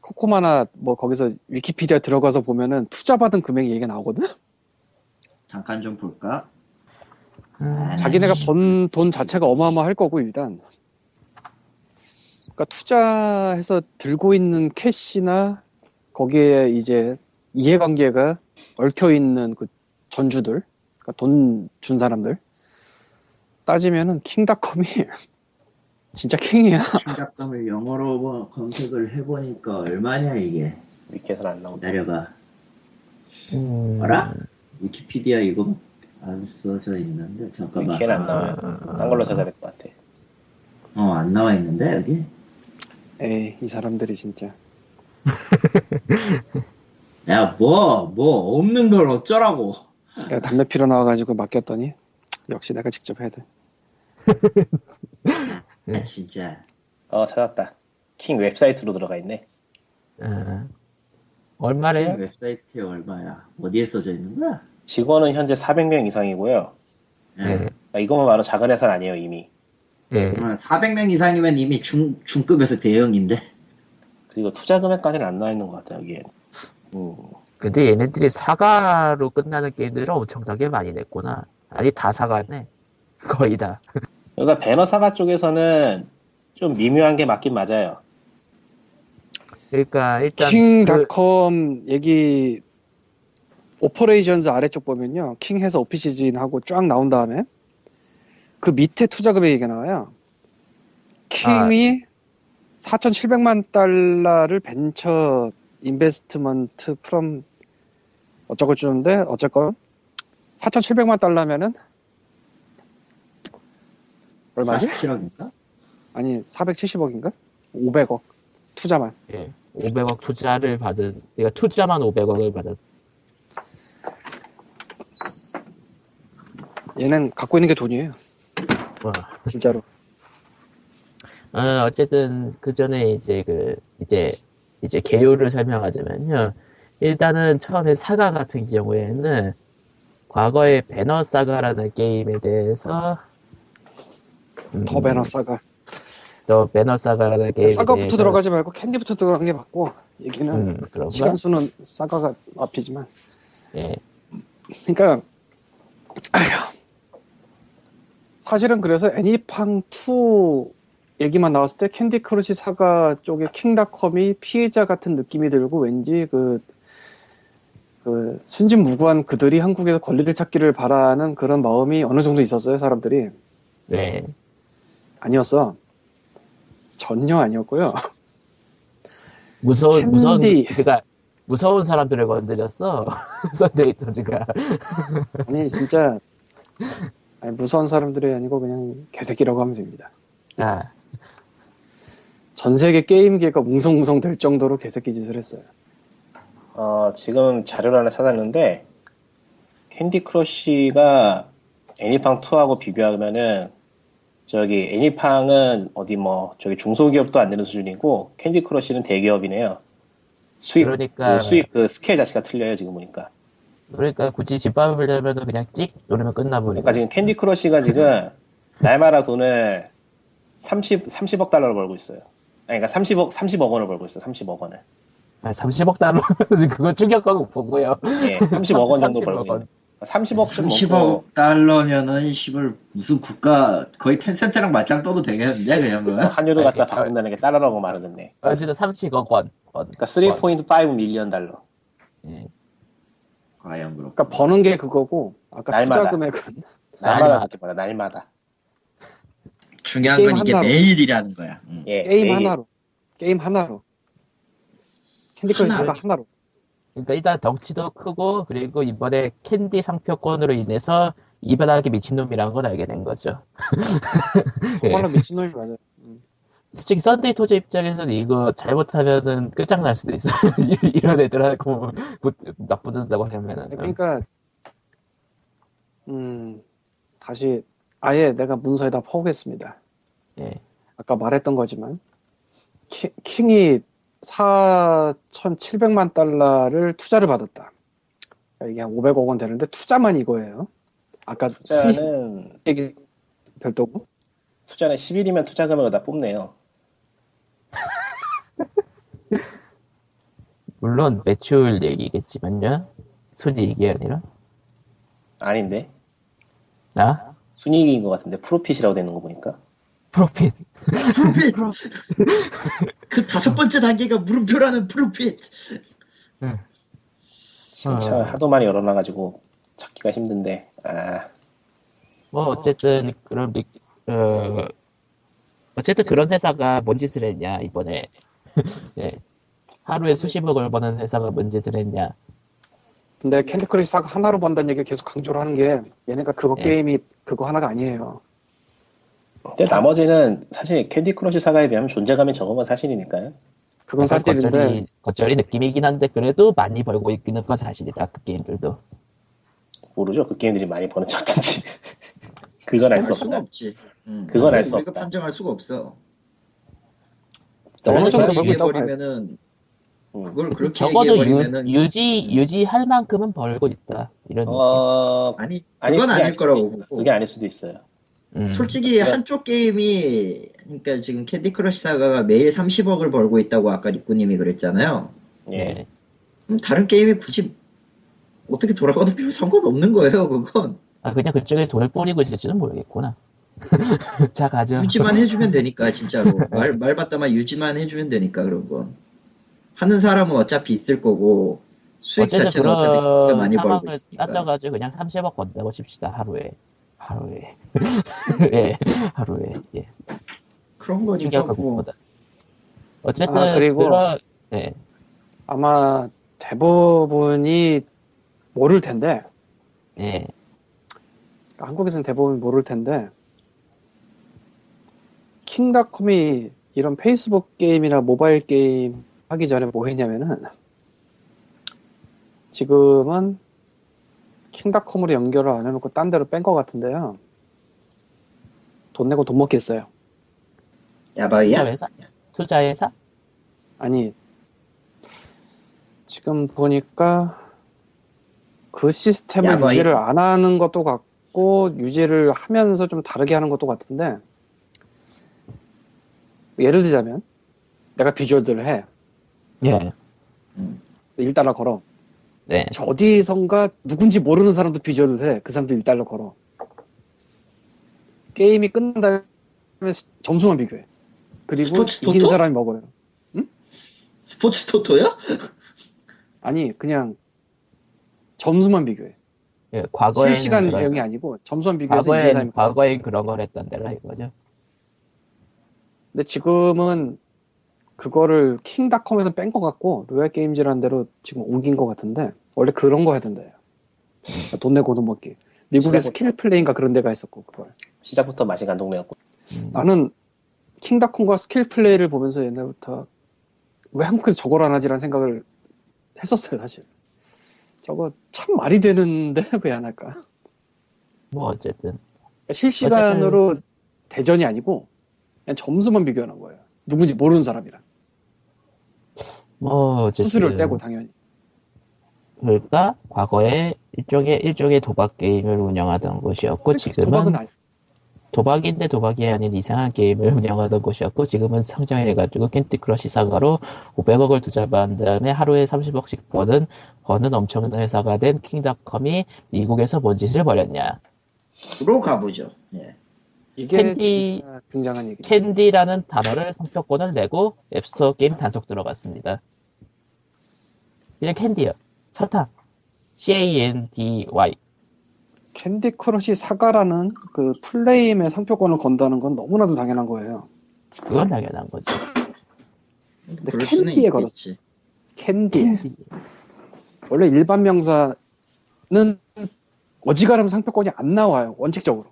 코코마나 0.00 0.66
뭐 0.72 0.94
거기서 0.94 1.32
위키피디아 1.48 1.98
들어가서 1.98 2.40
보면은 2.40 2.86
투자받은 2.86 3.42
금액 3.42 3.66
얘기가 3.68 3.86
나오거든. 3.86 4.26
잠깐 5.46 5.82
좀 5.82 5.96
볼까? 5.96 6.48
음, 7.60 7.96
자기네가 7.98 8.32
번 8.46 8.88
돈 8.88 9.10
자체가 9.10 9.46
어마어마할 9.46 9.94
거고 9.94 10.20
일단. 10.20 10.60
그러니까 12.58 12.64
투자해서 12.64 13.82
들고 13.98 14.34
있는 14.34 14.68
캐시나 14.70 15.62
거기에 16.12 16.70
이제 16.70 17.16
이해관계가 17.54 18.38
얽혀 18.76 19.12
있는 19.12 19.54
그 19.54 19.68
전주들, 20.10 20.62
그러니까 20.98 21.12
돈 21.16 21.68
준 21.80 21.98
사람들 21.98 22.36
따지면은 23.64 24.20
킹닷컴이 24.24 24.86
진짜 26.14 26.36
킹이야. 26.36 26.82
충격감을 26.98 27.68
영어로 27.68 28.18
뭐 28.18 28.48
검색을 28.50 29.14
해보니까 29.14 29.78
얼마냐 29.78 30.34
이게 30.34 30.74
위키에서는 31.10 31.50
안 31.50 31.62
나오고. 31.62 31.76
기다려봐 31.78 32.26
음, 33.52 34.00
알아? 34.02 34.34
위키피디아 34.80 35.38
이거 35.40 35.76
안 36.22 36.42
써져 36.44 36.96
있는데 36.98 37.52
잠깐만 37.52 37.94
위키에는 37.94 38.14
안 38.16 38.26
나와요. 38.26 38.56
딴 38.98 39.08
걸로 39.08 39.24
찾아야 39.24 39.44
될 39.44 39.54
것 39.60 39.78
같아. 39.78 39.94
어 40.96 41.12
안 41.12 41.32
나와 41.32 41.54
있는데 41.54 41.94
여기 41.94 42.24
에이 43.20 43.56
이 43.60 43.68
사람들이 43.68 44.14
진짜. 44.14 44.54
야뭐 47.28 48.12
뭐 48.14 48.58
없는 48.58 48.90
걸 48.90 49.10
어쩌라고 49.10 49.74
내가 50.28 50.38
담배 50.38 50.64
피러 50.64 50.86
나와가지고 50.86 51.34
맡겼더니 51.34 51.92
역시 52.48 52.72
내가 52.72 52.90
직접 52.90 53.20
해야 53.20 53.28
돼. 53.28 53.44
네. 55.84 55.98
아 55.98 56.02
진짜 56.02 56.62
어 57.08 57.26
찾았다. 57.26 57.74
킹 58.16 58.38
웹사이트로 58.38 58.92
들어가 58.92 59.16
있네. 59.16 59.46
음. 60.22 60.70
얼마래요? 61.58 62.14
웹사이트에 62.18 62.82
얼마야 62.82 63.46
어디에 63.60 63.84
써져 63.84 64.12
있는 64.12 64.38
거야? 64.38 64.62
직원은 64.86 65.34
현재 65.34 65.54
400명 65.54 66.06
이상이고요. 66.06 66.72
네. 67.36 67.44
그러니까 67.44 67.98
이것만 67.98 68.26
봐도 68.26 68.42
작은 68.42 68.70
회사는 68.70 68.94
아니에요 68.94 69.16
이미. 69.16 69.50
네. 70.10 70.32
400명 70.32 71.10
이상이면 71.10 71.58
이미 71.58 71.80
중, 71.80 72.20
중급에서 72.24 72.80
대형인데 72.80 73.42
그리고 74.28 74.52
투자 74.52 74.80
금액까지는 74.80 75.26
안 75.26 75.38
나와 75.38 75.52
있는 75.52 75.66
것 75.66 75.84
같아요 75.84 76.00
여기에. 76.00 76.22
음. 76.94 77.16
근데 77.58 77.90
얘네들이 77.90 78.30
사과로 78.30 79.30
끝나는 79.30 79.72
게임들을 79.74 80.08
엄청나게 80.10 80.68
많이 80.68 80.92
냈구나. 80.92 81.44
아니 81.70 81.90
다 81.90 82.12
사과네. 82.12 82.66
거의 83.26 83.56
다. 83.56 83.80
그러니까 84.36 84.58
배너 84.58 84.86
사가 84.86 85.14
쪽에서는 85.14 86.06
좀 86.54 86.76
미묘한 86.76 87.16
게 87.16 87.26
맞긴 87.26 87.54
맞아요. 87.54 87.98
그러니까 89.70 90.20
일단 90.20 90.48
그, 90.48 90.54
킹닷컴 90.54 91.82
얘기 91.88 92.60
operations 93.80 94.48
아래쪽 94.48 94.84
보면요. 94.84 95.36
킹 95.40 95.56
해서 95.56 95.80
offices하고 95.80 96.60
쫙 96.60 96.86
나온 96.86 97.08
다음에 97.08 97.42
그 98.60 98.70
밑에 98.70 99.06
투자 99.06 99.32
금액 99.32 99.50
얘기가 99.50 99.66
나와요. 99.66 100.12
킹이 101.28 102.02
4,700만 102.80 103.70
달러를 103.70 104.60
venture 104.60 105.50
investment 105.82 106.96
from 107.02 107.44
어쩌고 108.48 108.74
저쩌는데 108.74 109.24
어쨌건 109.28 109.74
4,700만 110.58 111.20
달러면은 111.20 111.74
얼마지? 114.54 114.88
47억인가? 114.88 115.52
아니 116.14 116.42
470억인가? 116.42 117.32
500억 117.74 118.20
투자만. 118.74 119.12
예, 119.32 119.52
500억 119.76 120.20
투자를 120.20 120.78
받은, 120.78 121.16
그러니까 121.36 121.54
투자만 121.54 122.00
500억을 122.00 122.52
받은. 122.54 122.76
얘는 126.98 127.30
갖고 127.30 127.58
있는 127.58 127.68
게 127.68 127.74
돈이에요. 127.74 128.12
와. 129.08 129.28
진짜로. 129.44 129.82
어, 131.52 131.84
어쨌든 131.86 132.54
그 132.60 132.74
전에 132.74 133.10
이제 133.10 133.42
그 133.46 133.76
이제 134.00 134.32
이제 134.82 135.00
개요를 135.00 135.50
설명하자면요. 135.50 136.52
일단은 137.00 137.60
처음에 137.60 137.94
사가 137.94 138.32
같은 138.32 138.66
경우에는 138.66 139.54
과거에 140.28 140.82
배너 140.82 141.24
사가라는 141.24 141.92
게임에 141.94 142.38
대해서 142.40 143.18
음, 144.74 144.84
더 144.84 145.00
배너 145.00 145.24
싸가. 145.24 145.58
더 146.46 146.66
배너 146.66 146.96
사가라는 146.96 147.52
싸가부터 147.66 147.96
대해서- 148.08 148.16
들어가지 148.16 148.50
말고 148.50 148.70
캔디부터 148.72 149.14
들어가는 149.14 149.44
게 149.46 149.52
맞고 149.52 149.90
얘기는 150.20 150.52
음, 150.54 150.76
그런가? 150.90 151.10
시간 151.10 151.36
수는 151.36 151.70
싸가가 151.82 152.34
앞이지만 152.58 153.06
예. 153.76 153.96
그러니까 154.86 155.22
아휴. 156.32 156.77
사실은 158.48 158.80
그래서 158.80 159.10
애니팡 159.14 159.82
2 159.90 160.72
얘기만 161.20 161.52
나왔을 161.52 161.76
때 161.76 161.88
캔디 161.88 162.20
크러쉬 162.20 162.54
사가 162.54 163.16
쪽의 163.20 163.48
킹닷컴이 163.52 164.36
피해자 164.40 164.86
같은 164.86 165.16
느낌이 165.16 165.50
들고 165.50 165.80
왠지 165.80 166.26
그, 166.30 166.62
그 168.04 168.40
순진무구한 168.46 169.24
그들이 169.24 169.58
한국에서 169.58 169.98
권리를 169.98 170.32
찾기를 170.32 170.72
바라는 170.72 171.34
그런 171.34 171.60
마음이 171.60 172.02
어느 172.04 172.22
정도 172.22 172.40
있었어요 172.40 172.78
사람들이 172.78 173.28
네. 173.84 174.24
아니었어 175.20 175.76
전혀 176.96 177.36
아니었고요 177.36 177.92
무서운, 179.60 180.10
무서운. 180.10 180.40
그니까, 180.40 181.02
무서운 181.44 181.82
사람들을 181.82 182.26
건드렸어. 182.26 183.06
썬데이토즈가. 183.54 184.46
아니 185.48 185.68
진짜 185.68 186.18
아니, 187.40 187.52
무서운 187.56 187.88
사람들이 187.88 188.32
아니고 188.34 188.60
그냥 188.60 189.06
개새끼라고 189.12 189.60
하면 189.60 189.74
됩니다 189.74 190.10
아, 190.56 190.90
전 192.54 192.76
세계 192.76 193.04
게임계가 193.04 193.60
웅성웅성 193.60 194.20
될 194.20 194.36
정도로 194.36 194.76
개새끼 194.78 195.12
짓을 195.12 195.36
했어요 195.36 195.62
어, 196.74 197.12
지금 197.14 197.64
자료를 197.64 197.98
하나 197.98 198.10
찾았는데 198.10 198.84
캔디 199.90 200.20
크러쉬가 200.20 201.48
애니팡 201.98 202.38
2하고 202.38 202.78
비교하면은 202.78 203.70
저기 204.46 204.88
애니팡은 204.92 205.90
어디 205.94 206.16
뭐 206.16 206.54
저기 206.58 206.76
중소기업도 206.76 207.38
안 207.40 207.50
되는 207.50 207.64
수준이고 207.64 208.32
캔디 208.36 208.62
크러쉬는 208.62 209.02
대기업이네요. 209.02 209.78
수익 210.60 210.84
그러니까- 210.84 211.34
그 211.34 211.40
수익 211.40 211.68
그 211.70 211.88
스케일 211.88 212.16
자체가 212.16 212.42
틀려요 212.42 212.76
지금 212.76 212.94
보니까. 212.94 213.28
그러니까 213.92 214.30
굳이 214.30 214.58
짓밟을라면은 214.58 215.44
그냥 215.44 215.66
찍 215.72 215.94
누르면 216.08 216.34
끝나버리고. 216.34 216.82
그러니까 216.82 216.92
지금 216.92 217.08
캔디 217.08 217.34
크러쉬가 217.34 217.82
지금 217.82 218.30
날마다 218.80 219.22
돈을 219.22 219.88
30 220.58 221.06
30억 221.06 221.50
달러를 221.50 221.74
벌고 221.74 221.94
있어요. 221.94 222.18
아니, 222.66 222.80
그러니까 222.80 222.86
30억 222.88 223.30
30억 223.30 223.70
원을 223.70 223.86
벌고 223.86 224.06
있어. 224.06 224.20
요 224.20 224.24
30억 224.24 224.58
원을. 224.60 224.80
아, 225.42 225.52
30억 225.52 225.98
달러 225.98 226.20
그거 226.70 226.92
충격하고 226.92 227.48
보고요. 227.48 227.96
예, 228.24 228.38
30억 228.38 228.88
원 228.88 229.00
정도 229.00 229.20
30억 229.20 229.24
벌고 229.24 229.52
원. 229.52 229.60
있는. 229.60 229.68
30억 230.00 230.52
좀 230.52 230.68
30억 230.68 230.90
먹고 230.90 231.24
달러면은 231.34 232.32
시발 232.32 232.76
무슨 232.92 233.20
국가 233.20 233.86
거의 233.98 234.18
텐센트랑 234.18 234.70
맞짱 234.70 235.02
떠도 235.02 235.22
되겠는데 235.22 235.80
그냥 235.80 236.04
그거 236.04 236.24
환율을 236.24 236.62
갖다 236.62 236.84
아, 236.84 236.86
바꾼다는 236.86 237.30
게 237.30 237.36
달러라고 237.36 237.80
말하겠네. 237.80 238.34
어쨌든 238.42 238.74
30억 238.74 239.28
원. 239.28 239.50
원. 239.72 239.90
그러니까 239.90 240.06
3.5 240.06 240.94
million 240.94 241.30
달러. 241.30 241.62
예. 242.28 242.46
과연 243.58 243.96
그렇고 243.96 244.14
그러니까 244.14 244.28
버는 244.36 244.62
게 244.62 244.76
그거고 244.76 245.34
아까 245.50 245.72
날마다. 245.72 246.00
투자 246.00 246.10
금액은 246.10 246.40
날마다 247.00 247.18
날마다. 247.28 247.38
그렇게 247.38 247.58
벌어. 247.58 247.74
날마다. 247.74 248.26
중요한 249.82 250.24
건 250.24 250.36
이게 250.38 250.52
하나로. 250.52 250.68
매일이라는 250.68 251.34
거야 251.34 251.60
음. 251.68 251.84
예. 251.86 252.02
게임 252.02 252.24
매일. 252.26 252.36
하나로 252.36 252.66
게임 253.18 253.38
하나로 253.38 253.82
캔디 255.36 255.54
크러쉬가 255.54 255.80
하나로? 255.80 255.98
하나로 256.00 256.26
그러니까 256.94 257.14
일단 257.14 257.40
덩치도 257.40 257.90
크고 257.90 258.44
그리고 258.44 258.82
이번에 258.82 259.30
캔디 259.42 259.82
상표권으로 259.82 260.52
인해서 260.52 261.14
이별하게 261.40 261.90
미친놈이란 261.90 262.52
걸 262.52 262.66
알게 262.66 262.86
된 262.86 263.04
거죠. 263.04 263.42
예. 264.82 264.88
정말로 264.88 265.08
미친놈이 265.08 265.50
맞아요 265.50 265.72
음. 265.72 265.76
솔직히 266.74 267.00
썬데이 267.00 267.32
토즈 267.34 267.54
입장에서는 267.54 268.12
이거 268.12 268.52
잘못하면은 268.52 269.50
끝장날 269.52 269.96
수도 269.96 270.14
있어. 270.14 270.28
이런 270.94 271.18
애들하고 271.20 271.90
맞붙는다고 272.56 273.24
하면은. 273.24 273.70
그러니까 273.70 274.20
음 276.08 276.62
다시 277.18 277.62
아예 278.00 278.32
내가 278.32 278.56
문서에다 278.56 279.00
퍼오겠습니다 279.00 279.76
예. 280.40 280.52
아까 280.96 281.16
말했던 281.16 281.54
거지만 281.54 281.98
키- 282.88 283.12
킹이 283.24 283.80
4,700만 284.22 286.14
달러를 286.14 286.94
투자를 286.96 287.28
받았다 287.28 287.72
그러니까 288.58 288.72
이게 288.72 288.80
한 288.80 288.90
500억 288.90 289.26
원 289.26 289.36
되는데 289.36 289.66
투자만 289.66 290.16
이거예요 290.16 290.68
아까 291.26 291.48
투자는 291.48 292.58
얘기 292.66 292.94
별도고 293.60 294.06
투자는 294.68 294.96
10일이면 294.96 295.46
투자 295.46 295.66
금액을 295.66 295.90
다 295.90 296.02
뽑네요. 296.04 296.54
물론 300.80 301.22
매출 301.24 301.82
얘기겠지만요. 301.82 302.88
순이익이 303.36 303.88
아니라. 303.88 304.22
아닌데 305.40 305.90
아? 306.96 307.16
순이익인 307.54 308.02
것 308.02 308.10
같은데 308.10 308.40
프로핏이라고 308.40 308.94
되는 308.94 309.12
거 309.12 309.20
보니까. 309.20 309.58
프로핏. 310.10 310.52
프로핏 311.54 311.54
그 313.08 313.26
다섯 313.26 313.54
번째 313.54 313.80
단계가 313.80 314.18
물음표라는 314.18 314.88
프로핏 314.88 315.38
진짜 317.72 318.16
어. 318.16 318.22
하도 318.22 318.48
많이 318.48 318.64
열어놔가지고 318.66 319.40
찾기가 319.76 320.10
힘든데. 320.12 320.70
아 320.84 321.28
뭐 322.30 322.42
어쨌든 322.44 323.12
그런 323.24 323.52
리- 323.54 323.64
어 324.06 324.66
어쨌든 325.76 326.04
그런 326.04 326.30
회사가 326.30 326.82
뭔 326.82 326.96
짓을 326.98 327.24
했냐 327.24 327.60
이번에. 327.60 328.08
예. 328.98 329.12
하루에 329.88 330.14
수십억을 330.14 330.70
버는 330.70 331.00
회사가 331.00 331.30
뭔 331.30 331.48
짓을 331.48 331.74
했냐. 331.74 332.10
근데 333.20 333.42
캔디 333.42 333.66
크러쉬 333.66 333.90
사가 333.90 334.06
하나로 334.06 334.38
번다는 334.38 334.70
얘기를 334.70 334.84
계속 334.84 335.06
강조를 335.06 335.40
하는 335.40 335.54
게 335.54 335.80
얘네가 336.08 336.32
그거 336.32 336.54
예. 336.58 336.62
게임이 336.62 336.98
그거 337.24 337.46
하나가 337.46 337.68
아니에요. 337.68 338.20
근데 339.42 339.64
나머지는 339.64 340.44
사실 340.52 340.88
캔디 340.90 341.14
크러쉬 341.14 341.40
사가에 341.40 341.68
비하면 341.68 341.88
존재감이 341.88 342.34
적은 342.34 342.54
건 342.54 342.64
사실이니까요. 342.66 343.32
그건 343.86 344.06
사실인데 344.06 344.50
겉절이, 344.50 344.86
겉절이 345.00 345.36
느낌이긴 345.36 345.84
한데 345.86 346.06
그래도 346.08 346.52
많이 346.54 346.82
벌고 346.82 347.10
있는 347.10 347.42
건 347.44 347.56
사실이다 347.56 348.06
그 348.12 348.22
게임들도. 348.24 348.78
모르죠. 349.94 350.26
그 350.28 350.36
게임들이 350.36 350.66
많이 350.66 350.88
버는지 350.88 351.16
어떤지. 351.16 351.62
그건 352.66 352.92
알수알 352.92 353.16
수가 353.16 353.28
없다. 353.28 353.38
없지 353.38 353.74
음. 354.06 354.26
그건 354.30 354.54
알수 354.54 354.76
우리가 354.76 354.90
없다. 354.90 355.00
판정할 355.00 355.32
수가 355.32 355.50
없어 355.50 355.96
어느 357.86 358.10
정도 358.10 358.32
벌고 358.32 358.52
있다고 358.52 358.68
얘기해버리면은 358.74 359.16
음. 359.30 359.38
그걸 360.22 360.50
그렇게 360.50 360.72
적어도 360.72 361.18
얘기해버리면은 361.18 361.68
유, 361.68 361.88
지 361.88 362.28
유지할 362.30 362.86
만큼은 362.86 363.32
벌고 363.32 363.66
있다. 363.68 364.10
이런 364.28 364.46
어, 364.48 365.34
아니 365.38 365.62
아니, 365.80 365.96
그건 365.96 366.10
아닐 366.10 366.36
거라고 366.36 366.70
보고 366.70 366.96
그게 366.96 367.10
아닐 367.10 367.26
수도 367.26 367.46
있어요. 367.46 367.74
음. 368.36 368.52
솔직히 368.52 368.96
네. 368.96 369.00
한쪽 369.02 369.44
게임이 369.44 370.48
그러니까 370.64 371.00
지금 371.00 371.24
캔디 371.24 371.52
크러쉬 371.52 371.80
사가가 371.82 372.24
매일 372.24 372.50
30억을 372.50 373.10
벌고 373.10 373.38
있다고 373.38 373.70
아까 373.70 373.90
리꾸님이 373.90 374.36
그랬잖아요. 374.36 375.10
예. 375.52 375.56
네. 375.72 375.86
그럼 376.46 376.60
다른 376.60 376.86
게임이 376.86 377.14
굳이 377.14 377.54
어떻게 378.50 378.74
돌아가도 378.74 379.14
별 379.14 379.32
상관없는 379.32 379.92
거예요. 379.92 380.28
그건 380.28 380.78
아 381.02 381.14
그냥 381.14 381.32
그쪽에 381.32 381.68
돈을 381.68 381.88
뿌리고 381.88 382.20
있을지는 382.22 382.58
모르겠구나. 382.58 383.16
자 384.32 384.48
가죠. 384.48 384.76
유지만 384.82 385.16
해주면 385.16 385.50
되니까 385.52 385.90
진짜로 385.90 386.32
말 386.50 386.74
말 386.78 386.94
받다만 386.94 387.32
유지만 387.32 387.76
해주면 387.76 388.08
되니까 388.08 388.42
그런 388.44 388.68
건 388.68 388.94
하는 389.78 390.00
사람은 390.00 390.34
어차피 390.36 390.72
있을 390.74 391.00
거고 391.00 391.60
수익 392.00 392.24
어쨌든 392.24 392.44
자체는 392.50 392.70
어차피 392.70 393.36
많이 393.36 393.56
벌고 393.56 393.90
있으니까. 393.92 394.26
따져가지고 394.26 394.72
그냥 394.72 394.90
30억 394.90 395.36
번다고 395.36 395.70
칩시다 395.70 396.10
하루에. 396.10 396.50
하루에. 396.96 397.56
예, 398.52 398.76
하루에. 399.14 399.54
예. 399.76 399.86
그런 400.78 401.06
거니까 401.06 401.42
뭐 401.44 401.76
보다. 401.76 401.92
어쨌든 403.02 403.36
아, 403.38 403.54
그리고- 403.54 403.84
그런 403.84 404.18
예. 404.52 404.74
아마 405.46 406.08
대부분이 406.38 407.82
모를 408.54 408.80
텐데 408.80 409.22
예. 410.00 410.26
한국에서는 411.58 412.02
대부분 412.02 412.40
모를 412.40 412.62
텐데 412.62 413.08
킹닷컴이 415.46 416.50
이런 416.74 416.96
페이스북 416.96 417.56
게임이나 417.58 418.00
모바일 418.00 418.40
게임 418.40 419.04
하기 419.28 419.48
전에 419.48 419.66
뭐 419.66 419.86
했냐면은 419.86 420.42
지금은 422.50 423.38
킹닷컴으로 424.52 425.12
연결을 425.12 425.50
안 425.50 425.66
해놓고 425.66 425.90
딴 425.90 426.10
데로 426.10 426.24
뺀 426.26 426.42
것 426.42 426.54
같은데요. 426.54 427.18
돈 428.92 429.08
내고 429.08 429.24
돈 429.24 429.38
먹겠어요. 429.38 429.86
야바이야? 431.16 431.58
투자회사? 431.58 431.88
투자회사? 432.32 432.90
아니 433.78 434.12
지금 436.06 436.48
보니까 436.48 437.38
그 438.72 438.90
시스템을 438.90 439.50
야, 439.50 439.56
뭐 439.56 439.70
유지를 439.70 439.94
안 439.94 440.18
하는 440.18 440.58
것도 440.58 440.82
같고 440.84 441.74
유지를 441.76 442.32
하면서 442.32 442.86
좀 442.88 443.02
다르게 443.02 443.34
하는 443.34 443.50
것도 443.50 443.66
같은데 443.66 444.18
예를 446.58 446.82
들자면 446.82 447.22
내가 447.96 448.14
비주얼들을 448.14 448.64
해 448.66 448.84
예. 449.64 449.92
1달러 451.18 451.54
걸어 451.54 451.82
네. 452.46 452.66
저 452.72 452.84
어디선가 452.84 453.70
누군지 453.84 454.20
모르는 454.20 454.52
사람도 454.52 454.78
빚어도 454.80 455.16
돼. 455.16 455.40
그 455.44 455.52
사람도 455.52 455.74
1달러 455.76 456.06
걸어. 456.06 456.34
게임이 458.34 458.68
끝난 458.70 458.94
다음에 459.00 459.92
점수만 460.22 460.56
비교해. 460.56 460.82
그리고 461.46 461.66
스포츠 461.68 462.04
이긴 462.08 462.20
토토? 462.20 462.30
사람이 462.30 462.54
먹어요. 462.54 462.82
스포츠 464.20 464.66
토토요? 464.66 465.16
아니 466.40 466.76
그냥 466.78 467.16
점수만 468.36 468.84
비교해. 468.84 469.16
예, 469.74 469.84
과거에는 469.92 470.34
실시간 470.34 470.66
그런- 470.68 470.80
대응이 470.80 471.00
아니고 471.00 471.38
점수만 471.44 471.78
비교해서 471.78 472.14
이긴 472.18 472.32
사람이 472.32 472.50
과거엔. 472.52 472.68
과거엔 472.74 473.02
그런 473.02 473.26
걸 473.26 473.40
했던 473.40 473.68
데라 473.68 473.92
이거죠. 473.92 474.30
근데 476.12 476.24
지금은 476.24 477.18
그거를 477.98 478.58
킹닷컴에서 478.62 479.30
뺀 479.30 479.50
것 479.50 479.60
같고 479.60 480.06
로얄 480.08 480.28
게임즈라는 480.30 480.80
대로 480.80 481.06
지금 481.24 481.42
옮긴 481.42 481.76
것 481.76 481.84
같은데 481.86 482.32
원래 482.54 482.70
그런 482.70 483.04
거 483.04 483.12
하던데요. 483.12 483.50
돈 484.60 484.72
내고 484.74 484.94
돈 484.94 485.04
먹기. 485.04 485.34
미국의 485.70 486.00
시작부터. 486.00 486.06
스킬 486.06 486.32
플레이인가 486.36 486.72
그런 486.74 486.92
데가 486.92 487.10
있었고 487.10 487.42
그걸. 487.42 487.74
시작부터 488.02 488.44
맛이 488.44 488.66
간 488.66 488.76
동네였고. 488.76 489.16
음. 489.56 489.70
나는 489.72 490.10
킹닷컴과 490.80 491.36
스킬 491.36 491.64
플레이를 491.64 492.08
보면서 492.08 492.44
옛날부터 492.44 493.06
왜 493.92 494.06
한국에서 494.06 494.36
저걸 494.36 494.62
안 494.62 494.72
하지라는 494.74 495.00
생각을 495.00 495.42
했었어요 496.22 496.60
사실. 496.60 496.84
저거 497.82 498.12
참 498.30 498.54
말이 498.56 498.78
되는데 498.78 499.42
왜 499.64 499.72
안 499.72 499.84
할까? 499.84 500.22
뭐 501.32 501.46
어쨌든 501.48 501.98
실시간으로 502.52 503.56
대전이 504.08 504.44
아니고 504.44 504.86
그냥 505.44 505.56
점수만 505.56 506.04
비교하는 506.04 506.38
거예요. 506.38 506.60
누군지 506.86 507.14
모르는 507.14 507.42
사람이랑 507.42 507.80
뭐 509.58 510.04
어쨌든 510.04 510.24
수수료를 510.24 510.56
떼고 510.56 510.78
당연히. 510.78 511.08
그러니까 512.40 512.94
과거에 513.08 513.74
일종의 513.92 514.40
일종의 514.44 514.80
도박 514.80 515.16
게임을 515.16 515.58
운영하던 515.58 516.20
곳이었고 516.20 516.76
지금은 516.76 517.10
도박은 517.10 517.36
아니. 517.36 517.48
도박인데 518.30 518.88
도박이 518.88 519.26
아닌 519.26 519.54
이상한 519.54 519.92
게임을 519.92 520.32
운영하던 520.34 520.82
곳이었고 520.82 521.26
지금은 521.26 521.62
성장해가지고 521.62 522.48
캔디 522.48 522.76
크러쉬 522.76 523.08
사가로 523.08 523.58
500억을 523.96 524.42
투자받은 524.42 524.98
다음에 524.98 525.30
하루에 525.30 525.64
30억씩 525.64 526.28
버는 526.28 526.66
버는 527.04 527.34
엄청난 527.34 527.80
회사가 527.80 528.18
된 528.18 528.40
킹닷컴이 528.40 529.24
미국에서 529.50 530.00
뭔 530.00 530.16
짓을 530.16 530.44
벌였냐 530.44 531.00
로 531.84 532.00
가보죠. 532.00 532.50
예. 532.74 532.94
이게 533.58 533.76
캔디- 533.92 534.44
굉장한 534.70 535.08
얘기. 535.08 535.22
캔디라는 535.22 536.04
단어를 536.06 536.54
상표권을 536.54 537.12
내고 537.12 537.56
앱스토어 537.74 538.12
게임 538.12 538.30
단속 538.30 538.68
들어갔습니다 538.68 539.42
그냥 541.18 541.34
캔디요 541.34 541.72
사탕 542.12 542.46
C-A-N-D-Y 543.16 544.54
캔디 545.54 545.90
크러쉬 545.92 546.36
사가라는 546.36 547.14
그 547.32 547.52
full 547.64 547.90
name의 547.90 548.30
상표권을 548.30 548.78
건다는 548.78 549.18
건 549.18 549.34
너무나도 549.34 549.74
당연한 549.74 550.06
거예요. 550.06 550.48
그건 551.02 551.28
당연한 551.28 551.68
거지 551.68 551.84
근데 553.26 553.52
캔디에 553.66 554.06
있겠지. 554.06 554.56
캔디. 555.16 555.64
캔디 555.64 555.96
원래 557.10 557.26
일반 557.26 557.64
명사는 557.64 558.14
어지간하면 560.02 560.48
상표권이 560.48 560.90
안 560.94 561.14
나와요. 561.14 561.56
원칙적으로. 561.58 562.06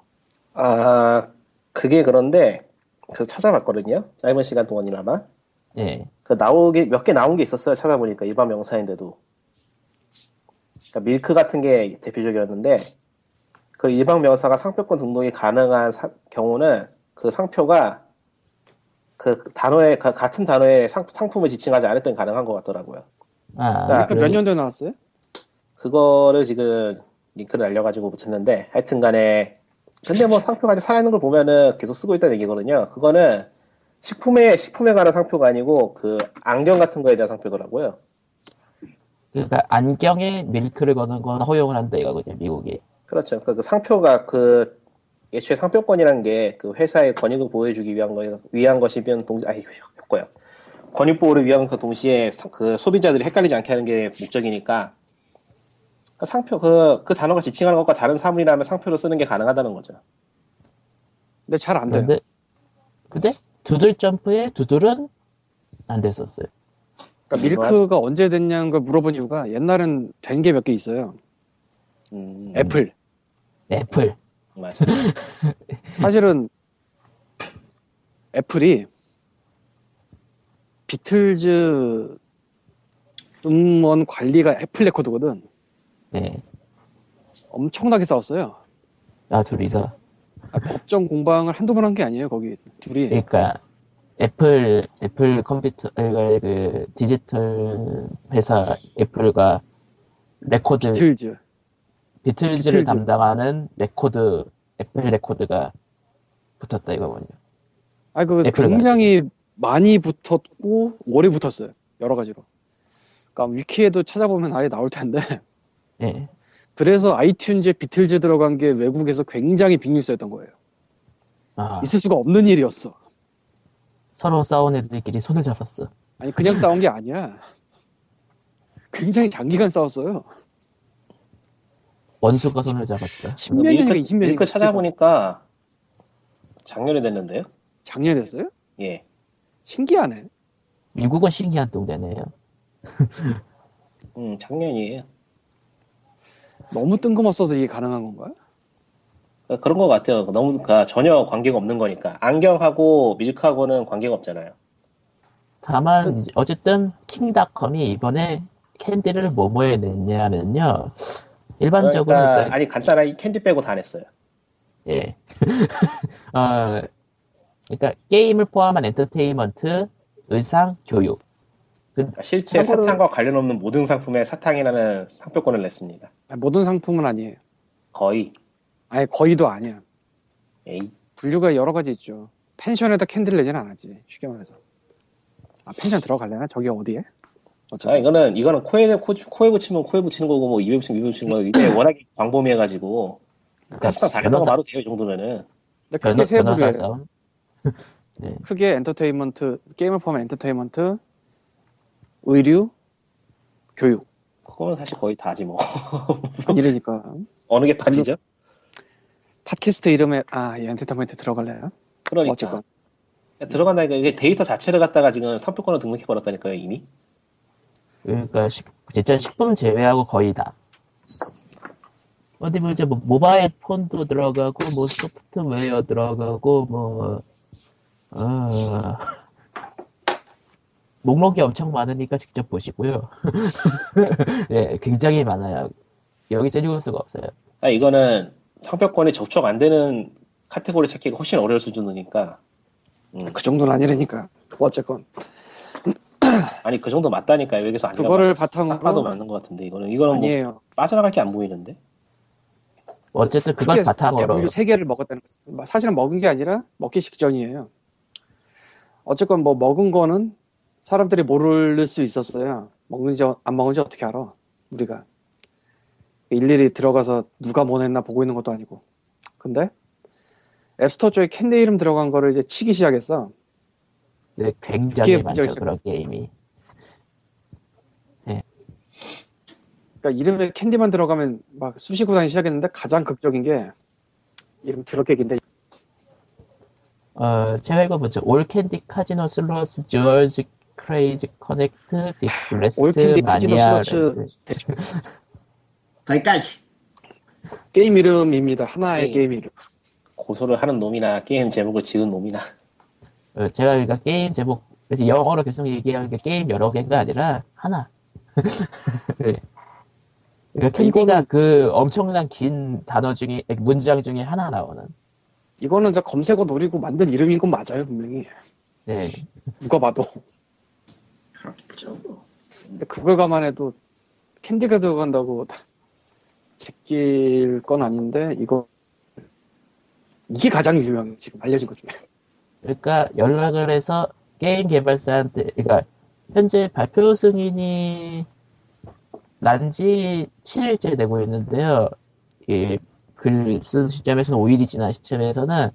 아, 0.55 1.28
그게 1.77 2.03
그런데, 2.03 2.66
그 3.14 3.27
찾아봤거든요. 3.27 4.05
짧은 4.18 4.43
시간 4.45 4.66
동안이나마. 4.66 5.24
예 5.77 6.09
그 6.24 6.35
나오기, 6.35 6.87
몇 6.87 7.05
개 7.05 7.12
나온 7.12 7.37
게 7.37 7.43
있었어요. 7.45 7.74
찾아보니까. 7.77 8.24
일반 8.27 8.49
명사인데도. 8.49 9.18
그러니까 10.91 11.01
밀크 11.01 11.35
같은 11.35 11.61
게 11.61 11.99
대표적이었는데, 12.01 12.81
그 13.79 13.91
일반 13.91 14.22
명사가 14.22 14.57
상표권 14.57 14.99
등록이 14.99 15.31
가능한 15.33 15.93
사- 15.93 16.11
경우는 16.31 16.89
그 17.14 17.31
상표가 17.31 18.05
그 19.16 19.43
단어에, 19.55 19.97
그 19.97 20.12
같은 20.12 20.45
단어의 20.45 20.89
상, 20.89 21.07
상품을 21.09 21.49
지칭하지 21.49 21.87
않을 21.87 22.03
땐 22.03 22.14
가능한 22.14 22.45
것 22.45 22.55
같더라고요. 22.55 23.05
아, 23.57 23.87
그러니까 23.87 24.07
그몇 24.07 24.31
년도에 24.31 24.55
나왔어요? 24.55 24.93
그거를 25.77 26.45
지금 26.47 26.99
링크를 27.35 27.66
알려가지고 27.66 28.11
붙였는데 28.11 28.68
하여튼 28.72 29.01
간에 29.01 29.56
근데 30.07 30.27
뭐 30.27 30.41
상표가 30.41 30.73
아직 30.75 30.83
살아있는 30.83 31.11
걸 31.11 31.21
보면은 31.21 31.79
계속 31.79 31.95
쓰고 31.95 32.15
있다는 32.15 32.35
얘기거든요. 32.37 32.89
그거는 32.91 33.47
식품에, 34.01 34.57
식품에 34.57 34.93
관한 34.95 35.13
상표가 35.13 35.49
아니고 35.49 35.95
그 35.95 36.19
안경 36.43 36.79
같은 36.79 37.03
거에 37.03 37.17
대한 37.17 37.29
상표더라고요. 37.29 37.99
그러니까 39.33 39.63
안경에 39.69 40.45
밀크를 40.45 40.95
거는 40.95 41.23
건 41.23 41.43
허용을 41.43 41.77
한다 41.77 41.99
이거거든요 41.99 42.37
미국이 42.39 42.81
그렇죠. 43.07 43.41
그러니까 43.41 43.55
그 43.55 43.63
상표가 43.63 44.27
그 44.27 44.81
애초에 45.35 45.57
상표권이란 45.57 46.23
게 46.23 46.57
그 46.59 46.73
회사의 46.77 47.15
권익을 47.15 47.51
보호해주기 47.51 47.95
위한 47.95 48.15
거 48.15 48.41
위한 48.53 48.81
것이면 48.81 49.27
동 49.27 49.41
아이 49.47 49.63
였고요. 50.01 50.29
권익 50.95 51.21
보호를 51.21 51.45
위한 51.45 51.69
그 51.69 51.79
동시에 51.79 52.31
상- 52.33 52.51
그 52.53 52.79
소비자들이 52.79 53.25
헷갈리지 53.25 53.55
않게 53.55 53.73
하는 53.73 53.85
게 53.85 54.11
목적이니까 54.21 54.95
그 56.17 56.27
상표 56.27 56.59
그 56.61 57.05
그 57.05 57.14
단어가 57.14 57.41
지칭하는 57.41 57.77
것과 57.79 57.95
다른 57.95 58.17
사물이라면 58.17 58.64
상표로 58.64 58.97
쓰는 58.97 59.19
게 59.19 59.25
가능하다는 59.25 59.75
거죠. 59.75 59.95
근데 61.45 61.57
잘 61.59 61.77
안 61.77 61.91
돼요. 61.91 62.05
근데 62.07 62.21
근데 63.09 63.35
두들 63.64 63.95
점프에 63.95 64.51
두들은 64.51 65.09
안 65.89 66.01
됐었어요. 66.01 66.47
그러니까 67.29 67.49
밀크가 67.49 67.99
언제 67.99 68.29
됐냐는 68.29 68.71
걸 68.71 68.81
물어본 68.81 69.14
이유가 69.14 69.51
옛날엔 69.51 70.12
된 70.23 70.43
게 70.43 70.53
몇 70.53 70.64
개 70.64 70.73
있어요. 70.73 71.14
음, 72.12 72.53
애플. 72.57 72.93
애플 73.71 74.14
맞아. 74.55 74.85
사실은 76.01 76.49
애플이 78.35 78.87
비틀즈 80.87 82.17
음원 83.45 84.07
관리가 84.07 84.53
애플 84.61 84.85
레코드거든. 84.87 85.43
네. 86.21 86.43
엄청나게 87.51 88.05
싸웠어요. 88.05 88.57
아 89.29 89.43
둘이서 89.43 89.93
아, 90.53 90.59
법정 90.61 91.09
공방을 91.09 91.53
한두 91.53 91.75
번 91.75 91.85
한 91.85 91.95
게 91.95 92.03
아니에요, 92.05 92.29
거기 92.29 92.57
둘이. 92.81 93.09
그러니까 93.09 93.55
애플 94.21 94.87
애플 95.03 95.43
컴퓨터 95.43 95.91
그, 95.95 96.39
그 96.41 96.87
디지털 96.95 98.09
회사 98.32 98.65
애플과 98.99 99.61
레코드 100.40 100.86
비틀즈. 100.93 101.36
비틀즈를 102.23 102.81
비틀즈. 102.81 102.85
담당하는 102.85 103.69
레코드 103.77 104.45
애플 104.81 105.03
레코드가 105.11 105.73
붙었다 106.59 106.93
이거군요. 106.95 107.27
아, 108.15 108.24
그 108.24 108.43
애플 108.47 108.69
굉장히 108.69 109.23
많이 109.55 109.99
붙었고 109.99 110.99
오래 111.07 111.28
붙었어요. 111.28 111.73
여러 112.01 112.15
가지로. 112.16 112.45
그러니까 113.35 113.57
위키에도 113.59 114.03
찾아보면 114.03 114.55
아예 114.55 114.69
나올 114.69 114.89
텐데. 114.89 115.19
예. 116.02 116.28
그래서 116.74 117.16
아이튠즈에 117.16 117.78
비틀즈 117.78 118.20
들어간 118.20 118.59
게 118.59 118.68
외국에서 118.68 119.23
굉장히 119.23 119.78
빅뉴스였던 119.78 120.28
거예요. 120.31 120.51
아, 121.56 121.81
있을 121.82 122.01
수가 122.01 122.16
없는 122.16 122.47
일이었어. 122.48 122.94
서로 124.12 124.43
싸운 124.43 124.77
애들끼리 124.77 125.20
손을 125.20 125.43
잡았어. 125.43 125.90
아니 126.18 126.32
그냥 126.32 126.56
싸운 126.56 126.81
게 126.81 126.89
아니야. 126.89 127.39
굉장히 128.93 129.31
장기간 129.31 129.70
싸웠어요. 129.70 130.24
원수가 132.20 132.62
손을 132.62 132.86
잡았다. 132.86 133.36
밀크, 133.52 134.14
밀크 134.14 134.44
찾아보니까 134.44 135.47
작년에 136.64 137.01
됐는데요. 137.02 137.44
작년에 137.85 138.20
됐어요? 138.20 138.51
예. 138.81 139.05
신기하네. 139.64 140.24
미국은 140.93 141.31
신기한 141.31 141.70
동네네요. 141.70 142.16
음, 144.16 144.39
작년이에요. 144.39 145.02
너무 146.72 146.98
뜬금없어서 146.98 147.55
이게 147.55 147.66
가능한 147.66 148.02
건가? 148.02 148.32
그런 149.60 149.78
것 149.78 149.86
같아요. 149.86 150.26
너무 150.26 150.59
그 150.59 150.86
전혀 150.86 151.24
관계가 151.24 151.56
없는 151.56 151.78
거니까. 151.78 152.16
안경하고 152.20 153.16
밀크하고는 153.16 153.86
관계가 153.86 154.14
없잖아요. 154.14 154.52
다만 155.60 156.18
이제 156.18 156.30
어쨌든 156.34 156.93
킹닷컴이 157.06 157.90
이번에 157.93 158.43
캔디를 158.78 159.30
뭐뭐에 159.30 159.76
냈냐면요. 159.76 160.90
일반적으로 161.59 162.05
그러니까 162.05 162.38
일단 162.38 162.52
아니 162.52 162.68
간단하게 162.68 163.16
캔디 163.16 163.43
빼고 163.43 163.62
다 163.62 163.74
냈어요. 163.74 164.05
예. 164.88 165.16
어, 166.34 166.82
그러니까 167.66 167.93
게임을 168.10 168.47
포함한 168.47 168.84
엔터테인먼트, 168.84 169.88
의상, 170.28 170.76
교육. 170.86 171.26
그러니까 171.97 172.23
실제 172.23 172.60
참고로- 172.60 172.85
사탕과 172.85 173.09
관련 173.09 173.36
없는 173.36 173.59
모든 173.59 173.86
상품에 173.86 174.23
사탕이라는 174.24 175.09
상표권을 175.09 175.62
냈습니다. 175.62 176.10
아니, 176.28 176.39
모든 176.40 176.64
상품은 176.64 177.06
아니에요. 177.06 177.36
거의. 177.93 178.32
아예 178.90 179.06
거의도 179.06 179.48
아니야. 179.48 179.81
에이. 180.66 180.90
분류가 181.16 181.56
여러 181.56 181.73
가지 181.73 181.90
있죠. 181.93 182.28
펜션에다 182.59 183.06
캔디를 183.06 183.39
내지는 183.39 183.59
않았지. 183.60 184.02
쉽게 184.09 184.28
말해서. 184.28 184.55
아 185.64 185.73
펜션 185.78 186.02
들어갈래나? 186.02 186.47
저기 186.48 186.68
어디에? 186.68 186.98
아, 186.98 187.02
어차피 187.73 187.98
이거는, 187.98 188.36
이거는 188.36 188.62
코에, 188.62 188.94
코, 188.97 189.14
코에 189.28 189.51
붙이면 189.51 189.85
코에 189.85 190.01
붙이는 190.02 190.28
거고, 190.28 190.48
뭐, 190.48 190.60
입에 190.60 190.77
붙이면 190.77 191.01
입에 191.01 191.10
붙이는 191.10 191.32
거고, 191.32 191.43
이게 191.48 191.51
워낙에 191.74 192.01
광범위해가지고, 192.14 193.20
사실상 193.82 194.10
다 194.10 194.18
했다고 194.18 194.31
변호사, 194.35 194.51
봐도 194.52 194.62
돼요, 194.62 194.81
이 194.82 194.85
정도면은. 194.85 195.43
근데 195.90 195.98
크게 195.98 196.24
세 196.27 196.43
부류예요. 196.43 196.73
싸움. 196.73 197.06
크게 198.44 198.74
엔터테인먼트 198.74 199.59
게임을 199.77 199.98
포함한 199.98 200.23
엔터테인먼트, 200.23 200.98
의류, 202.27 202.70
교육 203.77 204.07
그거는 204.44 204.77
사실 204.77 204.98
거의 204.98 205.16
다지, 205.16 205.44
뭐. 205.44 205.59
이러니까 206.57 207.03
어느 207.48 207.66
게 207.66 207.77
빠지죠? 207.77 208.16
팟캐스트 209.44 209.89
이름에 209.89 210.23
아이 210.31 210.66
엔터테인먼트 210.66 211.16
들어갈래요? 211.16 211.70
그러니까. 212.05 212.32
어쨌건 212.32 212.62
들어간다니까, 213.48 213.94
이게 213.97 214.16
데이터 214.16 214.44
자체를 214.44 214.81
갖다가 214.81 215.12
지금 215.12 215.39
상표권을 215.39 215.78
등록해 215.81 216.05
버렸다니까요, 216.05 216.55
이미. 216.55 216.85
그러니까 218.03 218.48
식- 218.48 218.66
진짜 218.90 219.19
식품 219.19 219.55
제외하고 219.55 220.05
거의 220.05 220.32
다. 220.32 220.53
어디 222.39 222.61
보자 222.61 222.86
뭐 222.86 223.01
모바일 223.03 223.51
폰도 223.61 224.05
들어가고 224.05 224.70
뭐 224.74 224.86
소프트웨어 224.86 225.82
들어가고 225.82 226.66
뭐 226.66 227.23
어, 228.11 228.51
목록이 231.07 231.41
엄청 231.41 231.70
많으니까 231.70 232.19
직접 232.19 232.49
보시고요. 232.51 233.09
예, 234.51 234.77
굉장히 234.83 235.23
많아요. 235.24 235.70
여기서 236.33 236.59
읽을 236.59 236.81
수가 236.83 236.99
없어요. 236.99 237.24
아, 237.61 237.69
이거는 237.69 238.33
상표권이 238.61 239.12
접촉 239.12 239.45
안 239.45 239.59
되는 239.59 240.12
카테고리 240.49 240.89
찾기가 240.89 241.16
훨씬 241.16 241.39
어려울 241.39 241.61
수준이니까. 241.61 242.39
음. 243.15 243.33
그 243.33 243.43
정도는 243.43 243.73
아니라니까 243.73 244.28
어쨌건 244.59 245.05
아니, 246.65 246.81
그 246.81 246.91
정도 246.91 247.09
맞다니까요. 247.09 247.66
여기서 247.69 247.89
안 247.89 247.95
그거를 247.95 248.35
딱 248.35 248.51
봐도 248.51 248.66
바탕으로 248.74 249.03
맞는 249.05 249.27
것 249.28 249.43
같은데, 249.43 249.65
이거는. 249.66 249.89
이거는 249.91 250.16
뭐 250.16 250.24
아니에요 250.24 250.61
빠져나갈 250.74 251.12
게 251.12 251.20
안 251.20 251.33
보이는데. 251.33 251.77
어쨌든 253.12 253.55
그걸 253.55 253.83
바탕으로 253.83 254.47
세 254.49 254.65
개를 254.66 254.85
먹었다는 254.85 255.23
거죠 255.23 255.65
사실은 255.65 255.95
먹은 255.95 256.20
게 256.20 256.28
아니라 256.28 256.65
먹기 256.77 257.01
직전이에요 257.01 257.70
어쨌건 259.05 259.43
뭐 259.43 259.55
먹은 259.55 259.91
거는 259.91 260.37
사람들이 260.87 261.25
모를 261.25 261.85
수 261.85 262.05
있었어요. 262.05 262.71
먹는지 262.87 263.25
안 263.43 263.57
먹은지 263.57 263.81
어떻게 263.81 264.07
알아 264.07 264.33
우리가. 264.71 265.05
일일이 266.31 266.73
들어가서 266.73 267.25
누가 267.41 267.65
뭐 267.65 267.81
냈나 267.81 268.03
보고 268.03 268.23
있는 268.23 268.37
것도 268.37 268.53
아니고. 268.53 268.83
근데 269.37 269.69
앱스토어 270.81 271.11
쪽에 271.11 271.27
캔디 271.27 271.57
이름 271.57 271.77
들어간 271.77 272.13
거를 272.13 272.31
이제 272.31 272.45
치기 272.45 272.73
시작했어. 272.73 273.33
네, 274.37 274.53
굉장히 274.61 275.21
많죠 275.25 275.43
문제가 275.43 275.55
그런 275.59 275.79
게임이. 275.85 276.31
그러니까 280.01 280.11
이름에 280.23 280.53
캔디만 280.53 280.91
들어가면 280.91 281.43
막 281.55 281.81
쑤시고 281.81 282.15
다니기 282.15 282.29
시작했는데 282.29 282.69
가장 282.73 283.03
극적인 283.03 283.43
게 283.43 283.73
이름 284.63 284.85
드럽게 284.85 285.17
긴데. 285.17 285.39
어, 287.15 287.59
제가 287.61 287.83
읽어보죠. 287.83 288.21
All 288.23 288.44
Candy 288.44 288.82
Casino 288.86 289.27
Slots 289.27 289.89
Jewels 289.89 290.44
Crazy 290.86 291.27
Connect 291.40 292.12
Big 292.20 292.31
Blast 292.48 292.81
All 292.81 292.93
Candy 292.93 293.23
Casino 293.23 293.57
Mania 293.57 293.81
거기까지. 296.05 296.61
게임 297.73 297.97
이름입니다 297.97 298.65
하나의 298.65 299.07
네. 299.09 299.13
게임 299.13 299.33
이름 299.33 299.51
고소를 300.15 300.63
하는 300.63 300.79
놈이나 300.79 301.25
게임 301.25 301.51
제목을 301.51 301.83
지은 301.83 302.09
놈이나. 302.09 302.41
어, 303.35 303.49
제가 303.49 303.73
그러니까 303.73 303.97
게임 303.97 304.33
제목 304.33 304.65
그래서 304.89 305.07
영어로 305.09 305.43
계속 305.43 305.67
얘기하는 305.67 306.09
게 306.09 306.17
게임 306.19 306.49
여러 306.51 306.71
개가 306.71 307.01
아니라 307.01 307.43
하나. 307.55 307.89
네. 309.19 309.35
그러니까 310.53 310.79
캔디가 310.79 311.23
그 311.23 311.69
엄청난 311.73 312.29
긴 312.29 312.85
단어 312.87 313.13
중에 313.13 313.43
문장 313.59 314.03
중에 314.03 314.23
하나 314.23 314.51
나오는. 314.51 314.87
이거는 315.61 315.93
저 315.93 316.01
검색어 316.01 316.45
노리고 316.45 316.79
만든 316.79 317.09
이름인 317.09 317.39
건 317.39 317.51
맞아요 317.51 317.85
분명히 317.85 318.27
네. 318.85 319.11
누가 319.59 319.81
봐도. 319.81 320.05
근데 322.68 322.86
그걸 322.86 323.16
감안해도 323.16 323.74
캔디가 324.43 324.78
들어간다고 324.78 325.47
제낄 326.59 327.60
건 327.60 327.82
아닌데 327.82 328.35
이거 328.39 328.66
이게 330.28 330.48
가장 330.51 330.78
유명해 330.78 331.16
지금 331.18 331.40
알려진 331.43 331.68
것 331.68 331.77
중에 331.78 331.90
그러니까 332.62 333.09
연락을 333.16 333.70
해서 333.70 334.09
게임 334.39 334.68
개발사한테 334.68 335.44
그러니까 335.55 335.82
현재 336.32 336.68
발표 336.73 337.14
승인이 337.14 338.27
난 339.39 339.70
지 339.70 340.28
7일째 340.43 340.97
되고 340.98 341.20
있는데요. 341.23 341.89
글쓴 343.14 343.89
시점에서는 343.89 344.39
5일이 344.39 344.66
지난 344.66 344.93
시점에서는 344.93 345.70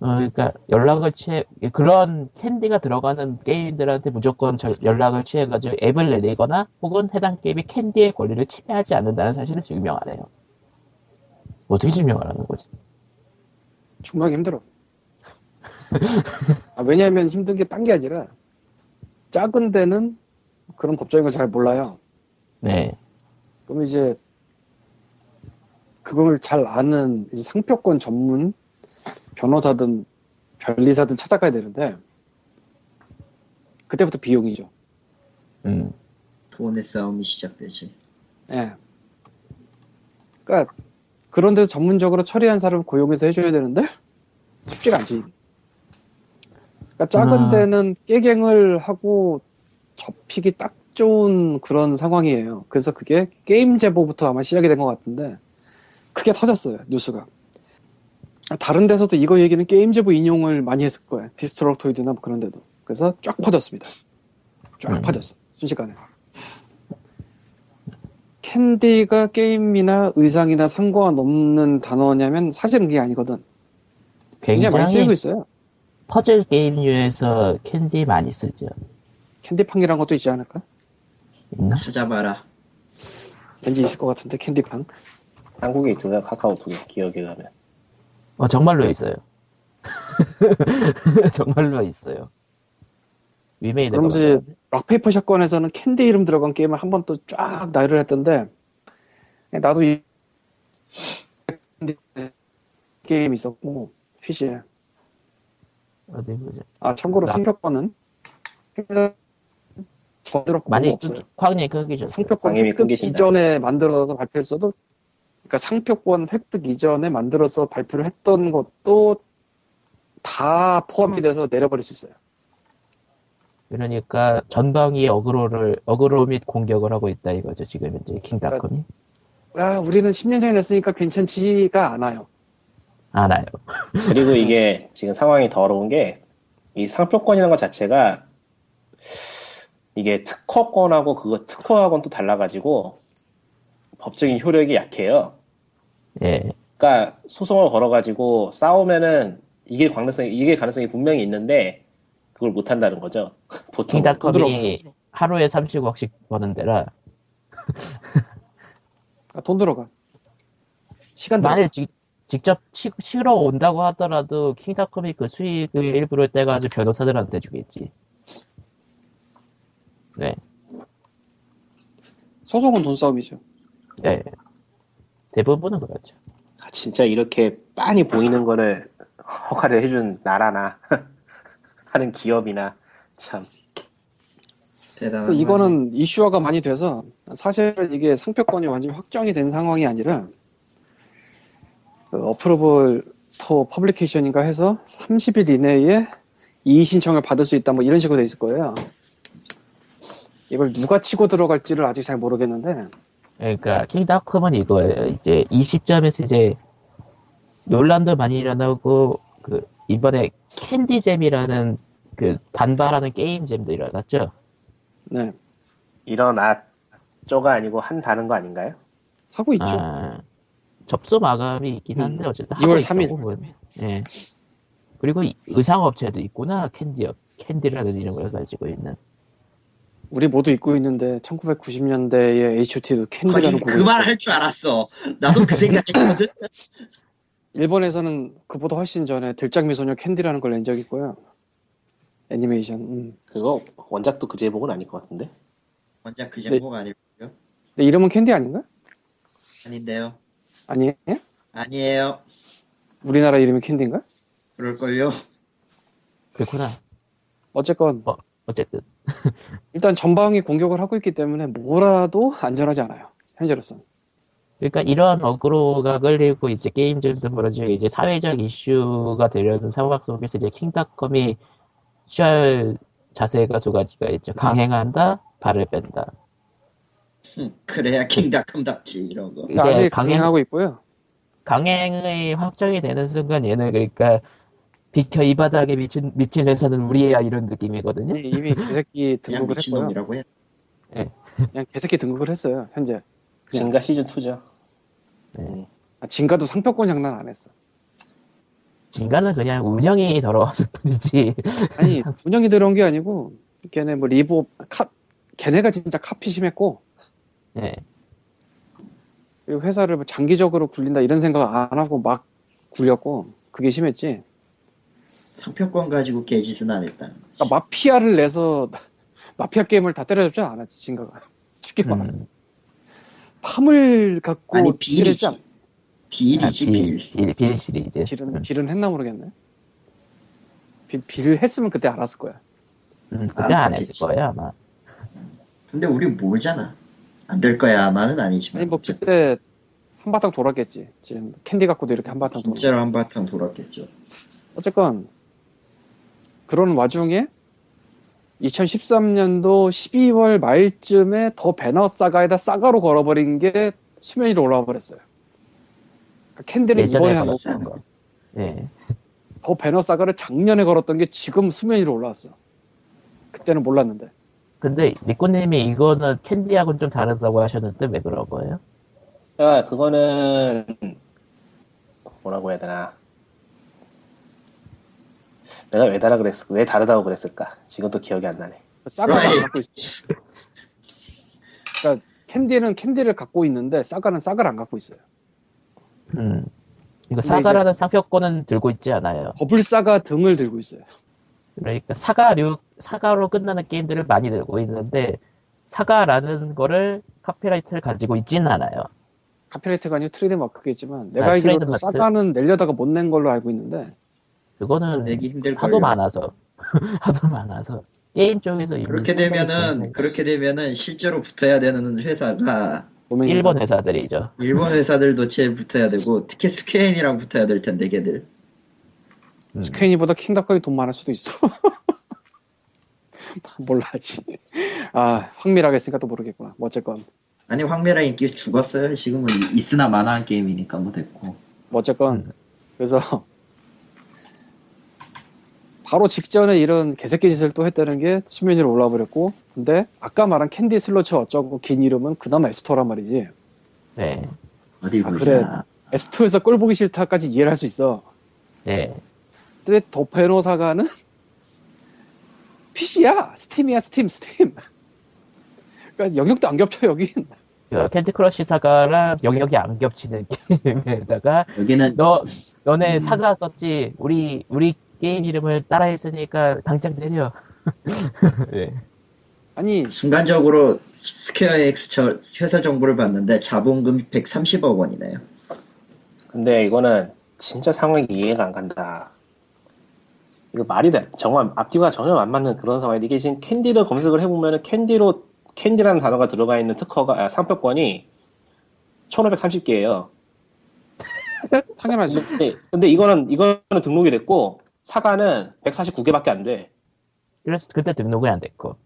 어, 0.00 0.06
그러니까 0.16 0.52
연락을 0.70 1.12
취해 1.12 1.44
그런 1.72 2.28
캔디가 2.36 2.78
들어가는 2.78 3.38
게임들한테 3.40 4.10
무조건 4.10 4.56
절- 4.58 4.76
연락을 4.82 5.24
취해가지고 5.24 5.76
앱을 5.82 6.10
내리거나 6.10 6.68
혹은 6.82 7.08
해당 7.14 7.40
게임이 7.40 7.62
캔디의 7.64 8.12
권리를 8.12 8.44
침해하지 8.46 8.94
않는다는 8.94 9.32
사실을 9.32 9.62
증명하래요. 9.62 10.26
어떻게 11.68 11.90
증명하라는 11.92 12.46
거지? 12.46 12.68
중요하기 14.02 14.34
힘들어 14.34 14.60
아, 16.76 16.82
왜냐하면 16.82 17.28
힘든 17.28 17.56
게 17.56 17.64
딴 17.64 17.84
게 17.84 17.92
아니라 17.92 18.26
작은 19.30 19.70
데는 19.72 20.18
그런 20.76 20.96
법적인 20.96 21.24
걸 21.24 21.32
잘 21.32 21.48
몰라요 21.48 21.98
네. 22.60 22.92
그럼 23.66 23.84
이제 23.84 24.16
그걸 26.02 26.38
잘 26.38 26.66
아는 26.66 27.28
상표권 27.34 27.98
전문 27.98 28.52
변호사든 29.34 30.04
변리사든 30.58 31.16
찾아가야 31.16 31.50
되는데 31.50 31.96
그때부터 33.86 34.18
비용이죠. 34.18 34.70
음. 35.66 35.92
돈의 36.50 36.82
싸움이 36.84 37.24
시작되지. 37.24 37.92
예. 38.52 38.72
그러니까 40.44 40.72
그런 41.30 41.54
데서 41.54 41.68
전문적으로 41.68 42.24
처리한 42.24 42.58
사람 42.58 42.82
고용해서 42.84 43.26
해줘야 43.26 43.50
되는데 43.50 43.82
쉽지가 44.68 44.98
않지. 44.98 45.22
그러니까 46.96 47.06
작은 47.10 47.38
아. 47.38 47.50
데는 47.50 47.96
깨갱을 48.06 48.78
하고 48.78 49.40
접히기 49.96 50.52
딱 50.52 50.74
좋은 50.94 51.58
그런 51.60 51.96
상황이에요. 51.96 52.66
그래서 52.68 52.92
그게 52.92 53.28
Gamezebo부터 53.44 54.28
아마 54.28 54.42
시작이 54.42 54.68
된 54.68 54.78
것 54.78 54.86
같은데 54.86 55.36
크게 56.12 56.32
터졌어요 56.32 56.78
뉴스가. 56.86 57.26
다른 58.58 58.86
데서도 58.86 59.16
이거 59.16 59.40
얘기는 59.40 59.64
Gamezebo 59.66 60.12
인용을 60.12 60.62
많이 60.62 60.84
했을 60.84 61.00
거예요. 61.06 61.30
Destructoid나 61.36 62.12
뭐 62.12 62.20
그런 62.20 62.40
데도. 62.40 62.60
그래서 62.84 63.14
쫙 63.22 63.36
퍼졌습니다. 63.38 63.88
쫙 64.78 64.92
음. 64.92 65.02
퍼졌어. 65.02 65.34
순식간에. 65.54 65.94
캔디가 68.42 69.28
게임이나 69.28 70.12
의상이나 70.14 70.68
상관없는 70.68 71.80
단어냐면 71.80 72.50
사실은 72.50 72.86
그게 72.86 72.98
아니거든. 72.98 73.42
굉장히 74.42 74.76
많이 74.76 74.90
쓰이고 74.90 75.12
있어요. 75.12 75.46
퍼즐 76.06 76.42
게임류에서 76.44 77.58
캔디 77.64 78.04
많이 78.04 78.30
쓰죠. 78.30 78.66
캔디팡이란 79.42 79.98
것도 79.98 80.14
있지 80.14 80.28
않을까? 80.28 80.60
있나? 81.58 81.74
찾아봐라. 81.74 82.44
왠지 83.64 83.82
있을 83.82 83.98
것 83.98 84.06
같은데 84.06 84.36
캔디팡. 84.36 84.84
한국에 85.60 85.92
있어요, 85.92 86.20
카카오톡에. 86.20 86.76
기억에 86.88 87.22
가면. 87.22 87.48
어, 88.36 88.48
정말로 88.48 88.84
있어요. 88.88 89.14
정말로 91.32 91.82
있어요. 91.82 92.30
위메이드 93.60 93.90
그러면서 93.92 94.18
이제 94.18 94.40
Rock 94.70 94.88
Paper 94.88 95.10
Shotgun에서는 95.10 95.68
캔디 95.70 96.04
이름 96.06 96.24
들어간 96.24 96.52
게임을 96.52 96.76
한 96.78 96.90
번 96.90 97.04
또 97.04 97.16
쫙 97.26 97.70
나열을 97.72 97.98
했던데 98.00 98.50
나도 99.50 99.82
이 99.82 100.02
게임 103.02 103.34
있었고 103.34 103.92
PC에 104.22 104.60
어디 106.12 106.34
보자. 106.36 106.60
아 106.80 106.94
참고로 106.94 107.26
락- 107.26 107.34
상표권은 107.34 107.94
많이 110.66 110.88
없어요. 110.90 111.18
광님 111.36 111.68
끊기셨어요. 111.68 112.12
상표권 112.14 112.56
획득 112.56 112.76
끊기신다. 112.78 113.10
이전에 113.10 113.58
만들어서 113.58 114.16
발표했어도 114.16 114.72
그러니까 115.44 115.58
상표권 115.58 116.28
획득 116.32 116.66
이전에 116.66 117.10
만들어서 117.10 117.66
발표를 117.66 118.06
했던 118.06 118.50
것도 118.50 119.16
다 120.22 120.80
포함이 120.88 121.20
돼서 121.20 121.48
내려버릴 121.50 121.82
수 121.82 121.92
있어요. 121.92 122.12
그러니까 123.68 124.40
전방위 124.48 125.08
어그로를 125.08 125.76
어그로 125.84 126.26
및 126.26 126.46
공격을 126.46 126.92
하고 126.92 127.08
있다 127.08 127.32
이거죠 127.32 127.64
지금 127.64 127.94
현재 127.94 128.14
킹닷컴이 128.22 128.84
아, 129.56 129.78
우리는 129.78 130.10
10년 130.10 130.40
전에 130.40 130.52
냈으니까 130.52 130.92
괜찮지가 130.92 131.92
않아요. 131.92 132.26
아나요. 133.12 133.44
그리고 134.08 134.32
이게 134.32 134.90
지금 134.94 135.14
상황이 135.14 135.48
더러운 135.48 135.88
게, 135.88 136.24
이 136.74 136.88
상표권이라는 136.88 137.50
것 137.50 137.56
자체가, 137.56 138.24
이게 139.94 140.24
특허권하고 140.24 141.14
그거 141.14 141.46
특허하고는 141.46 142.02
또 142.02 142.10
달라가지고 142.10 143.03
법적인 144.04 144.38
효력이 144.38 144.74
약해요. 144.74 145.38
예. 146.22 146.50
그러니까 146.76 147.18
소송을 147.26 147.70
걸어가지고 147.70 148.52
싸우면은 148.52 149.40
이길 149.64 149.90
가능성이 149.92 150.36
이길 150.36 150.56
가능성이 150.56 150.88
분명히 150.88 151.22
있는데 151.22 151.86
그걸 152.34 152.50
못 152.50 152.70
한다는 152.70 153.00
거죠. 153.00 153.30
보통 153.72 154.02
킹닷컴이 154.02 154.84
하루에 155.10 155.46
30억씩 155.46 156.10
버는 156.28 156.52
데라 156.52 156.84
아, 159.32 159.40
돈 159.40 159.56
들어가. 159.56 159.88
시간 161.14 161.40
들어가. 161.40 161.56
만일 161.56 161.70
직, 161.70 161.90
직접 162.26 162.60
치, 162.72 162.90
치러 162.98 163.32
온다고 163.32 163.82
하더라도 163.84 164.52
킹닷컴이 164.52 165.14
그 165.14 165.28
수익의 165.28 165.82
일부를 165.82 166.28
떼가지고 166.28 166.74
변호사들한테 166.74 167.40
주겠지. 167.40 167.90
네. 170.18 170.34
소송은 172.42 172.82
돈 172.82 172.94
싸움이죠. 172.94 173.40
네. 174.02 174.22
대부분은 175.32 175.80
그렇죠. 175.80 176.16
아, 176.60 176.70
진짜 176.70 177.04
이렇게 177.04 177.58
빤히 177.74 178.04
보이는 178.04 178.44
거를 178.44 178.88
허가를 179.50 179.82
해준 179.82 180.20
나라나 180.22 180.78
하는 181.86 182.12
기업이나 182.12 182.76
참 183.16 183.46
대단한 184.96 185.22
그래서 185.22 185.40
이거는 185.40 185.92
이슈화가 185.92 186.40
많이 186.40 186.60
돼서 186.60 187.04
사실 187.34 187.74
이게 187.90 188.16
상표권이 188.16 188.66
완전히 188.66 188.94
확정이 188.94 189.32
된 189.32 189.50
상황이 189.50 189.86
아니라 189.86 190.26
그 192.10 192.24
approval 192.28 193.04
for 193.40 193.68
publication인가 193.68 194.40
해서 194.40 194.78
30일 194.86 195.50
이내에 195.50 196.06
이의 196.64 196.84
신청을 196.84 197.22
받을 197.22 197.44
수 197.44 197.56
있다 197.56 197.72
뭐 197.72 197.82
이런 197.82 197.98
식으로 197.98 198.18
돼 198.18 198.24
있을 198.24 198.38
거예요. 198.38 198.74
이걸 200.50 200.72
누가 200.72 201.00
치고 201.00 201.26
들어갈지를 201.26 201.84
아직 201.84 202.02
잘 202.02 202.16
모르겠는데 202.16 202.88
그러니까 203.38 203.84
King.com은 203.86 204.54
이거예요. 204.54 205.06
이제 205.06 205.44
이 205.50 205.62
시점에서 205.62 206.22
이제 206.22 206.54
논란도 207.64 208.16
많이 208.16 208.38
일어나고 208.38 209.20
그 209.42 209.66
이번에 209.88 210.30
Candy 210.50 210.93
Jam이라는 210.93 211.78
그 212.16 212.36
반발하는 212.52 213.12
game 213.12 213.39
jam도 213.39 213.72
일어났죠. 213.72 214.30
네 215.06 215.32
일어났죠가 216.04 217.52
아니고 217.54 217.80
한다는 217.80 218.28
거 218.28 218.34
아닌가요? 218.34 218.74
하고 219.32 219.52
있죠. 219.54 219.64
아, 219.68 220.20
접수 220.86 221.18
마감이 221.18 221.70
있긴 221.78 222.00
한데 222.00 222.24
음, 222.24 222.28
어쨌든 222.28 222.56
2월 222.58 222.74
하고 222.74 222.76
3일. 222.78 223.02
있다고 223.04 223.16
보면. 223.18 223.54
예. 223.82 224.04
그리고 224.98 225.22
이- 225.24 225.34
의상 225.48 225.82
업체도 225.82 226.20
있구나 226.20 226.68
캔디 226.68 227.06
업 227.06 227.16
캔디라는 227.38 227.96
이름을 227.96 228.30
가지고 228.30 228.68
있는. 228.68 228.94
우리 230.10 230.28
모두 230.28 230.50
잊고 230.50 230.76
있는데 230.76 231.18
1990년대에 231.18 232.58
H.O.T도 232.58 233.06
캔디라는 233.10 233.58
곡을 233.60 233.74
그말 233.76 234.04
할 234.06 234.16
줄 234.18 234.32
알았어. 234.32 234.88
나도 235.18 235.44
그 235.46 235.54
생각했거든. 235.56 236.26
일본에서는 237.54 238.36
그보다 238.46 238.76
훨씬 238.76 239.06
전에 239.06 239.32
들장미 239.34 239.72
소녀 239.72 239.94
캔디라는 239.96 240.40
걸 240.40 240.50
낸 240.52 240.64
적이 240.64 240.82
있고요. 240.82 241.16
애니메이션. 242.30 242.80
음. 242.80 243.16
그거 243.26 243.64
원작도 243.76 244.26
그 244.28 244.36
제목은 244.36 244.70
아닐 244.70 244.88
것 244.88 245.02
같은데 245.02 245.30
원작 246.02 246.30
그 246.30 246.40
제목 246.42 246.74
아니고요. 246.74 246.94
근데 247.18 247.84
이름은 247.88 248.08
캔디 248.08 248.32
아닌가? 248.32 248.62
아닌데요. 249.66 250.14
아니에요? 250.66 250.94
아니에요. 251.52 252.20
우리나라 253.02 253.38
이름이 253.38 253.60
캔디인가? 253.60 254.02
그럴걸요. 254.56 255.10
그렇구나. 256.32 256.68
어쨌건 257.52 258.02
어쨌든 258.46 258.80
일단 259.72 259.94
전방위 259.94 260.40
공격을 260.40 260.80
하고 260.80 260.96
있기 260.96 261.12
때문에 261.12 261.46
뭐라도 261.48 262.32
안전하지 262.40 262.80
않아요. 262.82 263.08
현재로서는. 263.36 263.82
그러니까 264.58 264.82
이런 264.82 265.22
어그로가 265.22 265.98
끌리고 265.98 266.48
이제 266.48 266.70
게임들도 266.70 267.28
벌어지고 267.30 267.66
이제 267.68 267.88
사회적 267.88 268.40
이슈가 268.40 269.28
되려는 269.28 269.70
상황 269.70 269.98
속에서 269.98 270.38
이제 270.38 270.48
킹닷컴이 270.48 271.36
취할 272.06 272.78
자세가 273.12 273.58
두 273.58 273.72
가지가 273.72 274.08
있죠. 274.10 274.32
강행한다, 274.32 275.20
발을 275.40 275.66
뺀다. 275.66 276.06
흠, 277.34 277.54
그래야 277.66 278.04
킹닷컴답지 278.06 279.04
이런 279.06 279.34
거. 279.34 279.42
그러니까 279.42 279.70
이제 279.70 279.80
아직 279.80 279.90
강행- 279.90 280.12
강행하고 280.12 280.38
있고요. 280.40 280.78
강행의 281.44 282.34
확정이 282.34 282.80
되는 282.80 283.06
순간 283.06 283.44
얘는 283.44 283.72
그러니까 283.72 284.20
비켜 284.94 285.24
이 285.24 285.34
바닥에 285.34 285.74
미친 285.74 286.12
미친 286.14 286.46
회사는 286.46 286.82
우리야 286.82 287.20
이런 287.20 287.46
느낌이거든요. 287.46 288.16
이미 288.16 288.54
개새끼 288.54 289.18
등극을 289.20 289.56
했고요. 289.58 290.22
해. 290.96 291.10
그냥 291.34 291.66
개새끼 291.72 291.98
등극을 291.98 292.30
했어요. 292.30 292.68
현재. 292.72 293.00
그냥. 293.44 293.64
진가 293.64 293.80
시즌 293.80 294.04
2죠. 294.04 294.40
아, 295.98 296.06
진가도 296.06 296.46
상표권 296.46 296.86
장난 296.86 297.14
안 297.14 297.28
했어. 297.28 297.50
진가는 298.92 299.34
그냥 299.34 299.66
운영이 299.66 300.20
더러웠을 300.20 300.66
뿐이지. 300.72 301.34
아니 301.78 302.00
운영이 302.24 302.48
들어온 302.48 302.74
게 302.74 302.84
아니고 302.84 303.32
걔네 303.72 303.96
뭐 303.96 304.06
리보 304.06 304.46
카 304.68 304.88
걔네가 305.36 305.72
진짜 305.72 305.98
카피 305.98 306.30
심했고 306.30 306.80
예. 307.56 307.74
그리고 309.44 309.62
회사를 309.62 309.96
뭐 309.96 310.04
장기적으로 310.04 310.68
굴린다 310.68 311.00
이런 311.00 311.20
생각 311.20 311.72
안 311.72 311.78
하고 311.80 311.98
막 311.98 312.24
굴렸고 312.70 313.32
그게 313.50 313.70
심했지. 313.70 314.22
상표권 315.34 315.88
가지고 315.88 316.24
개짓은 316.24 316.70
안 316.70 316.84
했다는 316.84 317.14
거지. 317.14 317.24
그러니까 317.34 317.56
마피아를 317.56 318.16
내서 318.16 318.70
마피아 319.36 319.64
게임을 319.64 319.92
다 319.92 320.04
때려잡지 320.04 320.40
않았지 320.40 320.80
Zynga가. 320.80 321.20
쉽게 321.60 321.82
말하면 321.82 322.14
음, 322.14 322.26
Farm을 323.42 324.20
갖고 324.20 324.58
아니 324.58 324.70
Ville이지. 324.78 325.26
않- 325.26 325.36
Ville이지 326.10 326.64
아, 326.66 326.70
Ville. 326.72 326.96
Ville, 326.98 327.34
Ville 327.34 327.56
시리즈. 327.56 328.04
Ville은 328.04 328.36
음, 328.36 328.42
Ville은 328.42 328.68
했나 328.68 328.88
모르겠네. 328.88 329.30
Ville, 330.86 331.02
Ville을 331.06 331.42
했으면 331.42 331.70
그때 331.70 331.88
알았을 331.88 332.18
거야. 332.18 332.38
음, 333.12 333.26
그때 333.26 333.54
아, 333.54 333.64
안 333.64 333.74
했을. 333.74 333.92
거예요 334.06 334.24
아마. 334.26 334.52
근데 335.70 335.86
우리 335.88 336.06
모르잖아. 336.06 336.74
안 337.26 337.40
될 337.40 337.58
거야만은 337.58 338.20
아니지만. 338.20 338.60
아니 338.60 338.68
뭐 338.68 338.78
그때 338.86 339.36
한바탕 340.02 340.30
돌았겠지. 340.30 340.88
지금 341.02 341.34
캔디 341.42 341.66
갖고도 341.66 341.92
이렇게 341.94 342.10
한바탕 342.10 342.42
돌. 342.42 342.54
진짜로 342.54 342.80
한바탕 342.82 343.26
돌았겠죠. 343.26 343.88
어쨌건 344.54 345.08
그런 346.46 346.76
와중에 346.76 347.26
2013년도 348.42 349.70
12월 349.70 350.38
말쯤에 350.38 351.30
더 351.36 351.52
배너 351.52 351.88
사가에다 351.88 352.36
싸가로 352.36 352.80
걸어버린 352.80 353.38
게 353.38 353.72
수면 354.00 354.28
위로 354.28 354.42
올라와 354.42 354.64
버렸어요. 354.64 354.98
그러니까 356.34 356.52
캔디는 356.52 356.88
이번에 356.88 357.14
한 357.14 357.64
거. 357.64 357.76
예. 358.38 358.68
더 359.42 359.54
배너 359.54 359.80
사가를 359.80 360.14
작년에 360.16 360.64
걸었던 360.64 360.98
게 360.98 361.06
지금 361.06 361.50
수면 361.50 361.78
위로 361.78 361.94
올라왔어. 361.94 362.30
그때는 363.30 363.62
몰랐는데. 363.62 364.10
근데 364.58 364.94
니꼬님이 365.06 365.64
이거는 365.66 366.18
캔디하고는 366.22 366.80
좀 366.80 366.90
다르다고 366.90 367.42
하셨는데 367.42 367.86
왜 367.86 368.00
그런 368.00 368.28
거예요? 368.28 368.58
야, 369.40 369.64
그거는 369.64 370.64
뭐라고 372.22 372.50
해야 372.50 372.58
되나? 372.58 372.94
내가 375.72 375.84
왜 375.86 375.98
다르 375.98 376.16
그랬을 376.18 376.46
왜 376.50 376.64
다르다고 376.64 377.04
그랬을까? 377.04 377.56
지금 377.66 377.90
또 377.90 377.98
기억이 378.00 378.26
안 378.26 378.36
나네. 378.38 378.60
Right. 378.98 379.40
갖고 379.42 379.58
있어. 379.58 379.72
그러니까 381.80 382.04
캔디는 382.26 382.74
캔디를 382.74 383.14
갖고 383.14 383.44
있는데 383.46 383.82
싸가는 383.82 384.20
싸가를 384.20 384.48
안 384.48 384.56
갖고 384.56 384.76
있어요. 384.76 384.98
음. 386.16 386.44
이거 387.06 387.16
근데 387.16 387.22
사과라는 387.22 387.72
상표권은 387.74 388.44
들고 388.46 388.70
있지 388.70 388.92
않아요. 388.92 389.32
버블 389.38 389.62
싸가 389.62 390.00
등을 390.00 390.36
들고 390.36 390.58
있어요. 390.58 390.80
그러니까 391.56 391.94
사과류 391.94 392.56
사과로 392.78 393.28
끝나는 393.28 393.64
게임들을 393.68 394.04
많이 394.04 394.30
들고 394.30 394.58
있는데 394.60 395.18
사과라는 395.66 396.54
거를 396.54 397.02
카피라이트를 397.22 397.80
가지고 397.80 398.16
있지는 398.16 398.48
않아요. 398.48 398.82
copyright가 399.50 399.96
아니고 399.96 400.10
트레이드 400.10 400.34
마크겠지만 400.34 401.10
내가 401.10 401.26
아, 401.26 401.30
알기로. 401.32 401.58
Saga는 401.78 402.32
내려다가 402.32 402.72
못 402.72 402.88
낸 402.88 403.10
걸로 403.10 403.30
알고 403.30 403.50
있는데 403.50 403.94
그거는 404.58 405.04
내기 405.04 405.28
힘들 405.28 405.56
하도. 405.56 405.80
많아서 405.80 406.32
하도 407.00 407.28
많아서 407.28 407.82
게임 408.14 408.40
쪽에서 408.40 408.76
그렇게 408.84 409.14
되면은 409.14 409.92
그렇게 409.92 410.24
되면은 410.24 410.74
실제로 410.74 411.20
붙어야 411.20 411.60
되는 411.60 412.00
회사가 412.00 412.88
일본 413.10 413.56
회사. 413.56 413.76
회사들이죠. 413.76 414.30
일본 414.40 414.72
회사들도 414.72 415.26
제 415.28 415.52
붙어야 415.54 415.90
되고 415.90 416.26
특히 416.26 416.48
스퀘니랑 416.48 417.18
붙어야 417.18 417.46
될 417.46 417.62
텐데 417.62 417.88
걔들. 417.88 418.26
음. 419.56 419.62
스퀘니보다 419.62 420.14
킹닷컴이 420.14 420.60
돈 420.60 420.74
많을 420.76 420.92
수도 420.92 421.12
있어. 421.12 421.38
몰라, 423.58 423.84
씨. 424.00 424.20
아, 424.92 425.28
확밀아 425.36 425.74
했으니까 425.74 425.98
또 425.98 426.06
모르겠구나. 426.06 426.54
뭐 426.56 426.66
어쨌건. 426.66 427.04
아니 427.46 427.62
확밀아 427.62 428.00
인기 428.02 428.30
죽었어요. 428.30 428.94
지금은 428.94 429.26
있으나 429.52 429.88
마나한 429.88 430.24
게임이니까 430.24 430.78
뭐 430.78 430.92
됐고. 430.92 431.36
뭐 431.68 431.80
어쨌건. 431.80 432.16
음. 432.16 432.32
그래서 432.76 432.98
바로 435.84 436.08
직전에 436.08 436.58
이런 436.58 436.96
개새끼 436.96 437.28
짓을 437.30 437.52
또 437.52 437.66
했다는 437.66 437.98
게 437.98 438.22
수면 438.26 438.56
위로 438.56 438.72
올라와 438.72 438.90
버렸고 438.90 439.32
근데 439.54 439.86
아까 440.00 440.26
말한 440.26 440.48
Candy 440.48 440.80
Slots 440.80 441.14
어쩌고 441.14 441.60
긴 441.60 441.82
이름은 441.82 442.16
그나마 442.16 442.48
앱스토어란 442.48 442.88
말이지 442.88 443.28
네. 443.96 444.22
어디 444.82 445.02
아, 445.04 445.10
보자. 445.10 445.24
그래. 445.24 445.44
앱스토어에서 445.94 446.38
꼴 446.40 446.58
보기 446.58 446.74
싫다까지 446.74 447.28
이해를 447.28 447.50
할 447.50 447.56
수 447.56 447.66
있어 447.66 448.02
네. 448.64 448.94
근데 449.64 449.80
The 449.90 450.07
Banner 450.07 450.40
Saga는 450.42 450.86
PC야 452.74 453.34
Steam이야 453.36 453.80
Steam 453.80 454.08
Steam 454.08 454.54
그러니까 455.96 456.16
영역도 456.16 456.48
안 456.48 456.56
겹쳐 456.56 456.86
여긴 456.86 457.08
그 457.70 457.88
Candy 457.88 458.12
Crush 458.12 458.44
Saga랑 458.44 459.18
영역이 459.22 459.56
안 459.56 459.78
겹치는 459.78 460.26
게임에다가 460.64 461.44
여기는 461.58 461.96
너 461.96 462.24
너네 462.64 462.94
음. 462.96 463.00
Saga 463.00 463.34
썼지 463.34 463.92
우리 463.98 464.42
우리 464.48 464.74
게임 465.04 465.26
이름을 465.26 465.64
따라했으니까 465.68 466.62
당장 466.64 466.96
내려. 466.96 467.30
네. 468.50 468.72
아니 469.54 469.88
순간적으로 469.90 470.80
Square 470.94 471.58
Enix 471.58 471.90
저 471.90 472.18
회사 472.40 472.62
정보를 472.62 472.96
봤는데 472.96 473.40
자본금 473.40 474.06
130억 474.10 474.78
원이네요. 474.78 475.18
근데 476.28 476.62
이거는 476.62 477.12
진짜 477.36 477.70
상황이 477.70 478.06
이해가 478.08 478.46
안 478.46 478.52
간다. 478.52 479.10
이거 480.54 480.64
말이 480.64 480.90
돼. 480.90 481.06
정말 481.18 481.50
앞뒤가 481.54 481.90
전혀 481.90 482.14
안 482.16 482.30
맞는 482.30 482.56
그런 482.56 482.80
상황인데 482.80 483.04
이게 483.04 483.18
지금 483.18 483.40
캔디를 483.40 483.84
검색을 483.84 484.22
해보면은 484.22 484.62
캔디로 484.62 485.24
캔디라는 485.54 486.00
단어가 486.00 486.28
들어가 486.28 486.58
있는 486.58 486.76
특허가 486.76 487.22
아, 487.22 487.28
상표권이 487.28 488.08
1,530개예요. 489.10 490.08
당연하지 491.76 492.20
근데, 492.20 492.56
근데 492.70 492.88
이거는 492.88 493.30
이거는 493.30 493.60
등록이 493.82 494.10
됐고 494.10 494.63
사과는 494.84 495.52
149개밖에 495.64 496.28
안 496.28 496.42
돼. 496.44 496.70
그래서 497.42 497.68
그때 497.74 497.92
등록이 497.94 498.28
안 498.28 498.38
됐고. 498.38 498.76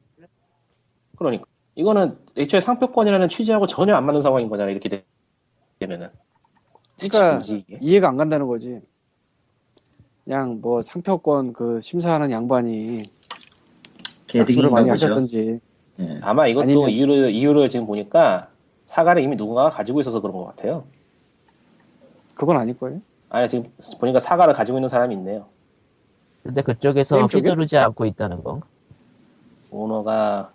그러니까 1.16 1.44
이거는 1.74 2.18
애초에 2.36 2.60
상표권이라는 2.60 3.28
취지하고 3.28 3.66
전혀 3.66 3.94
안 3.94 4.06
맞는 4.06 4.22
상황인 4.22 4.48
거잖아. 4.48 4.70
이렇게 4.70 4.88
되- 4.88 5.04
되면은. 5.80 6.08
그러니까 7.00 7.34
뭐지? 7.34 7.64
이해가 7.80 8.08
안 8.08 8.16
간다는 8.16 8.48
거지 8.48 8.80
그냥 10.24 10.58
뭐 10.60 10.82
상표권 10.82 11.52
그 11.52 11.80
심사하는 11.80 12.32
양반이 12.32 13.04
개득인가 14.26 14.70
많이 14.70 14.88
보죠. 14.90 15.06
하셨던지 15.06 15.60
예. 16.00 16.18
아마 16.22 16.48
이것도 16.48 16.64
아니면- 16.64 16.90
이유를 16.90 17.30
이유를 17.32 17.70
지금 17.70 17.86
보니까 17.86 18.50
사과를 18.86 19.22
이미 19.22 19.36
누군가가 19.36 19.70
가지고 19.70 20.00
있어서 20.00 20.20
그런 20.20 20.36
것 20.36 20.44
같아요. 20.46 20.86
그건 22.34 22.56
아닐 22.56 22.76
거예요 22.76 23.00
아니 23.28 23.48
지금 23.48 23.72
보니까 24.00 24.18
사과를 24.18 24.54
가지고 24.54 24.78
있는 24.78 24.88
사람이 24.88 25.14
있네요. 25.14 25.46
근데 26.42 26.62
그쪽에서? 26.62 27.24
휘두르지 27.26 27.76
않고 27.76 28.06
있다는 28.06 28.42
건. 28.42 28.62
오너가 29.70 30.52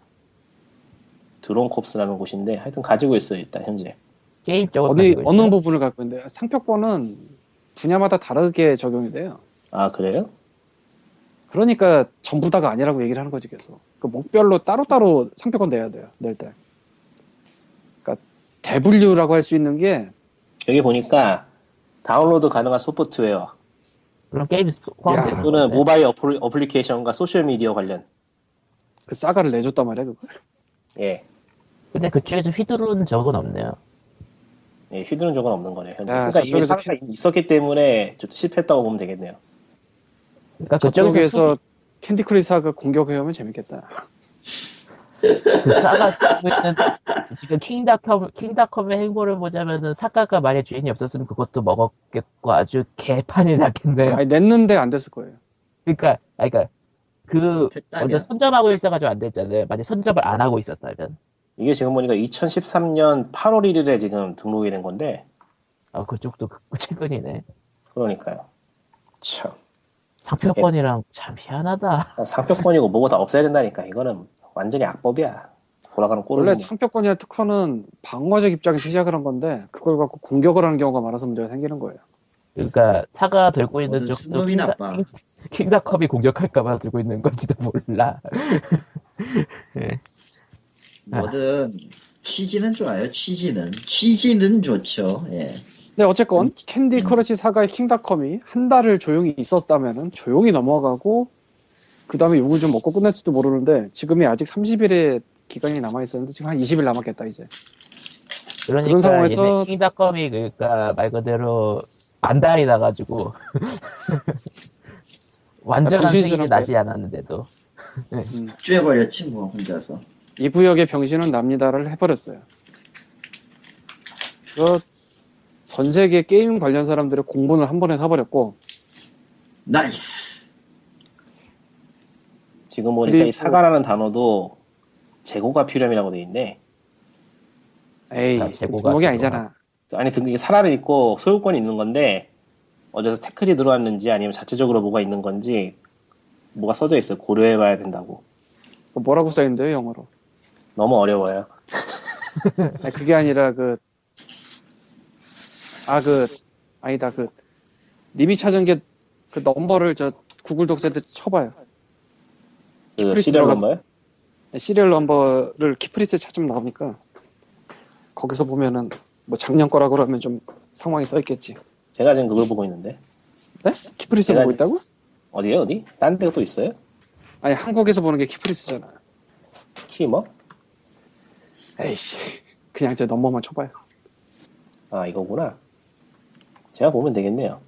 드론콥스라는 1.42 2.18
곳인데 2.18 2.56
하여튼 2.56 2.82
가지고 2.82 3.16
있어요 3.16 3.40
일단 3.40 3.64
현재. 3.66 3.96
게임 4.44 4.68
쪽을 4.70 4.90
어디 4.92 5.16
어느. 5.24 5.50
부분을 5.50 5.80
갖고 5.80 6.04
있는데 6.04 6.28
상표권은 6.30 7.18
분야마다 7.76 8.18
다르게 8.18 8.76
적용이 8.76 9.12
돼요 9.12 9.40
아 9.72 9.92
그래요? 9.92 10.30
그러니까 11.50 12.06
전부 12.22 12.50
다가 12.50 12.72
아니라고 12.72 13.04
얘기를 13.04 13.20
하는 13.20 13.30
거지 13.30 13.48
계속. 13.48 13.80
그 14.00 14.08
목별로 14.08 14.60
따로따로 14.60 15.30
상표권 15.36 15.70
내야 15.70 15.90
돼요. 15.90 16.08
낼 16.18 16.36
때. 16.36 16.52
그러니까 18.02 18.26
대분류라고 18.64 19.34
할 19.34 19.42
수 19.44 19.56
있는 19.56 19.78
게 19.78 20.10
여기 20.68 20.82
보니까 20.82 21.46
다운로드 22.04 22.50
가능한 22.50 22.80
소프트웨어 22.80 23.54
그럼 24.34 24.48
게임 24.48 24.72
포함되는 25.04 25.44
건데. 25.44 25.76
모바일 25.76 26.06
어플, 26.06 26.40
어플리케이션과 26.42 27.14
소셜 27.14 27.44
미디어 27.44 27.76
관련. 27.76 28.04
그 29.06 29.14
Saga를 29.14 29.52
내줬단 29.52 29.86
말이야, 29.86 30.06
그걸. 30.06 30.30
예. 31.00 31.24
근데 31.92 32.10
그쪽에서 32.10 32.50
휘두르는 32.50 33.06
적은 33.06 33.36
없네요. 33.36 33.74
예, 34.94 35.04
휘두른 35.04 35.36
적은 35.36 35.52
없는 35.52 35.76
거네요. 35.76 35.94
현재. 35.98 36.12
야, 36.12 36.32
그러니까 36.32 36.40
이미 36.40 36.66
저쪽에서 36.66 36.96
있었기 37.10 37.46
때문에 37.46 38.18
좀 38.18 38.32
실패했다고 38.32 38.82
보면 38.82 38.98
되겠네요. 38.98 39.34
그러니까 40.58 40.78
그쪽에서 40.80 41.12
저쪽에서 41.12 41.58
캔디 42.02 42.24
크리사가 42.24 42.72
공격해오면 42.72 43.34
재밌겠다. 43.34 43.88
수- 45.24 45.42
그 45.44 45.72
싸가 45.72 46.12
쓰고 46.12 46.48
있는 46.48 46.76
지금 47.38 47.60
킹닷컴 47.60 48.30
킹닷컴의 48.36 48.98
행보를 49.00 49.38
보자면은 49.38 49.94
사과가 49.94 50.42
만약 50.42 50.64
주인이 50.64 50.90
없었으면 50.90 51.26
그것도 51.28 51.62
먹었겠고 51.62 52.52
아주 52.52 52.84
개판이 52.98 53.58
났겠네요. 53.58 54.16
아니, 54.16 54.26
냈는데 54.26 54.76
안 54.76 54.90
됐을 54.90 55.12
거예요. 55.12 55.32
그러니까 55.86 56.18
아니, 56.38 56.50
그러니까 56.50 56.70
그 57.26 57.70
됐다면. 57.72 58.04
먼저 58.10 58.20
선점하고 58.20 58.72
있어가지고 58.72 59.10
안 59.10 59.20
됐잖아요. 59.20 59.66
만약 59.70 59.84
선점을 59.84 60.26
안 60.28 60.42
하고 60.42 60.60
있었다면 60.60 61.18
이게 61.58 61.74
지금 61.74 61.94
보니까 61.94 62.16
2013년 62.16 63.32
8월 63.32 63.62
1일에 63.72 64.00
지금 64.00 64.36
등록이 64.36 64.70
된 64.72 64.82
건데, 64.82 65.26
아 65.94 66.04
그쪽도 66.06 66.48
그- 66.48 66.60
최근이네. 66.78 67.44
그러니까요. 67.94 68.46
참. 69.22 69.52
상표권이랑 70.18 71.04
참 71.12 71.36
희한하다. 71.38 72.16
상표권이고 72.26 72.90
뭐고 72.90 73.10
다 73.10 73.18
없애야 73.18 73.44
된다니까. 73.44 73.86
이거는 73.86 74.28
완전히 74.56 74.86
악법이야. 74.86 75.50
돌아가는 75.94 76.24
꼴을. 76.24 76.46
원래. 76.46 76.56
상표권이나 76.56 77.16
특허는 77.16 77.86
방어적 78.02 78.52
입장에서 78.52 78.82
시작을 78.90 79.14
한 79.14 79.24
건데, 79.24 79.64
그걸 79.72 79.98
갖고 79.98 80.18
공격을 80.20 80.64
하는 80.66 80.78
경우가 80.78 81.02
많아서 81.02 81.28
문제가 81.28 81.48
생기는 81.50 81.80
거예요. 81.80 82.00
그러니까 82.56 83.06
Saga 83.10 83.52
들고 83.52 83.82
있는 83.82 84.00
쪽도 84.02 84.16
순놈이 84.16 84.56
킹다- 84.56 84.68
나빠. 84.68 84.92
킹- 84.94 85.06
King.com이 85.52 86.08
공격할까봐 86.08 86.80
들고 86.80 87.00
있는 87.00 87.22
건지도 87.22 87.56
몰라. 87.88 88.22
뭐든 91.06 91.78
취지는 92.24 92.74
좋아요. 92.74 93.12
취지는 93.12 93.72
취지는 93.72 94.62
좋죠. 94.62 95.26
예. 95.32 95.50
근데 95.90 96.04
어쨌건 96.06 96.52
Candy 96.56 97.04
Crush 97.04 97.36
Saga의 97.36 97.68
King.com이 97.68 98.40
한 98.46 98.70
달을 98.70 98.98
조용히 99.00 99.34
있었다면은 99.38 100.12
조용히 100.12 100.52
넘어가고 100.52 101.28
그 102.14 102.18
다음에 102.20 102.38
욕을 102.38 102.60
좀 102.60 102.72
먹고 102.72 102.92
끝냈을지도 102.94 103.32
모르는데 103.32 103.90
지금이 103.92 104.28
아직 104.28 104.44
30일의 104.46 105.24
기간이 105.48 105.82
남아 105.82 106.04
있었는데 106.04 106.32
지금 106.32 106.52
한 106.52 106.60
20일 106.60 106.84
남았겠다 106.84 107.26
이제. 107.26 107.44
그러니까 108.68 109.00
상황에서- 109.00 109.44
얘네 109.44 109.66
킹닷컴이 109.66 110.30
그러니까 110.30 110.94
말 110.96 111.10
그대로 111.10 111.82
안달이 112.22 112.68
나가지고 112.68 113.34
완전 115.64 116.02
병신스럽게. 116.04 116.30
승인이 116.36 116.50
나지 116.50 116.76
않았는데도 116.78 117.48
음. 118.14 118.48
쬐버렸지 118.64 119.32
뭐 119.32 119.48
혼자서. 119.48 120.00
이 120.38 120.50
구역의 120.50 120.86
병신은 120.86 121.32
납니다를 121.32 121.90
해버렸어요. 121.94 122.42
그전 124.54 125.92
세계 125.92 126.22
게임 126.22 126.60
관련 126.60 126.86
사람들의 126.86 127.24
공분을 127.26 127.68
한 127.68 127.80
번에 127.80 127.98
사버렸고 127.98 128.56
나이스. 129.64 130.23
지금 132.74 132.96
보니까 132.96 133.12
그리고- 133.12 133.28
이 133.28 133.32
사과라는 133.32 133.84
단어도 133.84 134.58
재고가 135.24 135.68
필요함이라고 135.68 136.10
돼 136.10 136.22
있네. 136.22 136.60
에이 138.12 138.40
다 138.40 138.50
재고가 138.50 138.94
필요하- 138.96 139.10
아니잖아. 139.10 139.54
아니 139.94 140.12
등 140.12 140.28
이게 140.28 140.40
사라를 140.40 140.72
있고 140.74 141.18
소유권이 141.20 141.56
있는 141.56 141.78
건데 141.78 142.32
어디서 142.92 143.18
태클이 143.18 143.56
들어왔는지 143.58 144.10
아니면 144.10 144.32
자체적으로 144.32 144.82
뭐가 144.82 145.02
있는 145.02 145.22
건지 145.22 145.76
뭐가 146.54 146.74
써져 146.74 146.98
있어요. 146.98 147.20
고려해봐야 147.20 147.78
된다고. 147.78 148.24
그 148.96 149.00
뭐라고 149.00 149.30
써 149.30 149.44
있는데요 149.44 149.72
영어로? 149.74 150.08
너무 150.74 150.96
어려워요. 150.96 151.46
아니, 152.82 152.92
그게 152.92 153.14
아니라 153.14 153.54
그, 153.54 153.78
아, 155.86 156.02
그, 156.02 156.26
아니다, 156.82 157.12
그, 157.12 157.28
님이 158.16 158.36
찾은 158.36 158.66
게, 158.66 158.80
그 159.30 159.42
넘버를 159.44 159.94
저 159.94 160.12
구글 160.42 160.66
독서에 160.66 160.90
쳐봐요. 161.12 161.54
그 162.98 163.22
serial. 163.22 163.48
number요? 163.48 163.80
serial 164.58 164.90
number를 164.90 165.76
키프리스 165.76 166.18
찾으면 166.18 166.48
나오니까, 166.48 166.98
거기서 168.16 168.44
보면은, 168.44 168.90
뭐 169.26 169.38
작년 169.38 169.70
거라 169.70 169.90
그러면 169.90 170.20
좀 170.20 170.40
상황이 170.74 171.06
써 171.06 171.18
있겠지. 171.20 171.56
제가 171.94 172.14
지금 172.16 172.28
그걸 172.28 172.48
보고 172.48 172.64
있는데 172.66 172.98
네? 173.64 173.72
키프리스 173.98 174.34
보고 174.34 174.52
있다고? 174.52 174.80
어디에요 175.32 175.62
어디? 175.62 175.86
딴 176.00 176.18
데가 176.18 176.32
또 176.32 176.42
있어요? 176.42 176.72
아니, 177.42 177.56
한국에서 177.56 178.02
보는 178.02 178.18
게 178.20 178.26
키프리스잖아. 178.26 178.92
키 179.88 180.06
뭐? 180.08 180.26
에이씨. 181.80 182.18
그냥 182.72 182.96
저 182.96 183.06
넘버만 183.06 183.42
쳐봐요. 183.42 183.70
아 184.90 185.08
이거구나. 185.08 185.50
제가 186.72 186.92
보면 186.92 187.14
되겠네요. 187.14 187.62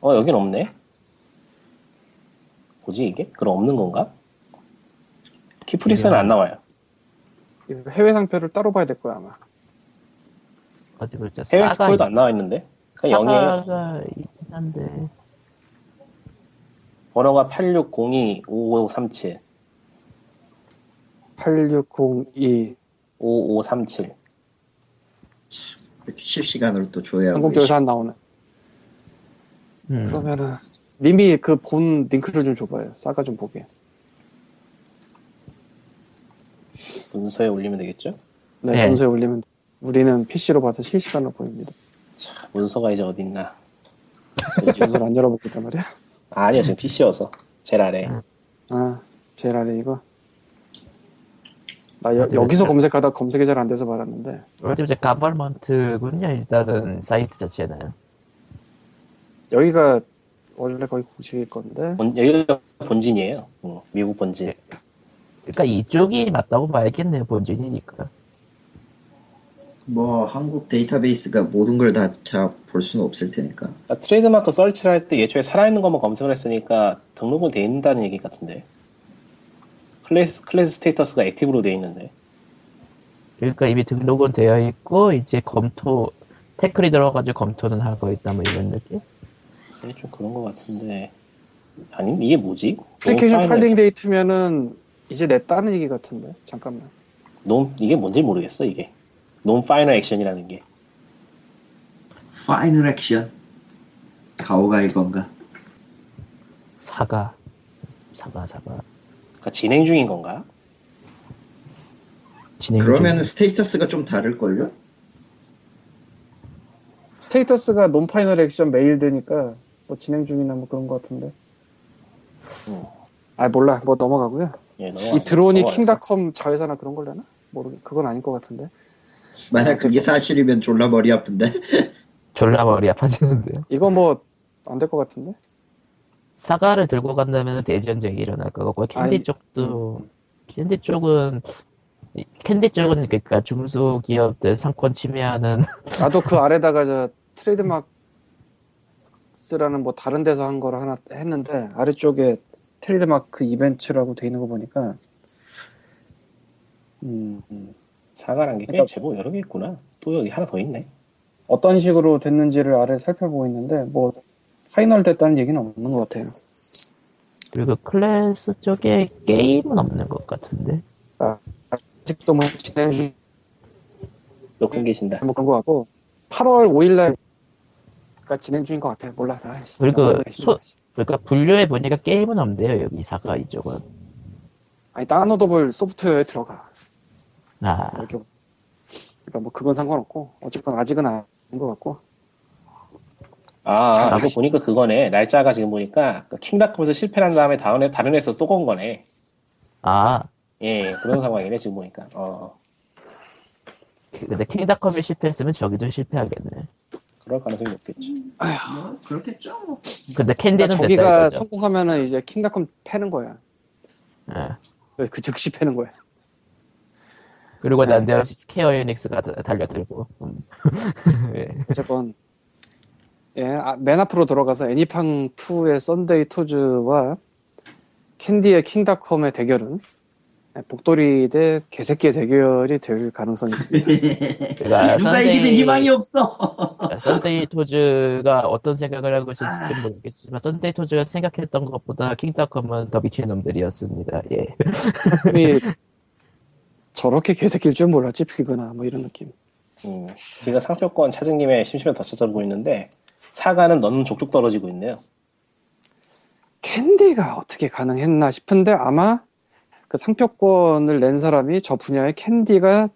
어 0.00 0.14
여긴 0.14 0.34
없네. 0.34 0.72
뭐지 2.90 3.04
이게? 3.04 3.30
그럼 3.36 3.58
없는 3.58 3.76
건가? 3.76 4.12
키프리스는 5.66 6.14
안 6.14 6.28
나와요. 6.28 6.56
이거 7.68 7.90
해외 7.90 8.12
상표를 8.12 8.48
따로 8.50 8.72
봐야 8.72 8.84
될 8.84 8.96
거야, 8.96 9.16
아마. 9.16 9.30
어디 10.98 11.16
보자 11.16 11.42
해외 11.52 11.70
투표도 11.70 12.04
안 12.04 12.14
나와 12.14 12.30
있는데. 12.30 12.66
그냥 12.94 13.22
영예요. 13.22 13.40
사과가 13.40 14.02
있긴 14.16 14.46
한데 14.50 15.08
번호가 17.14 17.48
8602-5537. 17.48 19.38
8602 21.36 22.76
5537. 23.18 24.14
이렇게 26.06 26.22
실시간으로 26.22 26.90
또 26.90 27.02
조회하고 27.02 27.50
안 27.70 27.84
나오네. 27.84 28.12
음. 29.90 30.06
그러면은 30.06 30.56
님이 31.00 31.36
그 31.38 31.56
본 31.56 32.08
링크를 32.10 32.44
좀 32.44 32.54
줘봐요. 32.56 32.92
싸가 32.96 33.22
좀 33.22 33.36
보게. 33.36 33.66
문서에 37.14 37.48
올리면 37.48 37.78
되겠죠? 37.78 38.10
네, 38.60 38.72
네. 38.72 38.86
문서에 38.88 39.06
올리면 39.06 39.42
우리는 39.80 40.26
PC로 40.26 40.60
봐서 40.60 40.82
실시간으로 40.82 41.32
보입니다. 41.32 41.72
자, 42.16 42.48
문서가 42.52 42.90
이제 42.92 43.02
어딨나. 43.02 43.54
문서를 44.78 45.06
안 45.06 45.16
열어보고 45.16 45.40
있단 45.46 45.62
말이야. 45.64 45.84
아, 46.30 46.44
아니요, 46.46 46.62
지금 46.62 46.76
PC여서. 46.76 47.30
제일 47.62 47.82
아래. 47.82 48.08
아, 48.68 49.00
제일 49.36 49.56
아래 49.56 49.76
이거. 49.78 50.00
나 52.00 52.16
여, 52.16 52.26
여기서? 52.32 52.66
검색하다 52.66 53.10
검색이 53.10 53.44
잘 53.46 53.58
안 53.58 53.68
돼서 53.68 53.84
말았는데. 53.84 54.42
어차피 54.62 54.84
이제 54.84 54.94
가벌먼트군요. 54.94 56.28
일단은 56.30 57.00
사이트 57.02 57.36
자체는. 57.36 57.78
여기가 59.52 60.00
원래 60.56 60.86
거의 60.86 61.04
공식일 61.04 61.48
건데. 61.48 61.96
본- 61.96 62.16
여기가 62.16 62.60
본진이에요. 62.78 63.46
응, 63.64 63.80
미국 63.92 64.16
본진. 64.16 64.52
그러니까 65.42 65.64
이쪽이 65.64 66.30
맞다고 66.30 66.68
봐야겠네요. 66.68 67.24
본진이니까. 67.24 68.08
뭐 69.86 70.24
한국 70.24 70.68
데이터베이스가 70.68 71.42
모든 71.44 71.76
걸다볼 71.78 72.82
수는 72.82 73.04
없을 73.04 73.30
테니까. 73.30 73.66
그러니까 73.66 74.00
trademark 74.00 74.52
search를 74.52 74.90
할 74.92 75.08
때 75.08 75.18
애초에 75.18 75.42
살아있는 75.42 75.82
것만 75.82 76.00
검색을 76.00 76.30
했으니까 76.30 77.00
등록은 77.16 77.50
돼 77.50 77.64
있다는 77.64 78.02
얘기 78.04 78.18
같은데. 78.18 78.64
class, 80.04 80.42
class 80.42 80.74
status가 80.74 81.24
active로 81.24 81.62
돼 81.62 81.72
있는데. 81.74 82.10
그러니까 83.38 83.66
이미 83.66 83.84
등록은 83.84 84.32
되어 84.32 84.60
있고 84.68 85.12
이제 85.12 85.40
검토 85.40 86.10
태클이 86.58 86.90
들어가지고 86.90 87.38
검토는 87.38 87.80
하고 87.80 88.12
있다 88.12 88.32
뭐 88.34 88.42
이런 88.44 88.70
느낌. 88.70 89.00
이게 89.84 89.94
좀 89.94 90.10
그런 90.10 90.34
것 90.34 90.42
같은데. 90.42 91.10
아니, 91.92 92.24
이게 92.24 92.36
뭐지? 92.36 92.76
애플리케이션 93.02 93.40
놈 93.40 93.48
filing 93.48 93.74
date면은 93.74 94.76
이제 95.08 95.26
냈다는 95.26 95.72
얘기 95.72 95.88
같은데. 95.88 96.34
잠깐만. 96.44 96.88
놈, 97.44 97.74
이게 97.80 97.96
뭔지 97.96 98.22
모르겠어, 98.22 98.64
이게. 98.64 98.92
non-final 99.42 99.94
action이라는 99.94 100.48
게. 100.48 100.62
final 102.46 102.88
action. 102.88 103.30
가오가 104.36 104.82
이건가? 104.82 105.28
사과. 106.78 107.34
사과 108.12 108.46
사과. 108.46 108.82
그러니까 109.32 109.50
진행 109.50 109.84
중인 109.84 110.06
건가? 110.06 110.44
진행 112.58 112.82
그러면 112.82 113.18
은 113.18 113.22
status가 113.22 113.88
좀 113.88 114.04
다를걸요? 114.04 114.70
status가 117.20 117.86
non-final 117.86 118.40
action 118.40 118.70
mailed니까 118.70 119.52
뭐 119.90 119.96
진행 119.98 120.24
중이나 120.24 120.54
뭐 120.54 120.68
그런 120.68 120.86
것 120.86 121.02
같은데. 121.02 121.32
음. 122.68 122.84
아 123.36 123.48
몰라. 123.48 123.80
뭐 123.84 123.96
넘어가고요. 123.98 124.52
예, 124.78 124.90
넘어가- 124.92 125.16
이 125.16 125.24
드론이. 125.24 125.64
킹닷컴 125.64 126.32
자회사나 126.32 126.76
그런 126.76 126.94
걸려나? 126.94 127.24
모르겠. 127.50 127.82
그건 127.82 128.06
아닐 128.06 128.22
것 128.22 128.30
같은데. 128.30 128.68
만약 129.52 129.78
그게 129.78 130.00
사실이면 130.00 130.60
졸라 130.60 130.86
머리 130.88 131.10
아픈데. 131.10 131.46
졸라 132.34 132.64
머리 132.64 132.88
아파지는데요. 132.88 133.64
이거 133.68 133.90
뭐안 133.90 134.78
될 134.78 134.88
것 134.88 134.96
같은데. 134.98 135.34
사과를 136.36 136.86
들고 136.86 137.16
간다면 137.16 137.64
대전쟁이 137.64 138.18
일어날 138.22 138.50
거고 138.50 138.86
캔디 138.86 138.98
아니, 139.16 139.22
쪽도 139.24 140.02
캔디 140.46 140.78
쪽은 140.78 141.42
이- 142.14 142.24
캔디 142.44 142.70
쪽은 142.70 143.08
그러니까 143.08 143.40
중소기업들 143.40 144.54
상권 144.54 144.92
침해하는 144.92 145.60
나도 145.98 146.20
그 146.20 146.36
아래다가 146.36 146.84
저 146.84 147.08
trademarks라는 147.34 149.82
뭐 149.82 149.92
다른 149.92 150.22
데서 150.22 150.46
한 150.46 150.60
거를 150.60 150.80
하나 150.80 150.96
했는데 151.10 151.70
아래쪽에 151.74 152.36
trademark 152.80 153.42
event라고 153.42 154.14
돼 154.14 154.28
있는 154.28 154.38
거 154.38 154.46
보니까 154.46 154.94
음, 157.02 157.42
음. 157.50 157.74
사과란 158.14 158.58
게꽤 158.58 158.66
그러니까- 158.72 158.86
제법 158.86 159.18
여러 159.18 159.30
개 159.32 159.38
있구나. 159.38 159.76
또 160.00 160.16
여기 160.16 160.28
하나 160.30 160.46
더 160.46 160.56
있네. 160.60 160.86
어떤 161.48 161.80
식으로 161.80 162.20
됐는지를 162.20 162.74
아래 162.74 162.96
살펴보고 162.96 163.46
있는데 163.48 163.82
뭐 163.84 164.12
final 164.72 165.02
됐다는 165.02 165.36
얘기는 165.38 165.58
없는 165.60 165.92
것 165.94 166.08
같아요. 166.08 166.26
그리고 167.52 167.74
클래스 167.82 168.60
쪽에 168.60 169.08
게임은 169.26 169.76
없는 169.80 170.08
것 170.08 170.28
같은데 170.28 170.80
아직도 171.70 172.34
뭐 172.34 172.44
진행 172.56 172.92
중또 172.92 174.68
끊기신다. 174.70 175.24
뭐 175.24 175.34
그런 175.34 175.46
거 175.46 175.52
같고 175.54 175.88
8월 176.28 176.68
5일날 176.68 177.16
가 178.30 178.36
진행 178.36 178.64
중인 178.64 178.78
것 178.80 178.90
같아요. 178.90 179.10
몰라. 179.16 179.40
나, 179.42 179.54
그리고 179.78 180.02
나 180.02 180.08
모르겠어. 180.12 180.42
소- 180.52 180.58
그러니까 180.94 181.16
분류해 181.16 181.66
보니까 181.66 181.96
게임은 181.96 182.38
없네요 182.38 182.80
여기 182.82 183.02
사과 183.02 183.36
이쪽은 183.36 183.80
아니 184.92 185.06
다운로더블 185.06 185.72
소프트웨어에 185.72 186.22
들어가. 186.24 186.70
아 187.62 187.90
이렇게 187.98 188.18
그러니까 189.24 189.40
뭐 189.40 189.50
그건 189.50 189.74
상관없고 189.74 190.34
어쨌건 190.42 190.78
아직은 190.78 191.04
아닌 191.06 191.24
것 191.58 191.66
같고 191.70 191.98
아, 193.64 194.10
자, 194.10 194.16
이거 194.18 194.28
보니까 194.34 194.60
그거네. 194.60 195.10
날짜가 195.10 195.52
지금 195.52 195.70
보니까 195.70 196.26
그 196.28 196.36
킹닷컴에서 196.36 196.92
실패한 196.92 197.34
다음에 197.34 197.56
애- 197.56 197.90
다른 197.90 198.14
회사에서 198.14 198.36
또 198.36 198.46
건 198.46 198.64
거네. 198.64 199.06
아, 199.82 200.22
예, 200.62 200.92
그런 201.02 201.20
상황이네, 201.20 201.58
지금 201.58 201.74
보니까. 201.74 202.08
어, 202.14 202.54
근데 204.12 204.44
킹닷컴이 204.44 205.02
실패했으면 205.02 205.52
저기도 205.52 205.88
실패하겠네. 205.90 206.66
그럴 207.24 207.40
가능성이 207.40 207.70
높겠지. 207.70 208.32
뭐 208.74 209.00
그렇겠죠. 209.06 209.80
근데 210.16 210.34
캔디는 210.34 210.56
그러니까 210.56 210.66
됐다 210.66 210.82
저기가 210.82 211.18
이거죠. 211.26 211.38
성공하면은 211.38 212.02
이제 212.02 212.20
킹닷컴 212.24 212.66
패는 212.84 213.10
거야. 213.10 213.36
예. 214.34 215.06
그 215.08 215.20
즉시 215.20 215.50
패는 215.50 215.74
거야. 215.76 215.90
그리고 217.60 217.84
네. 217.84 217.94
난데없이 217.94 218.34
스퀘어 218.34 218.74
에닉스가 218.74 219.20
다- 219.20 219.42
달려들고. 219.42 220.06
음. 220.22 220.38
예. 221.36 221.48
어쨌건 221.70 222.14
예, 223.36 223.44
아, 223.46 223.76
맨 223.76 224.00
앞으로 224.00 224.24
돌아가서 224.26 224.70
애니팡 224.70 225.30
2의 225.36 225.78
썬데이 225.78 226.28
토즈와 226.28 227.16
캔디의 228.18 228.64
킹닷컴의 228.64 229.32
대결은 229.32 229.74
예, 229.74 229.80
복돌이 230.66 231.28
대 231.28 231.60
개새끼의 231.70 232.12
대결이 232.12 232.78
될 232.80 233.10
가능성이 233.12 233.52
있습니다. 233.52 233.86
그러니까 234.58 234.96
누가 234.96 235.20
이기든 235.20 235.52
희망이 235.52 235.88
없어. 235.90 236.36
썬데이 236.98 237.46
토즈가 237.46 238.40
어떤 238.40 238.74
생각을 238.74 239.14
하고 239.14 239.30
있을지 239.30 239.80
모르겠지만 239.82 240.40
썬데이 240.40 240.72
토즈가 240.72 241.04
생각했던 241.04 241.66
것보다 241.66 242.14
킹닷컴은 242.14 242.90
더 242.90 243.00
미친 243.00 243.28
놈들이었습니다. 243.28 244.22
예. 244.32 244.46
이 245.38 245.58
저렇게 246.92 247.34
개새끼일 247.34 247.74
줄 247.74 247.86
몰랐지 247.86 248.24
필거나 248.24 248.72
뭐 248.74 248.84
이런 248.84 249.02
느낌. 249.02 249.32
음, 249.84 250.08
제가 250.44 250.60
상표권 250.60 251.12
찾은 251.12 251.38
김에 251.38 251.64
심심해 251.64 251.94
더 251.94 252.02
찾아보고 252.02 252.42
있는데, 252.42 252.90
사과는 253.30 253.80
넣는 253.80 254.04
족족 254.04 254.30
떨어지고 254.30 254.68
있네요. 254.70 254.98
캔디가 256.60 257.36
어떻게 257.36 257.68
가능했나 257.68 258.30
싶은데 258.30 258.72
아마 258.72 259.18
그 259.90 259.96
상표권을 259.96 261.00
낸 261.00 261.18
사람이 261.18 261.62
저 261.62 261.74
분야의 261.74 262.12
캔디가 262.14 262.90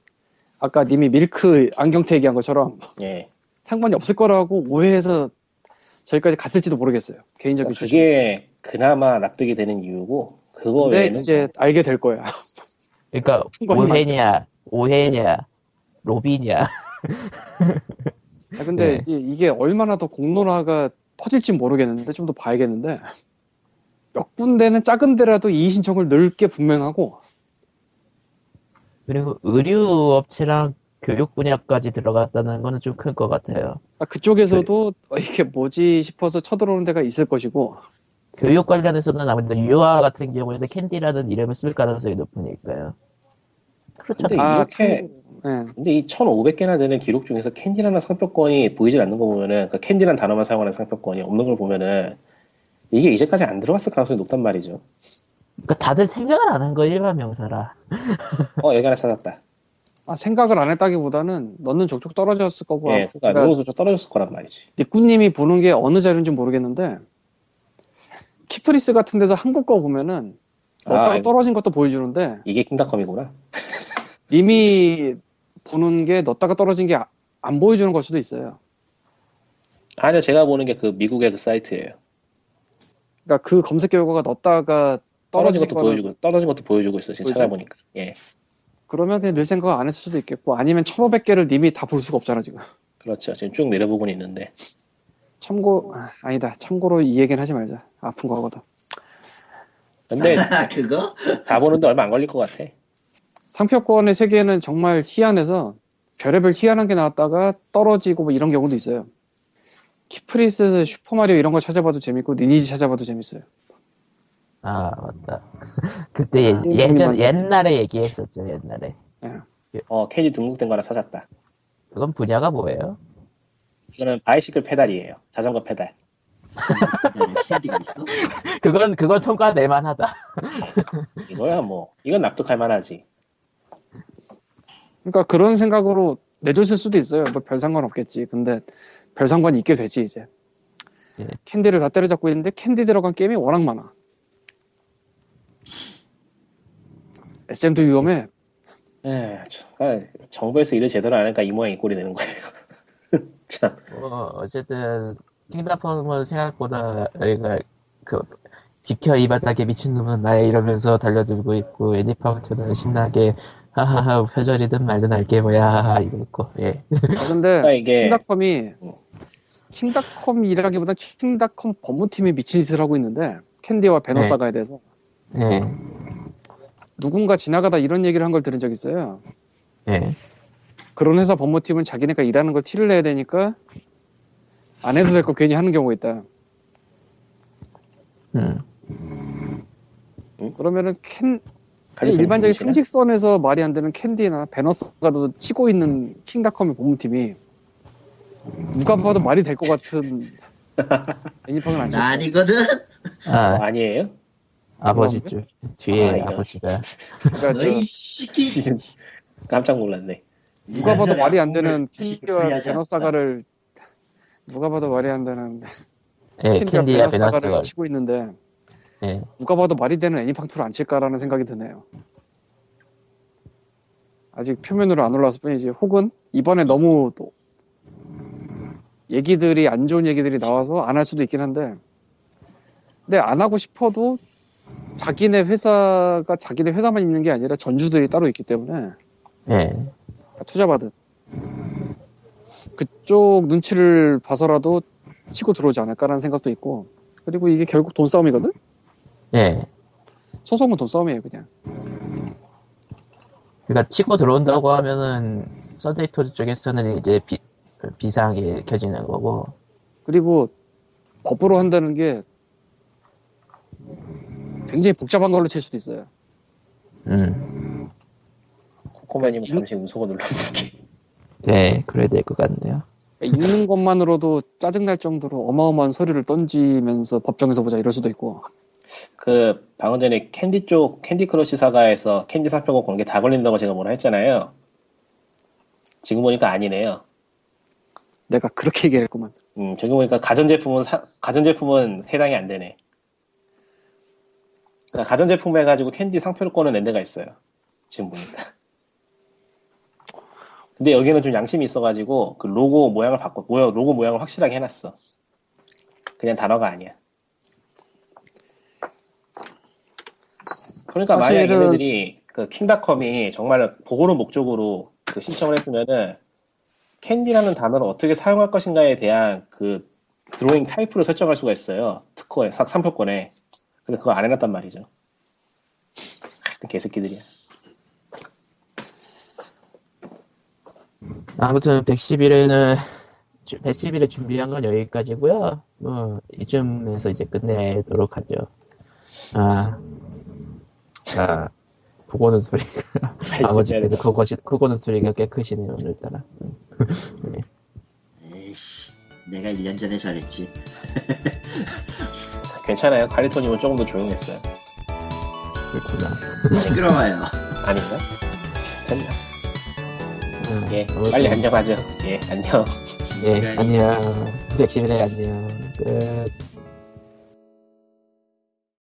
아까 0.61 0.85
님이 0.85 1.09
밀크 1.09 1.69
안경테 1.77 2.15
얘기한 2.15 2.37
것처럼 2.37 2.79
예. 3.03 3.29
상관이 3.65 3.97
없을 3.97 4.15
거라고 4.15 4.65
오해해서 4.69 5.29
저기까지 6.05 6.37
갔을지도 6.37 6.77
모르겠어요. 6.77 7.19
개인적인 7.41 7.75
그러니까 7.75 7.79
주식. 7.81 7.97
그게 7.97 8.49
그나마 8.63 9.19
납득이 9.19 9.57
되는 9.57 9.83
이유고, 9.83 10.39
그거 10.53 10.85
근데 10.85 10.99
외에는 11.01 11.19
이제 11.21 11.39
뭐- 11.41 11.49
알게 11.57 11.83
될 11.83 11.99
거야. 11.99 12.23
그러니까 13.11 13.43
오해냐, 13.69 14.47
오해냐, 14.67 15.39
로비냐. 16.05 16.61
아, 16.61 18.65
근데 18.65 18.87
네. 18.87 19.03
이게, 19.07 19.17
이게 19.19 19.49
얼마나 19.49 19.97
더 19.97 20.07
공론화가 20.07 20.91
퍼질지 21.17 21.53
모르겠는데 21.55 22.13
좀 22.13 22.27
더 22.27 22.33
봐야겠는데 22.33 23.01
몇 24.15 24.35
군데는 24.37 24.85
작은 24.85 25.17
데라도 25.17 25.51
이의 25.51 25.71
신청을 25.71 26.09
넣을 26.09 26.31
게 26.31 26.47
분명하고 26.47 27.19
그리고 29.07 29.39
의류 29.43 30.13
업체랑 30.15 30.75
교육 31.03 31.35
분야까지 31.35 31.91
들어갔다는 31.91 32.63
거는 32.63 32.81
좀 32.81 32.97
큰 32.97 33.15
것 33.15 33.29
같아요. 33.29 33.75
아, 33.99 34.07
그쪽에서도 34.07 34.93
어, 35.11 35.17
이게 35.19 35.43
뭐지 35.43 36.03
싶어서 36.03 36.41
쳐들어오는 36.41 36.85
데가 36.85 37.03
있을 37.03 37.27
것이고 37.27 37.77
교육 38.39 38.67
관련해서는 38.67 39.29
아무래도 39.29 39.57
유아 39.59 40.01
같은 40.01 40.33
경우에는 40.33 40.67
캔디라는 40.69 41.31
이름을 41.31 41.55
쓸 41.55 41.73
가능성이 41.75 42.15
높으니까요. 42.17 42.95
그렇죠. 43.99 44.29
근데 44.29 44.41
아, 44.43 44.57
이렇게- 44.57 44.99
참, 44.99 45.09
예. 45.47 45.73
근데 45.75 45.93
이 45.93 46.07
1500개나 46.07 46.79
되는 46.79 46.99
기록 46.99 47.27
중에서 47.27 47.51
캔디라는 47.51 48.01
상표권이 48.01 48.75
보이질 48.75 49.01
않는 49.03 49.19
거 49.19 49.27
보면은, 49.27 49.69
그 49.69 49.79
캔디라는 49.79 50.17
단어만 50.17 50.45
사용하는 50.47 50.73
상표권이 50.73 51.21
없는 51.21 51.45
걸 51.45 51.57
보면은, 51.57 52.17
이게 52.91 53.11
이제까지 53.13 53.45
안 53.45 53.61
들어왔을 53.61 53.93
가능성이 53.93 54.19
높단 54.19 54.43
말이죠. 54.43 54.81
그러니까 55.57 55.75
다들 55.77 56.07
생각을 56.07 56.49
안 56.51 56.63
한 56.63 56.75
거 56.75 56.85
일반 56.87 57.17
명사라. 57.17 57.75
어 58.63 58.75
여기 58.75 58.85
하나 58.85 58.97
찾았다. 58.97 59.41
아, 60.07 60.17
생각을 60.17 60.59
안 60.59 60.71
했다기보다는 60.71 61.57
너는 61.61 61.89
족족 61.89 62.15
떨어졌을 62.15 62.67
거고. 62.67 62.91
예, 62.91 62.95
그러니까 63.07 63.19
그러니까 63.21 63.41
노동수 63.41 63.65
좀 63.65 63.73
떨어졌을 63.75 64.11
거란 64.11 64.33
말이지. 64.33 64.69
니꾸님이 64.79 65.33
보는 65.33 65.61
게 65.63 65.73
어느 65.73 66.01
자료인지 66.01 66.31
모르겠는데 66.31 66.99
키프리스 68.49 68.93
같은 68.93 69.19
데서 69.19 69.35
한국 69.35 69.65
거 69.67 69.81
보면은 69.81 70.37
넣다가 70.87 71.13
아이고. 71.13 71.23
떨어진 71.23 71.55
것도 71.55 71.71
보여주는데 71.71 72.41
이게 72.45 72.63
킹닷컴이구나. 72.65 73.33
님이 74.31 75.15
보는 75.65 76.05
게 76.05 76.23
넣다가 76.23 76.55
떨어진 76.55 76.87
게 76.87 76.99
안 77.47 77.61
보여주는 77.61 77.93
걸 77.93 78.03
수도 78.03 78.17
있어요. 78.19 78.59
아니요, 79.99 80.23
제가 80.23 80.45
보는 80.47 80.65
게 80.65 80.75
그 80.75 80.87
미국의 80.97 81.31
그 81.31 81.37
사이트예요. 81.37 81.91
그러니까 83.25 83.49
그 83.49 83.63
검색 83.63 83.91
결과가 83.91 84.23
넣다가 84.23 84.99
떨어진 85.31 85.61
떨어진 85.61 85.61
것도 85.61 85.75
거는 85.75 85.91
보여주고 85.91 86.15
떨어진 86.21 86.47
것도 86.47 86.65
보여주고 86.65 86.99
있어 86.99 87.13
지금 87.13 87.25
보여줘? 87.25 87.39
찾아보니까. 87.41 87.77
예, 87.97 88.15
그러면 88.87 89.21
그냥 89.21 89.35
늘 89.35 89.45
생각 89.45 89.79
안 89.81 89.89
했을 89.89 90.01
수도 90.03 90.19
있겠고 90.19 90.57
아니면 90.57 90.85
1500개를 90.85 91.49
님이 91.51 91.73
다 91.73 91.87
볼 91.87 92.01
수가 92.01 92.17
없잖아 92.19 92.41
지금. 92.43 92.61
그렇죠. 92.99 93.35
지금 93.35 93.53
쭉 93.53 93.69
내려보고는 93.69 94.13
있는데 94.15 94.53
참고 95.39 95.93
아, 95.97 96.11
아니다. 96.23 96.55
참고로 96.59 97.03
이 97.03 97.19
얘기는 97.19 97.41
하지 97.41 97.53
말자. 97.53 97.85
아픈 98.01 98.29
거 98.29 98.37
하거든. 98.37 98.61
근데 100.09 100.37
그거? 100.75 101.15
다 101.47 101.59
보는데 101.61 101.87
얼마 101.87 102.05
안 102.05 102.11
걸릴 102.11 102.27
것 102.27 102.39
같아. 102.39 102.65
상표권의 103.51 104.15
세계는 104.15 104.61
정말 104.61 105.03
희한해서 105.05 105.75
별의별 106.19 106.53
희한한 106.55 106.87
게 106.89 106.95
나왔다가 106.95 107.55
떨어지고 107.73 108.25
뭐 108.25 108.33
이런 108.33 108.51
경우도 108.51 108.75
있어요. 108.75 109.07
키프리스에서 110.15 110.85
슈퍼마리오 110.85 111.37
이런 111.37 111.53
거 111.53 111.59
찾아봐도 111.59 111.99
재밌고 111.99 112.35
리니지 112.35 112.69
찾아봐도 112.69 113.05
재밌어요. 113.05 113.43
아 114.63 114.91
맞다. 114.97 115.43
그때 116.13 116.53
아, 116.55 116.63
예, 116.71 116.87
맞았어. 116.87 117.17
옛날에 117.19 117.77
얘기했었죠 117.79 118.49
옛날에. 118.49 118.95
어, 119.89 120.09
캔디 120.09 120.31
등록된 120.31 120.69
거 120.69 120.75
하나 120.75 120.83
찾았다. 120.85 121.27
그건 121.93 122.13
분야가 122.13 122.51
뭐예요? 122.53 122.97
이거는 123.93 124.21
bicycle 124.25 124.63
pedal이에요. 124.63 125.15
자전거 125.31 125.65
페달. 125.65 125.95
캔디가 127.49 127.79
있어? 127.83 128.05
그건 128.63 128.95
그건 128.95 129.21
통과될 129.21 129.67
만하다. 129.67 130.07
이거야 131.29 131.61
뭐 131.61 131.93
이건 132.05 132.23
납득할 132.23 132.57
만하지. 132.57 133.05
그러니까 135.03 135.25
그런 135.25 135.57
생각으로 135.57 136.19
내줬을 136.39 136.77
수도 136.77 136.99
있어요. 136.99 137.25
뭐 137.33 137.43
별 137.43 137.59
상관 137.59 137.83
없겠지. 137.85 138.27
근데 138.27 138.61
별 139.15 139.29
상관이 139.29 139.59
있게 139.59 139.75
되지 139.75 140.03
이제. 140.03 140.27
예. 141.21 141.27
캔디를 141.45 141.79
다 141.81 141.89
때려잡고 141.89 142.29
있는데 142.29 142.51
캔디 142.51 142.85
들어간 142.85 143.13
게임이 143.15 143.37
워낙 143.37 143.63
많아. 143.63 143.93
SM도 147.49 147.83
위험해. 147.83 148.27
에, 149.05 149.39
저- 149.49 149.67
아, 149.85 150.01
정부에서 150.31 150.77
일을 150.77 150.89
제대로 150.89 151.15
안 151.17 151.25
하니까 151.27 151.43
이 151.43 151.53
모양 151.53 151.73
이 151.73 151.79
꼴이 151.79 151.95
되는 151.95 152.13
거예요. 152.15 152.33
참. 153.49 153.77
어, 153.93 154.31
어쨌든 154.35 155.15
킹닷컴은 155.53 156.25
생각보다 156.25 157.07
그러니까 157.13 157.59
그 158.05 158.19
비켜 158.83 159.17
이 159.17 159.29
바닥에 159.29 159.67
미친놈은 159.67 160.23
나야 160.23 160.49
이러면서 160.49 160.99
달려들고 160.99 161.55
있고 161.55 161.97
애니팡 161.97 162.45
2는 162.45 162.75
신나게 162.75 163.35
하하하 163.73 164.25
표절이든 164.25 164.85
말든 164.87 165.13
알게 165.13 165.43
뭐야 165.43 165.65
하하 165.67 166.01
이거 166.01 166.17
있고 166.19 166.51
예. 166.61 166.83
아, 166.93 167.29
근데 167.29 167.49
그러니까 167.49 167.73
이게 167.73 168.03
킹닷컴이 168.05 168.59
음. 168.83 168.93
킹닷컴이라기보다 169.75 170.95
킹닷컴 170.97 171.75
법무팀이 171.83 172.33
미친 172.33 172.61
짓을 172.63 172.81
하고 172.81 172.97
있는데 172.97 173.39
캔디와 173.63 174.01
배너 174.01 174.21
네. 174.23 174.29
사가에 174.29 174.53
대해서 174.53 174.79
예. 175.37 175.61
누군가 176.99 177.37
지나가다 177.37 177.79
이런 177.79 178.05
얘기를 178.05 178.25
한 178.25 178.31
걸 178.33 178.43
들은 178.43 178.61
적 178.61 178.71
있어요. 178.71 179.21
예. 179.89 180.15
그런 180.95 181.19
회사 181.19 181.35
법무팀은 181.35 181.83
자기네가 181.85 182.23
일하는 182.23 182.53
걸 182.53 182.63
티를 182.63 182.87
내야 182.89 183.03
되니까 183.03 183.57
안 184.83 184.97
해도 184.97 185.11
될 185.11 185.23
거 185.25 185.33
괜히 185.33 185.55
하는 185.55 185.73
경우가 185.73 185.93
있다. 185.95 186.23
음. 188.37 188.59
그러면은 190.57 190.93
캔 191.03 191.41
일반적인? 192.03 192.53
상식선에서 192.53 193.39
말이 193.39 193.63
안 193.63 193.73
되는 193.73 193.91
캔디나 193.93 194.47
배너스가도 194.47 195.33
치고 195.39 195.69
있는 195.69 196.15
킹닷컴의 196.27 196.75
법무팀이 196.77 197.35
누가 198.73 198.97
봐도 198.97 199.21
말이 199.21 199.43
될 199.43 199.57
것 199.57 199.69
같은 199.69 200.27
애니팡은 201.49 201.91
쳤어. 201.91 202.03
아니거든? 202.03 202.55
어, 203.27 203.31
아 203.31 203.59
아니에요? 203.65 204.11
아버지 204.79 205.21
쪽 205.21 205.47
뒤에 205.77 206.11
아, 206.11 206.17
이런. 206.17 206.29
아버지가 206.35 206.81
그러니까 207.23 207.59
저 207.61 208.77
깜짝 209.49 209.79
놀랐네. 209.79 210.23
누가 210.67 210.97
봐도 210.97 211.17
말이 211.17 211.39
안 211.39 211.53
되는 211.53 211.89
캔디와 211.93 212.41
풀리하지 212.41 212.69
배너사가를 212.69 213.45
누가 214.47 214.69
봐도 214.69 214.91
말이 214.91 215.09
안 215.09 215.25
되는 215.25 215.61
예 216.45 216.59
캔디와 216.65 217.09
베너스가 217.09 217.63
치고 217.63 217.87
있는데 217.87 218.33
예. 219.05 219.23
누가 219.39 219.55
봐도 219.57 219.75
말이 219.75 219.99
되는 219.99 220.19
애니팡 220.19 220.49
2를 220.49 220.63
안 220.63 220.73
칠까라는 220.73 221.19
생각이 221.19 221.45
드네요. 221.45 221.85
아직 224.33 224.61
표면으로 224.63 225.05
안 225.05 225.15
올라왔을 225.15 225.41
뿐이지. 225.41 225.69
혹은 225.69 226.11
이번에 226.33 226.65
너무 226.65 227.13
또 227.15 227.31
얘기들이 229.13 229.69
안 229.69 229.87
좋은 229.87 230.07
얘기들이 230.07 230.39
나와서 230.39 230.81
안 230.83 230.97
할 230.97 231.05
수도 231.05 231.23
있긴 231.23 231.41
한데 231.41 231.75
근데 233.05 233.19
안 233.19 233.41
하고 233.41 233.59
싶어도 233.59 234.19
자기네 234.97 235.43
회사가 235.43 236.37
자기네 236.41 236.73
회사만 236.73 237.03
있는 237.03 237.23
게 237.23 237.31
아니라 237.31 237.57
전주들이 237.57 238.09
따로 238.09 238.27
있기 238.29 238.43
때문에 238.45 238.91
예. 239.51 239.77
투자받은 240.47 240.91
그쪽 242.77 243.47
눈치를 243.47 244.21
봐서라도 244.21 244.81
치고 245.33 245.53
들어오지 245.53 245.81
않을까라는 245.81 246.21
생각도 246.21 246.49
있고 246.51 246.87
그리고 247.25 247.49
이게 247.49 247.65
결국 247.65 247.95
돈 247.95 248.07
싸움이거든? 248.07 248.53
예. 249.35 249.63
소송은 250.45 250.77
돈 250.77 250.89
싸움이에요 250.89 251.21
그냥 251.23 251.47
그러니까 253.67 253.89
치고 253.89 254.17
들어온다고 254.17 254.71
하면은 254.73 255.47
썬데이토즈 255.79 256.35
쪽에서는 256.35 256.99
이제 256.99 257.21
비, 257.27 257.39
비상이 257.99 258.63
켜지는 258.67 259.07
거고 259.07 259.47
그리고 260.05 260.51
법으로 261.25 261.59
한다는 261.59 261.95
게 261.95 262.23
굉장히 264.69 264.93
복잡한 264.95 265.31
걸로 265.33 265.47
칠 265.49 265.61
수도 265.63 265.77
있어요 265.77 266.07
음. 267.07 267.89
코코마님 268.93 269.45
잠시 269.47 269.75
웃어고 269.75 270.07
눌렀는데. 270.07 270.73
네, 271.43 271.83
그래야 271.87 272.09
될 272.09 272.23
것 272.23 272.37
같네요. 272.37 272.83
그러니까 273.19 273.47
읽는 273.47 273.67
것만으로도 273.67 274.43
짜증날 274.59 274.97
정도로 274.97 275.47
어마어마한 275.49 275.93
서류를 275.93 276.25
던지면서 276.25 277.19
법정에서 277.21 277.63
보자 277.63 277.79
이럴 277.79 277.93
수도 277.93 278.09
있고 278.09 278.43
그 279.17 279.69
방금 279.79 280.01
전에 280.01 280.31
캔디 280.33 280.67
쪽 280.67 281.03
캔디 281.03 281.27
크러쉬 281.27 281.57
사가에서 281.57 282.27
캔디 282.27 282.49
사표고 282.51 282.85
건게다 282.85 283.21
걸린다고 283.21 283.59
제가 283.59 283.75
뭐라 283.75 283.91
했잖아요. 283.93 284.53
지금 286.03 286.23
보니까 286.23 286.51
아니네요. 286.51 287.03
내가 288.29 288.49
그렇게 288.49 288.87
얘기했구만 288.89 289.33
음, 289.59 289.77
저기 289.77 289.93
보니까 289.93 290.19
가전제품은 290.21 290.83
사- 290.83 291.05
가전제품은 291.21 292.05
해당이 292.13 292.35
안 292.35 292.47
되네. 292.49 292.77
그러니까 294.91 295.09
가전제품 295.09 295.57
해가지고 295.59 295.91
캔디 295.91 296.21
상표권을 296.21 296.73
낸 296.73 296.85
데가 296.85 297.01
있어요. 297.01 297.27
지금 297.89 298.11
보니까. 298.11 298.53
근데 300.77 300.93
여기는 300.93 301.23
좀 301.23 301.33
양심이 301.33 301.65
있어가지고 301.65 302.37
그 302.39 302.47
로고 302.49 302.91
모양을 302.91 303.19
바꿔 303.19 303.45
모양 303.47 303.73
로고 303.73 303.95
모양을 303.95 304.21
확실하게 304.21 304.57
해놨어. 304.57 304.97
그냥 306.19 306.35
단어가 306.37 306.69
아니야. 306.69 306.95
그러니까 310.87 311.17
만약 311.17 311.35
사실은- 311.39 311.51
얘네들이 311.63 312.21
그 312.27 312.49
킹닷컴이 312.49 313.33
정말 313.33 313.77
보호를 313.85 314.15
목적으로 314.17 314.93
그 315.05 315.21
신청을 315.21 315.59
했으면은 315.59 316.17
캔디라는 317.05 317.55
단어를 317.55 317.87
어떻게 317.87 318.15
사용할 318.15 318.51
것인가에 318.51 318.99
대한 318.99 319.47
그 319.51 319.87
드로잉 320.39 320.65
타입으로 320.65 321.05
설정할 321.05 321.37
수가 321.37 321.53
있어요. 321.53 322.03
특허에, 322.15 322.51
사- 322.51 322.65
상표권에. 322.65 323.31
근데 323.85 323.99
그걸 323.99 324.15
안 324.17 324.25
해놨단 324.25 324.51
말이죠. 324.51 324.87
하여튼 326.41 326.69
개새끼들이야. 326.71 327.21
아무튼 331.37 331.83
111회는 331.85 332.77
111회 333.45 334.09
준비한 334.09 334.49
건 334.49 334.65
여기까지고요. 334.65 335.61
뭐 335.77 336.17
이쯤에서 336.39 337.11
이제 337.11 337.25
끝내도록 337.27 338.17
하죠. 338.17 338.35
아, 339.35 339.79
아, 341.19 341.49
그거는 342.15 342.41
소리가 342.41 342.71
아버지께서 343.43 343.99
그것이 343.99 344.37
그거는 344.37 344.77
소리가 344.77 345.13
꽤 345.13 345.27
크시네요 345.27 345.75
오늘따라. 345.77 346.23
음. 346.43 346.55
에이씨 348.33 348.93
내가 349.29 349.49
1년 349.51 349.77
전에 349.77 349.99
잘했지 349.99 350.49
괜찮아요. 352.67 353.09
칼리토님은 353.09 353.59
조금 353.59 353.77
더 353.77 353.85
조용했어요. 353.85 354.41
그렇구나. 355.73 356.61
시끄러워요. 356.61 357.25
아닌가? 357.67 357.99
비슷했나? 358.55 359.05
음, 360.51 360.69
예, 360.73 360.87
아무튼, 360.91 361.11
빨리 361.11 361.29
안녕하죠. 361.29 361.77
예, 362.05 362.21
안녕. 362.31 362.65
예, 363.25 363.41
네. 363.41 363.57
안녕. 363.59 364.01
백시민의 364.57 365.03
안녕. 365.03 365.49
끝. 365.79 366.54